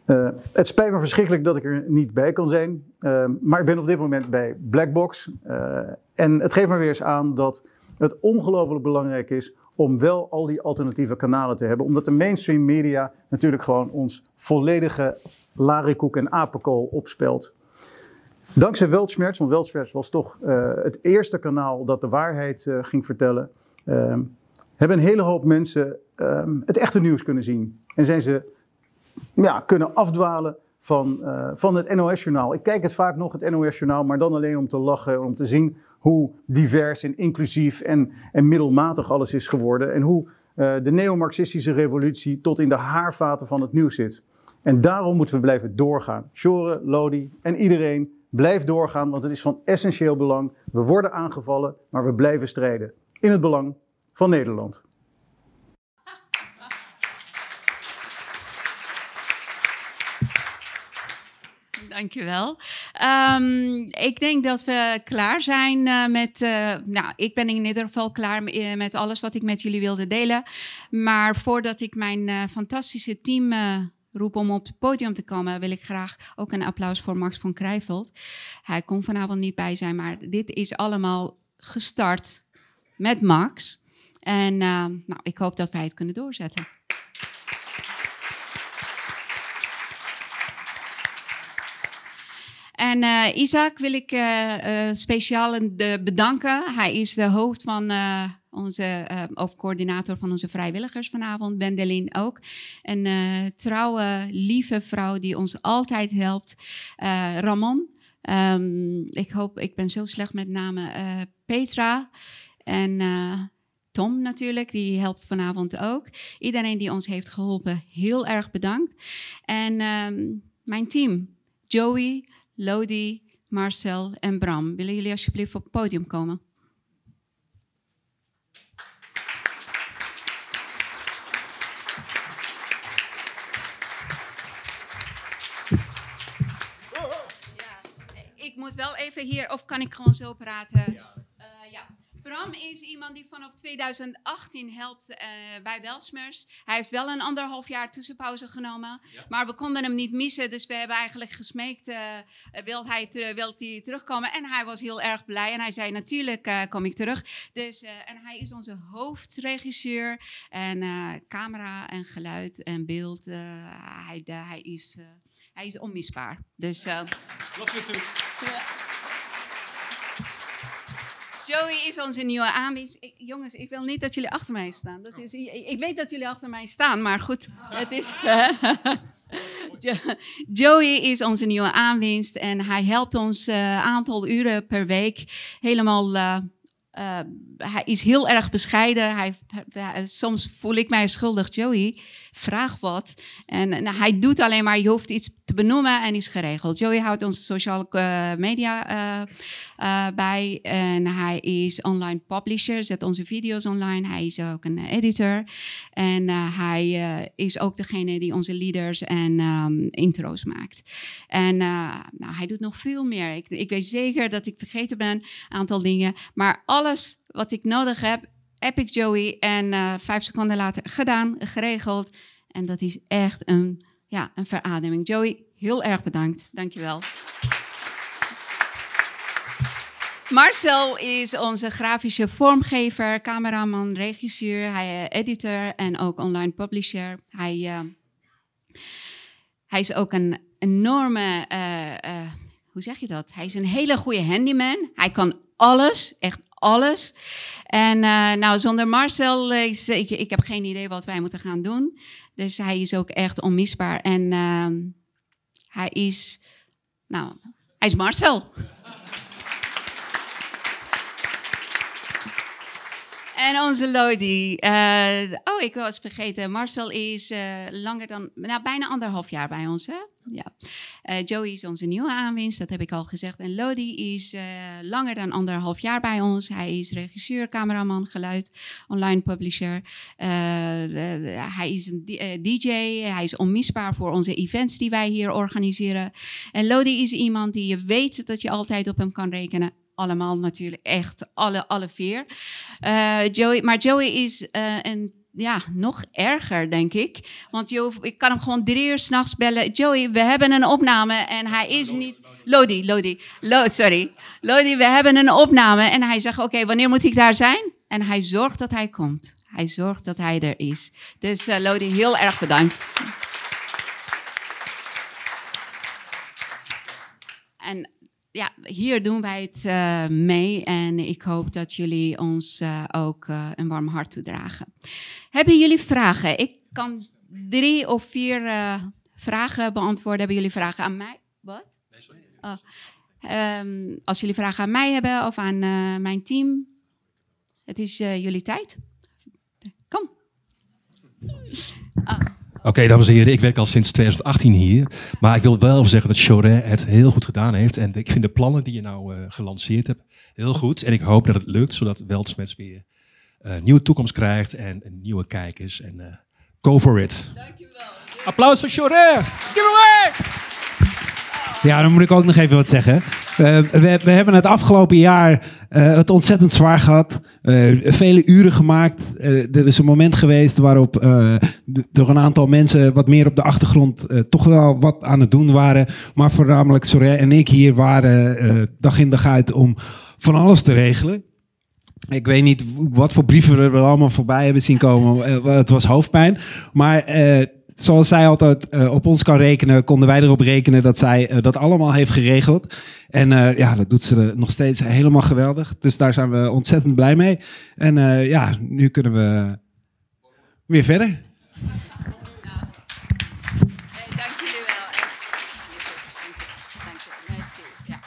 Uh, 0.06 0.28
het 0.52 0.66
spijt 0.66 0.92
me 0.92 0.98
verschrikkelijk 0.98 1.44
dat 1.44 1.56
ik 1.56 1.64
er 1.64 1.84
niet 1.86 2.14
bij 2.14 2.32
kan 2.32 2.48
zijn. 2.48 2.84
Uh, 3.00 3.24
maar 3.40 3.60
ik 3.60 3.66
ben 3.66 3.78
op 3.78 3.86
dit 3.86 3.98
moment 3.98 4.30
bij 4.30 4.56
Blackbox. 4.70 5.30
Uh, 5.46 5.78
en 6.14 6.40
het 6.40 6.52
geeft 6.52 6.68
me 6.68 6.76
weer 6.76 6.88
eens 6.88 7.02
aan 7.02 7.34
dat 7.34 7.64
het 7.98 8.20
ongelooflijk 8.20 8.82
belangrijk 8.82 9.30
is 9.30 9.54
om 9.74 9.98
wel 9.98 10.30
al 10.30 10.46
die 10.46 10.60
alternatieve 10.60 11.16
kanalen 11.16 11.56
te 11.56 11.64
hebben. 11.64 11.86
Omdat 11.86 12.04
de 12.04 12.10
mainstream 12.10 12.64
media 12.64 13.12
natuurlijk 13.28 13.62
gewoon 13.62 13.90
ons 13.90 14.24
volledige 14.36 15.18
larikoek 15.52 16.16
en 16.16 16.32
apenkool 16.32 16.88
opspelt. 16.90 17.54
Dankzij 18.52 18.88
Weltschmerz, 18.88 19.38
want 19.38 19.50
Weltschmerz 19.50 19.92
was 19.92 20.10
toch 20.10 20.38
het 20.82 20.98
eerste 21.02 21.38
kanaal 21.38 21.84
dat 21.84 22.00
de 22.00 22.08
waarheid 22.08 22.68
ging 22.80 23.06
vertellen. 23.06 23.50
Ehm, 23.84 24.20
hebben 24.76 24.98
een 24.98 25.04
hele 25.04 25.22
hoop 25.22 25.44
mensen 25.44 25.96
ehm, 26.14 26.56
het 26.64 26.76
echte 26.76 27.00
nieuws 27.00 27.22
kunnen 27.22 27.42
zien. 27.42 27.80
En 27.94 28.04
zijn 28.04 28.22
ze 28.22 28.52
kunnen 29.66 29.94
afdwalen 29.94 30.56
van, 30.80 31.18
uh, 31.20 31.50
van 31.54 31.74
het 31.74 31.94
NOS-journaal. 31.94 32.54
Ik 32.54 32.62
kijk 32.62 32.82
het 32.82 32.94
vaak 32.94 33.16
nog, 33.16 33.32
het 33.32 33.50
NOS-journaal, 33.50 34.04
maar 34.04 34.18
dan 34.18 34.34
alleen 34.34 34.58
om 34.58 34.68
te 34.68 34.78
lachen, 34.78 35.24
om 35.24 35.34
te 35.34 35.46
zien 35.46 35.76
hoe 35.98 36.30
divers 36.46 37.02
en 37.02 37.16
inclusief 37.16 37.80
en, 37.80 38.12
en 38.32 38.48
middelmatig 38.48 39.10
alles 39.10 39.34
is 39.34 39.48
geworden. 39.48 39.92
En 39.92 40.02
hoe 40.02 40.28
uh, 40.56 40.74
de 40.82 40.90
neomarxistische 40.90 41.72
revolutie 41.72 42.40
tot 42.40 42.58
in 42.58 42.68
de 42.68 42.76
haarvaten 42.76 43.46
van 43.46 43.60
het 43.60 43.72
nieuws 43.72 43.94
zit. 43.94 44.22
En 44.62 44.80
daarom 44.80 45.16
moeten 45.16 45.34
we 45.34 45.40
blijven 45.40 45.76
doorgaan. 45.76 46.30
Shore, 46.32 46.80
Lodi 46.84 47.30
en 47.42 47.56
iedereen, 47.56 48.12
blijf 48.30 48.64
doorgaan, 48.64 49.10
want 49.10 49.22
het 49.22 49.32
is 49.32 49.42
van 49.42 49.60
essentieel 49.64 50.16
belang. 50.16 50.52
We 50.72 50.80
worden 50.80 51.12
aangevallen, 51.12 51.74
maar 51.88 52.04
we 52.04 52.14
blijven 52.14 52.48
strijden. 52.48 52.92
In 53.20 53.30
het 53.30 53.40
belang 53.40 53.74
van 54.12 54.30
Nederland. 54.30 54.84
Dankjewel. 61.94 62.58
Um, 63.36 63.88
ik 63.90 64.20
denk 64.20 64.44
dat 64.44 64.64
we 64.64 65.00
klaar 65.04 65.40
zijn 65.40 65.86
uh, 65.86 66.06
met. 66.06 66.40
Uh, 66.40 66.74
nou, 66.84 67.12
ik 67.16 67.34
ben 67.34 67.48
in 67.48 67.64
ieder 67.64 67.84
geval 67.84 68.10
klaar 68.10 68.42
met 68.76 68.94
alles 68.94 69.20
wat 69.20 69.34
ik 69.34 69.42
met 69.42 69.62
jullie 69.62 69.80
wilde 69.80 70.06
delen. 70.06 70.42
Maar 70.90 71.36
voordat 71.36 71.80
ik 71.80 71.94
mijn 71.94 72.48
fantastische 72.48 73.20
team 73.20 73.52
roep 74.12 74.36
om 74.36 74.50
op 74.50 74.66
het 74.66 74.78
podium 74.78 75.14
te 75.14 75.22
komen, 75.22 75.60
wil 75.60 75.70
ik 75.70 75.84
graag 75.84 76.16
ook 76.36 76.52
een 76.52 76.62
applaus 76.62 77.00
voor 77.00 77.16
Max 77.16 77.38
van 77.38 77.52
Krijveld. 77.52 78.12
Hij 78.62 78.82
kon 78.82 79.02
vanavond 79.02 79.38
niet 79.38 79.54
bij 79.54 79.76
zijn, 79.76 79.96
maar 79.96 80.16
dit 80.28 80.50
is 80.50 80.76
allemaal 80.76 81.36
gestart 81.56 82.44
met 82.96 83.20
Max. 83.20 83.82
En 84.20 84.56
nou, 84.56 85.20
ik 85.22 85.38
hoop 85.38 85.56
dat 85.56 85.70
wij 85.70 85.82
het 85.82 85.94
kunnen 85.94 86.14
doorzetten. 86.14 86.66
En 92.74 93.02
uh, 93.02 93.26
Isaac 93.34 93.78
wil 93.78 93.92
ik 93.92 94.12
uh, 94.12 94.54
uh, 94.66 94.94
speciaal 94.94 95.58
bedanken. 96.04 96.74
Hij 96.74 96.94
is 96.94 97.14
de 97.14 97.28
hoofd 97.28 97.62
van 97.62 97.92
onze, 98.50 99.08
of 99.34 99.56
coördinator 99.56 100.18
van 100.18 100.30
onze 100.30 100.48
vrijwilligers 100.48 101.10
vanavond. 101.10 101.58
Bendelin 101.58 102.14
ook. 102.14 102.40
Een 102.82 103.06
trouwe, 103.56 104.28
lieve 104.30 104.80
vrouw 104.80 105.18
die 105.18 105.38
ons 105.38 105.62
altijd 105.62 106.10
helpt. 106.10 106.54
Ramon. 107.40 107.92
Um, 108.30 109.06
ik 109.10 109.30
hoop, 109.30 109.58
ik 109.58 109.74
ben 109.74 109.90
zo 109.90 110.06
slecht 110.06 110.32
met 110.32 110.48
namen. 110.48 110.90
Petra. 111.46 112.10
En 112.64 113.00
Tom 113.92 114.22
natuurlijk, 114.22 114.70
die 114.70 115.00
helpt 115.00 115.26
vanavond 115.26 115.76
ook. 115.76 116.08
Iedereen 116.38 116.78
die 116.78 116.92
ons 116.92 117.06
heeft 117.06 117.28
geholpen, 117.28 117.82
heel 117.92 118.26
erg 118.26 118.50
bedankt. 118.50 119.04
En 119.44 119.80
um, 119.80 120.42
mijn 120.62 120.88
team, 120.88 121.36
Joey, 121.66 122.28
Lodi, 122.54 123.22
Marcel 123.48 124.14
en 124.20 124.38
Bram. 124.38 124.76
Willen 124.76 124.94
jullie 124.94 125.10
alsjeblieft 125.10 125.54
op 125.54 125.62
het 125.62 125.72
podium 125.72 126.06
komen? 126.06 126.40
Ja, 137.56 137.80
ik 138.34 138.56
moet 138.56 138.74
wel 138.74 138.96
even 138.96 139.24
hier, 139.24 139.52
of 139.52 139.64
kan 139.64 139.80
ik 139.80 139.94
gewoon 139.94 140.14
zo 140.14 140.34
praten? 140.34 140.92
Ja. 140.92 141.14
Bram 142.24 142.52
is 142.52 142.80
iemand 142.80 143.14
die 143.14 143.26
vanaf 143.30 143.54
2018 143.54 144.72
helpt 144.72 145.10
uh, 145.10 145.16
bij 145.62 145.80
Welsmers. 145.80 146.46
Hij 146.64 146.76
heeft 146.76 146.90
wel 146.90 147.08
een 147.08 147.20
anderhalf 147.20 147.68
jaar 147.68 147.90
tussenpauze 147.90 148.48
genomen. 148.48 149.00
Ja. 149.12 149.24
Maar 149.28 149.46
we 149.46 149.54
konden 149.54 149.82
hem 149.82 149.94
niet 149.94 150.12
missen. 150.12 150.50
Dus 150.50 150.66
we 150.66 150.74
hebben 150.74 150.96
eigenlijk 150.96 151.30
gesmeekt, 151.30 151.88
uh, 151.88 152.18
wil, 152.64 152.86
hij 152.86 153.08
wil 153.34 153.54
hij 153.56 153.80
terugkomen? 153.84 154.32
En 154.32 154.44
hij 154.44 154.64
was 154.64 154.80
heel 154.80 155.00
erg 155.00 155.24
blij. 155.24 155.52
En 155.52 155.60
hij 155.60 155.70
zei, 155.70 155.90
natuurlijk 155.90 156.46
uh, 156.46 156.62
kom 156.68 156.84
ik 156.84 156.94
terug. 156.94 157.24
Dus, 157.52 157.82
en 157.82 158.16
hij 158.22 158.38
is 158.38 158.52
onze 158.52 158.78
hoofdregisseur. 158.90 160.20
En 160.48 160.82
camera 161.28 161.88
en 161.88 162.04
geluid 162.04 162.62
en 162.62 162.86
beeld. 162.86 163.24
hij, 163.24 164.22
hij, 164.24 164.60
is, 164.60 164.98
hij 165.52 165.66
is 165.66 165.78
onmisbaar. 165.78 166.38
Dus... 166.56 166.82
Je 166.82 167.04
toe. 167.86 168.73
Joey 171.46 171.86
is 171.86 172.00
onze 172.00 172.22
nieuwe 172.22 172.52
aanwinst. 172.52 172.96
jongens, 173.16 173.54
ik 173.54 173.70
wil 173.70 173.82
niet 173.82 174.00
dat 174.00 174.14
jullie 174.14 174.30
achter 174.30 174.52
mij 174.52 174.70
staan. 174.70 175.02
Dat 175.02 175.18
is, 175.18 175.32
ik 175.32 175.78
weet 175.78 175.96
dat 175.96 176.10
jullie 176.10 176.28
achter 176.28 176.48
mij 176.48 176.66
staan, 176.66 177.02
maar 177.02 177.20
goed. 177.20 177.46
Het 177.56 177.92
is, 177.92 178.06
Joey 180.52 180.96
is 181.00 181.22
onze 181.22 181.46
nieuwe 181.46 181.72
aanwinst 181.72 182.36
en 182.36 182.64
hij 182.64 182.84
helpt 182.84 183.14
ons 183.14 183.46
een 183.46 183.54
uh, 183.54 183.84
aantal 183.84 184.28
uren 184.28 184.66
per 184.66 184.86
week 184.86 185.24
helemaal 185.60 186.14
uh, 186.14 186.36
eh, 186.94 187.20
hij 187.56 187.82
is 187.84 188.02
heel 188.02 188.28
erg 188.28 188.50
bescheiden. 188.50 189.16
Hij- 189.16 189.34
soms 190.06 190.50
voel 190.58 190.74
ik 190.74 190.90
mij 190.90 191.08
schuldig. 191.08 191.54
Joey, 191.54 192.00
vraag 192.36 192.80
wat. 192.80 193.14
En 193.46 193.68
nou, 193.68 193.96
hij 193.96 194.18
doet 194.18 194.40
alleen 194.40 194.64
maar, 194.64 194.78
je 194.78 194.88
hoeft 194.88 195.10
iets 195.10 195.30
te 195.44 195.54
benoemen 195.54 196.02
en 196.02 196.14
is 196.14 196.26
geregeld. 196.26 196.78
Joey 196.78 196.98
houdt 196.98 197.22
onze 197.22 197.42
sociale 197.42 197.86
eh, 197.90 198.34
media 198.34 198.86
eh, 198.86 199.26
eh, 199.76 200.14
bij. 200.14 200.58
En 200.62 201.06
hij 201.06 201.38
is 201.38 201.80
online 201.80 202.20
publisher, 202.26 202.84
zet 202.84 203.02
onze 203.02 203.24
video's 203.24 203.66
online. 203.66 204.08
Hij 204.08 204.26
is 204.26 204.40
ook 204.40 204.64
een 204.64 204.78
editor. 204.78 205.44
En 205.90 206.28
hij 206.28 207.32
is 207.36 207.58
ook 207.58 207.76
degene 207.76 208.18
die 208.18 208.34
onze 208.34 208.54
leaders 208.54 209.02
en 209.02 209.38
ehm, 209.38 209.86
intro's 209.90 210.44
maakt. 210.44 210.82
En 211.26 211.56
nou, 211.56 212.34
hij 212.34 212.46
doet 212.46 212.60
nog 212.60 212.76
veel 212.76 213.04
meer. 213.04 213.34
Ik, 213.34 213.48
ik 213.48 213.68
weet 213.68 213.86
zeker 213.86 214.28
dat 214.28 214.46
ik 214.46 214.54
vergeten 214.58 214.98
ben, 214.98 215.16
een 215.16 215.24
aantal 215.48 215.82
dingen. 215.82 216.14
Maar 216.34 216.62
alles 216.66 217.22
wat 217.26 217.52
ik 217.52 217.64
nodig 217.64 218.00
heb, 218.00 218.24
ik 218.72 218.90
Joey. 218.90 219.36
En 219.40 219.72
eh, 219.72 219.94
vijf 219.98 220.22
seconden 220.22 220.56
later 220.56 220.82
gedaan, 220.86 221.36
geregeld. 221.38 222.10
En 222.48 222.66
dat 222.66 222.80
is 222.80 222.98
echt 223.06 223.48
een, 223.48 223.84
ja, 224.08 224.32
een 224.34 224.46
verademing. 224.46 225.06
Joey, 225.06 225.42
heel 225.56 225.82
erg 225.82 226.02
bedankt. 226.02 226.48
Dankjewel. 226.52 226.98
Marcel 230.28 230.98
is 230.98 231.36
onze 231.36 231.70
grafische 231.70 232.28
vormgever, 232.28 233.20
cameraman, 233.20 233.94
regisseur, 233.94 234.72
hij, 234.72 235.08
eh, 235.08 235.18
editor 235.20 235.74
en 235.74 235.98
ook 235.98 236.18
online 236.18 236.52
publisher. 236.52 237.18
Hij, 237.28 237.66
eh, 237.66 237.80
hij 239.66 239.80
is 239.80 239.94
ook 239.94 240.12
een 240.12 240.38
enorme, 240.58 241.46
hoe 242.64 242.82
zeg 242.82 242.98
je 242.98 243.06
dat? 243.06 243.32
Hij 243.32 243.44
is 243.44 243.54
een 243.54 243.66
hele 243.66 243.96
goede 243.96 244.22
handyman. 244.22 244.90
Hij 244.94 245.10
kan 245.10 245.40
alles, 245.56 246.14
echt 246.18 246.40
alles. 246.64 247.14
En 247.64 248.04
eh, 248.04 248.32
nou, 248.32 248.58
zonder 248.58 248.88
Marcel, 248.88 249.52
eh, 249.52 249.64
is, 249.64 249.88
ik, 249.88 250.10
ik 250.10 250.30
heb 250.30 250.40
geen 250.40 250.64
idee 250.64 250.88
wat 250.88 251.04
wij 251.04 251.20
moeten 251.20 251.38
gaan 251.40 251.62
doen. 251.62 251.98
Dus 252.34 252.58
hij 252.58 252.80
is 252.80 252.94
ook 252.94 253.10
echt 253.10 253.40
onmisbaar. 253.40 254.00
En 254.00 254.32
ehm, 254.32 254.74
hij 255.68 255.88
is, 255.88 256.40
nou, 257.06 257.32
hij 257.78 257.88
is 257.88 257.94
Marcel. 257.94 258.52
En 263.44 263.60
onze 263.60 263.90
Lodi. 263.90 264.54
eh, 264.54 265.22
oh, 265.44 265.62
ik 265.62 265.74
was 265.74 265.98
vergeten. 265.98 266.50
Marcel 266.50 266.90
is 266.90 267.30
eh, 267.30 267.40
langer 267.70 268.06
dan, 268.06 268.30
nou, 268.34 268.62
bijna 268.62 268.88
anderhalf 268.88 269.30
jaar 269.30 269.48
bij 269.48 269.66
ons. 269.66 269.86
Hè? 269.86 269.96
Ja. 270.30 270.44
Eh, 271.02 271.24
Joey 271.24 271.52
is 271.52 271.64
onze 271.64 271.86
nieuwe 271.86 272.10
aanwinst, 272.10 272.58
dat 272.58 272.70
heb 272.70 272.80
ik 272.80 272.92
al 272.92 273.04
gezegd. 273.04 273.38
En 273.38 273.54
Lodi 273.54 273.94
is 274.14 274.36
langer 274.82 275.14
dan 275.14 275.32
anderhalf 275.32 275.78
jaar 275.78 276.00
bij 276.00 276.20
ons. 276.20 276.48
Hij 276.48 276.78
is 276.78 276.92
regisseur, 276.92 277.48
cameraman, 277.48 278.06
geluid, 278.06 278.50
online 278.88 279.20
publisher. 279.20 279.80
Hij 280.16 281.72
is 281.72 281.86
een 281.86 282.02
DJ. 282.42 282.68
Hij 283.02 283.24
is 283.24 283.36
onmisbaar 283.36 283.94
voor 283.94 284.10
onze 284.10 284.34
events 284.34 284.78
die 284.78 284.90
wij 284.90 285.08
hier 285.08 285.32
organiseren. 285.32 286.12
En 286.52 286.66
Lodi 286.66 287.02
is 287.02 287.12
iemand 287.12 287.52
die 287.52 287.66
je 287.66 287.84
weet 287.84 288.26
dat 288.26 288.40
je 288.40 288.50
altijd 288.50 288.88
op 288.88 288.96
hem 288.96 289.12
kan 289.12 289.30
rekenen. 289.30 289.83
Allemaal 289.94 290.38
natuurlijk, 290.38 290.82
echt 290.82 291.26
alle, 291.34 291.68
alle 291.68 291.88
vier. 291.88 292.24
Eh, 292.80 293.28
Joey, 293.32 293.62
maar 293.62 293.76
Joey 293.76 294.12
is 294.12 294.48
een, 294.82 295.12
ja, 295.32 295.58
nog 295.72 296.04
erger, 296.12 296.70
denk 296.70 296.92
ik. 296.94 297.46
Want 297.50 297.70
Jo- 297.70 297.92
ik 298.00 298.18
kan 298.18 298.30
hem 298.30 298.40
gewoon 298.40 298.64
drie 298.64 298.88
uur 298.88 298.98
s'nachts 298.98 299.34
bellen. 299.36 299.70
Joey, 299.70 300.10
we 300.10 300.20
hebben 300.20 300.52
een 300.52 300.66
opname 300.66 301.14
en 301.14 301.46
hij 301.46 301.68
is 301.68 301.90
niet... 301.90 302.16
Lodi, 302.46 302.84
Lodi, 302.86 303.20
Lo, 303.40 303.68
sorry. 303.68 304.12
Lodi, 304.40 304.76
we 304.76 304.84
hebben 304.84 305.16
een 305.16 305.30
opname. 305.32 305.82
En 305.82 306.02
hij 306.02 306.20
zegt, 306.20 306.38
oké, 306.38 306.64
wanneer 306.66 306.88
moet 306.88 307.04
ik 307.04 307.14
daar 307.14 307.34
zijn? 307.34 307.72
En 307.88 308.02
hij 308.02 308.22
zorgt 308.22 308.58
dat 308.58 308.70
hij 308.70 308.88
komt. 308.88 309.34
Hij 309.44 309.68
zorgt 309.68 310.04
dat 310.04 310.16
hij 310.16 310.40
er 310.40 310.54
is. 310.58 310.92
Dus 311.18 311.46
eh, 311.46 311.58
Lodi, 311.60 311.90
heel 311.92 312.16
erg 312.16 312.38
bedankt. 312.38 312.78
En 317.56 317.90
ja, 318.34 318.52
hier 318.62 319.02
doen 319.02 319.20
wij 319.20 319.42
het 319.42 319.64
eh, 319.64 320.06
mee 320.06 320.64
en 320.64 320.98
ik 320.98 321.22
hoop 321.22 321.52
dat 321.52 321.74
jullie 321.74 322.18
ons 322.18 322.60
eh, 322.60 322.84
ook 322.92 323.28
eh, 323.28 323.50
een 323.54 323.68
warm 323.68 323.88
hart 323.88 324.10
toedragen. 324.10 324.66
Hebben 325.30 325.58
jullie 325.58 325.80
vragen? 325.80 326.38
Ik 326.38 326.56
kan 326.72 327.06
drie 327.48 327.88
of 327.88 328.04
vier 328.04 328.40
vragen 329.14 329.72
beantwoorden. 329.72 330.18
Hebben 330.18 330.36
jullie 330.36 330.52
vragen 330.52 330.84
aan 330.84 330.96
mij? 330.96 331.20
Wat? 331.40 331.64
Oh. 332.40 332.56
Ehm, 333.20 333.96
als 334.04 334.20
jullie 334.20 334.34
vragen 334.34 334.64
aan 334.64 334.70
mij 334.70 334.92
hebben 334.92 335.26
of 335.26 335.38
aan 335.38 335.58
mijn 336.02 336.22
team, 336.22 336.66
het 337.64 337.78
is 337.78 337.96
jullie 337.96 338.42
tijd. 338.42 338.76
Kom. 339.88 340.10
Oké, 342.66 342.86
dames 342.86 343.08
en 343.08 343.14
heren, 343.14 343.32
ik 343.32 343.40
werk 343.40 343.58
al 343.58 343.66
sinds 343.66 343.92
2018 343.92 344.52
hier. 344.52 344.86
Maar 345.20 345.36
ik 345.36 345.42
wil 345.42 345.58
wel 345.58 345.76
even 345.78 345.88
zeggen 345.88 346.08
dat 346.08 346.18
Choret 346.18 346.64
het 346.64 346.86
heel 346.86 347.10
goed 347.10 347.24
gedaan 347.24 347.54
heeft. 347.54 347.76
En 347.76 347.94
ik 347.94 348.10
vind 348.10 348.22
de 348.22 348.28
plannen 348.28 348.64
die 348.64 348.74
je 348.74 348.80
nou 348.80 349.14
eh, 349.14 349.24
gelanceerd 349.28 349.86
hebt 349.86 350.02
heel 350.34 350.54
goed. 350.54 350.82
En 350.82 350.92
ik 350.92 351.00
hoop 351.00 351.26
dat 351.26 351.34
het 351.34 351.46
lukt, 351.46 351.74
zodat 351.74 352.04
Weltsmets 352.06 352.56
weer 352.56 352.84
een 353.40 353.64
nieuwe 353.64 353.82
toekomst 353.82 354.12
krijgt 354.12 354.54
en, 354.54 354.82
en 354.84 355.00
nieuwe 355.02 355.26
kijkers. 355.26 355.80
En 355.80 356.00
eh, 356.00 356.16
go 356.60 356.78
for 356.78 357.00
it. 357.00 357.24
Applaus 358.24 358.60
voor 358.60 358.68
Choret. 358.68 359.24
Give 359.24 360.12
away! 360.12 360.43
Ja, 361.64 361.82
dan 361.82 361.92
moet 361.92 362.02
ik 362.02 362.10
ook 362.10 362.24
nog 362.24 362.36
even 362.36 362.56
wat 362.56 362.68
zeggen. 362.68 363.02
Eh, 363.36 363.58
we, 363.58 363.98
we 364.04 364.10
hebben 364.10 364.34
het 364.34 364.46
afgelopen 364.46 364.96
jaar 364.96 365.50
eh, 365.68 365.94
het 365.94 366.10
ontzettend 366.10 366.52
zwaar 366.52 366.80
gehad. 366.80 367.20
Eh, 367.42 367.76
vele 367.84 368.26
uren 368.26 368.52
gemaakt. 368.52 369.00
Er 369.20 369.66
is 369.66 369.78
een 369.78 369.84
moment 369.84 370.14
geweest 370.14 370.58
waarop 370.58 370.92
door 371.92 372.08
een 372.08 372.18
aantal 372.18 372.46
mensen 372.46 372.92
wat 372.92 373.08
meer 373.08 373.26
op 373.26 373.36
de 373.36 373.42
achtergrond 373.42 374.06
toch 374.28 374.44
wel 374.44 374.80
wat 374.80 375.04
aan 375.04 375.20
het 375.20 375.30
doen 375.30 375.52
waren. 375.52 375.86
Maar 376.14 376.30
voornamelijk 376.30 376.84
Soraya 376.84 377.16
en 377.16 377.32
ik 377.32 377.48
hier 377.48 377.74
waren 377.74 378.68
dag 378.80 378.98
in 378.98 379.08
dag 379.08 379.26
uit 379.26 379.52
om 379.52 379.76
van 380.18 380.34
alles 380.34 380.62
te 380.62 380.72
regelen. 380.72 381.22
Ik 382.08 382.26
weet 382.26 382.42
niet 382.42 382.64
wat 382.76 383.12
voor 383.12 383.24
brieven 383.24 383.56
we 383.56 383.62
er 383.62 383.84
allemaal 383.84 384.10
voorbij 384.10 384.44
hebben 384.44 384.62
zien 384.62 384.78
komen. 384.78 385.42
Het 385.56 385.70
was 385.70 385.84
hoofdpijn. 385.84 386.38
Maar 386.72 387.04
zoals 387.74 388.08
zij 388.08 388.28
altijd 388.28 388.68
eh, 388.68 388.94
op 388.94 389.06
ons 389.06 389.22
kan 389.22 389.36
rekenen, 389.36 389.84
konden 389.84 390.08
wij 390.08 390.22
erop 390.22 390.40
rekenen 390.40 390.82
dat 390.82 390.98
zij 390.98 391.28
eh, 391.28 391.42
dat 391.42 391.56
allemaal 391.56 391.92
heeft 391.92 392.10
geregeld. 392.10 392.74
En 393.08 393.32
eh, 393.32 393.58
ja, 393.58 393.74
dat 393.74 393.90
doet 393.90 394.02
ze 394.02 394.32
nog 394.36 394.50
steeds 394.50 394.80
helemaal 394.80 395.22
geweldig. 395.22 395.74
Dus 395.78 395.96
daar 395.96 396.12
zijn 396.12 396.30
we 396.30 396.50
ontzettend 396.50 396.94
blij 396.94 397.16
mee. 397.16 397.40
En 397.76 397.96
ja, 398.28 398.50
nu 398.60 398.88
kunnen 398.88 399.12
we 399.12 399.58
weer 400.66 400.84
verder. 400.84 401.22
Eh, 403.94 404.16
dank 404.16 404.34
jullie 404.40 404.64
wel. 404.66 404.86
echt. 405.00 405.18
Dank 406.84 407.00
je. 407.00 407.32
Merci. 407.36 407.62
Ja. 407.86 408.00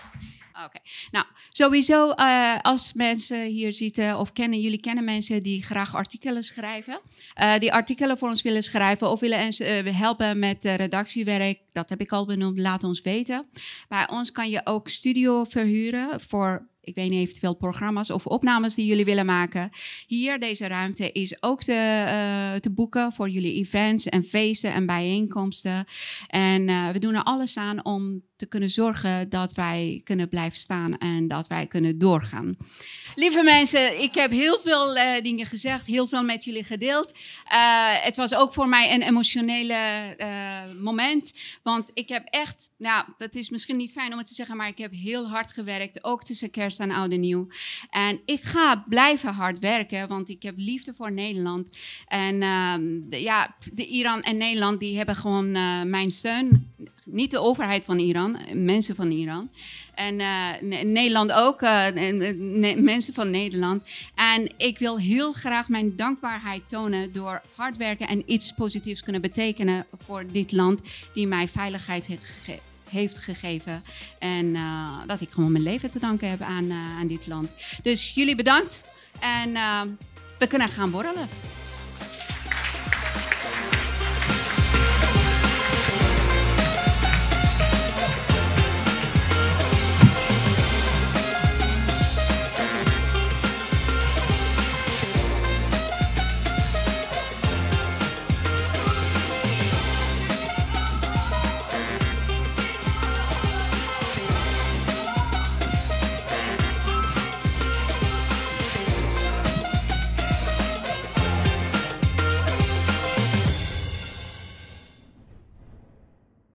Oké. 0.66 0.80
Nou, 1.12 1.26
sowieso 1.58 2.12
eh, 2.12 2.56
als 2.62 2.94
mensen 2.94 3.46
hier 3.46 3.74
zitten 3.74 4.20
of 4.20 4.34
kennen, 4.34 4.62
jullie 4.62 4.80
kennen 4.80 5.04
mensen 5.04 5.44
die 5.44 5.64
graag 5.64 5.96
artikelen 5.96 6.44
schrijven. 6.44 7.00
eh, 7.34 7.58
die 7.60 7.74
artikelen 7.74 8.18
voor 8.18 8.30
ons 8.30 8.42
willen 8.42 8.64
schrijven 8.64 9.10
of 9.10 9.20
willen 9.20 9.38
ens- 9.40 9.60
eh, 9.60 9.86
helpen 9.86 10.40
met 10.40 10.64
redactiewerk. 10.64 11.60
Dat 11.74 11.90
heb 11.90 12.02
ik 12.02 12.12
al 12.12 12.26
benoemd, 12.26 12.60
laat 12.60 12.84
ons 12.84 13.02
weten. 13.02 13.46
Bij 13.88 14.10
ons 14.10 14.32
kan 14.32 14.50
je 14.50 14.62
ook 14.64 14.90
studio 14.90 15.44
verhuren 15.44 16.22
voor... 16.22 16.68
Ik 16.82 16.96
weet 16.96 17.10
niet 17.10 17.28
eventueel 17.28 17.56
programma's 17.56 18.10
of 18.10 18.26
opnames 18.26 18.76
die 18.76 18.86
jullie 18.86 19.06
willen 19.06 19.26
maken. 19.26 19.70
Hier, 20.08 20.40
deze 20.40 20.68
ruimte 20.68 21.12
is 21.12 21.44
ook 21.44 21.64
te, 21.64 22.70
boeken 22.72 23.14
voor 23.14 23.30
jullie 23.30 23.54
events 23.54 24.06
en 24.06 24.24
feesten 24.24 24.74
en 24.74 24.86
bijeenkomsten. 24.86 25.86
En 26.28 26.66
we 26.94 27.00
doen 27.00 27.16
er 27.16 27.24
alles 27.24 27.58
aan 27.58 27.86
om 27.86 28.22
te 28.38 28.46
kunnen 28.46 28.70
zorgen 28.70 29.30
dat 29.30 29.54
wij 29.54 30.02
kunnen 30.04 30.30
blijven 30.30 30.58
staan 30.58 30.98
en 30.98 31.28
dat 31.28 31.48
wij 31.48 31.68
kunnen 31.68 32.00
doorgaan. 32.00 32.58
Lieve 33.16 33.44
mensen, 33.44 34.02
ik 34.02 34.16
heb 34.16 34.32
heel 34.32 34.60
veel 34.60 34.96
eh, 34.96 35.24
dingen 35.24 35.46
gezegd, 35.46 35.86
heel 35.86 36.08
veel 36.08 36.24
met 36.24 36.44
jullie 36.44 36.64
gedeeld. 36.64 37.12
Eh, 37.46 38.04
het 38.04 38.16
was 38.16 38.36
ook 38.36 38.54
voor 38.54 38.68
mij 38.68 38.94
een 38.94 39.02
emotionele 39.02 39.74
eh, 39.74 40.74
moment, 40.80 41.34
want 41.64 41.92
ik 41.94 42.10
heb 42.10 42.26
echt, 42.26 42.70
nou, 42.78 43.06
dat 43.18 43.36
is 43.36 43.50
misschien 43.50 43.78
niet 43.78 43.92
fijn 43.92 44.12
om 44.12 44.18
het 44.18 44.28
te 44.28 44.34
zeggen, 44.34 44.58
maar 44.58 44.68
ik 44.68 44.78
heb 44.78 44.92
heel 44.92 45.28
hard 45.28 45.52
gewerkt, 45.52 46.04
ook 46.04 46.24
tussen 46.24 46.52
kerst 46.52 46.80
en 46.80 46.92
oud 46.92 47.12
en 47.12 47.20
nieuw. 47.20 47.48
En 47.90 48.22
ik 48.26 48.44
ga 48.44 48.84
blijven 48.88 49.34
hard 49.34 49.60
werken, 49.60 50.08
want 50.08 50.30
ik 50.30 50.44
heb 50.44 50.54
liefde 50.58 50.94
voor 50.94 51.12
Nederland. 51.12 51.78
En 52.08 52.42
ehm, 52.42 53.22
ja, 53.22 53.56
de 53.74 53.86
Iran 53.86 54.22
en 54.22 54.38
Nederland, 54.38 54.80
die 54.80 54.98
hebben 54.98 55.16
gewoon 55.16 55.52
mijn 55.90 56.12
steun. 56.12 56.74
Niet 57.10 57.32
de 57.32 57.40
overheid 57.40 57.84
van 57.86 57.98
Iran, 58.00 58.38
mensen 58.54 58.96
van 58.96 59.12
Iran. 59.12 59.50
En 59.96 60.20
eh, 60.20 60.28
Ne- 60.62 60.84
Nederland 60.84 61.32
ook, 61.32 61.62
eh, 61.62 61.88
eh, 62.20 62.78
mensen 62.78 63.14
van 63.14 63.30
Nederland. 63.30 63.84
En 64.16 64.52
ik 64.58 64.80
wil 64.80 65.00
heel 65.00 65.32
graag 65.32 65.70
mijn 65.70 65.96
dankbaarheid 65.96 66.62
tonen 66.70 67.14
door 67.14 67.42
hard 67.56 67.78
werken 67.78 68.08
en 68.08 68.24
iets 68.26 68.52
positiefs 68.54 69.04
kunnen 69.04 69.22
betekenen 69.22 69.86
voor 70.06 70.26
dit 70.32 70.52
land 70.52 70.82
die 71.14 71.28
mij 71.28 71.48
veiligheid 71.48 72.06
heeft, 72.06 72.24
gege- 72.26 72.60
heeft 72.90 73.18
gegeven. 73.18 73.84
En 74.20 74.56
eh, 74.56 74.98
dat 75.08 75.22
ik 75.22 75.30
gewoon 75.32 75.52
mijn 75.52 75.64
leven 75.64 75.92
te 75.92 76.00
danken 76.00 76.30
heb 76.30 76.42
aan, 76.42 76.70
eh, 76.70 76.98
aan 77.00 77.08
dit 77.08 77.28
land. 77.28 77.50
Dus 77.84 78.12
jullie 78.14 78.36
bedankt. 78.36 78.84
En 79.20 79.56
eh, 79.56 79.82
we 80.40 80.48
kunnen 80.48 80.70
gaan 80.70 80.92
borrelen. 80.92 81.28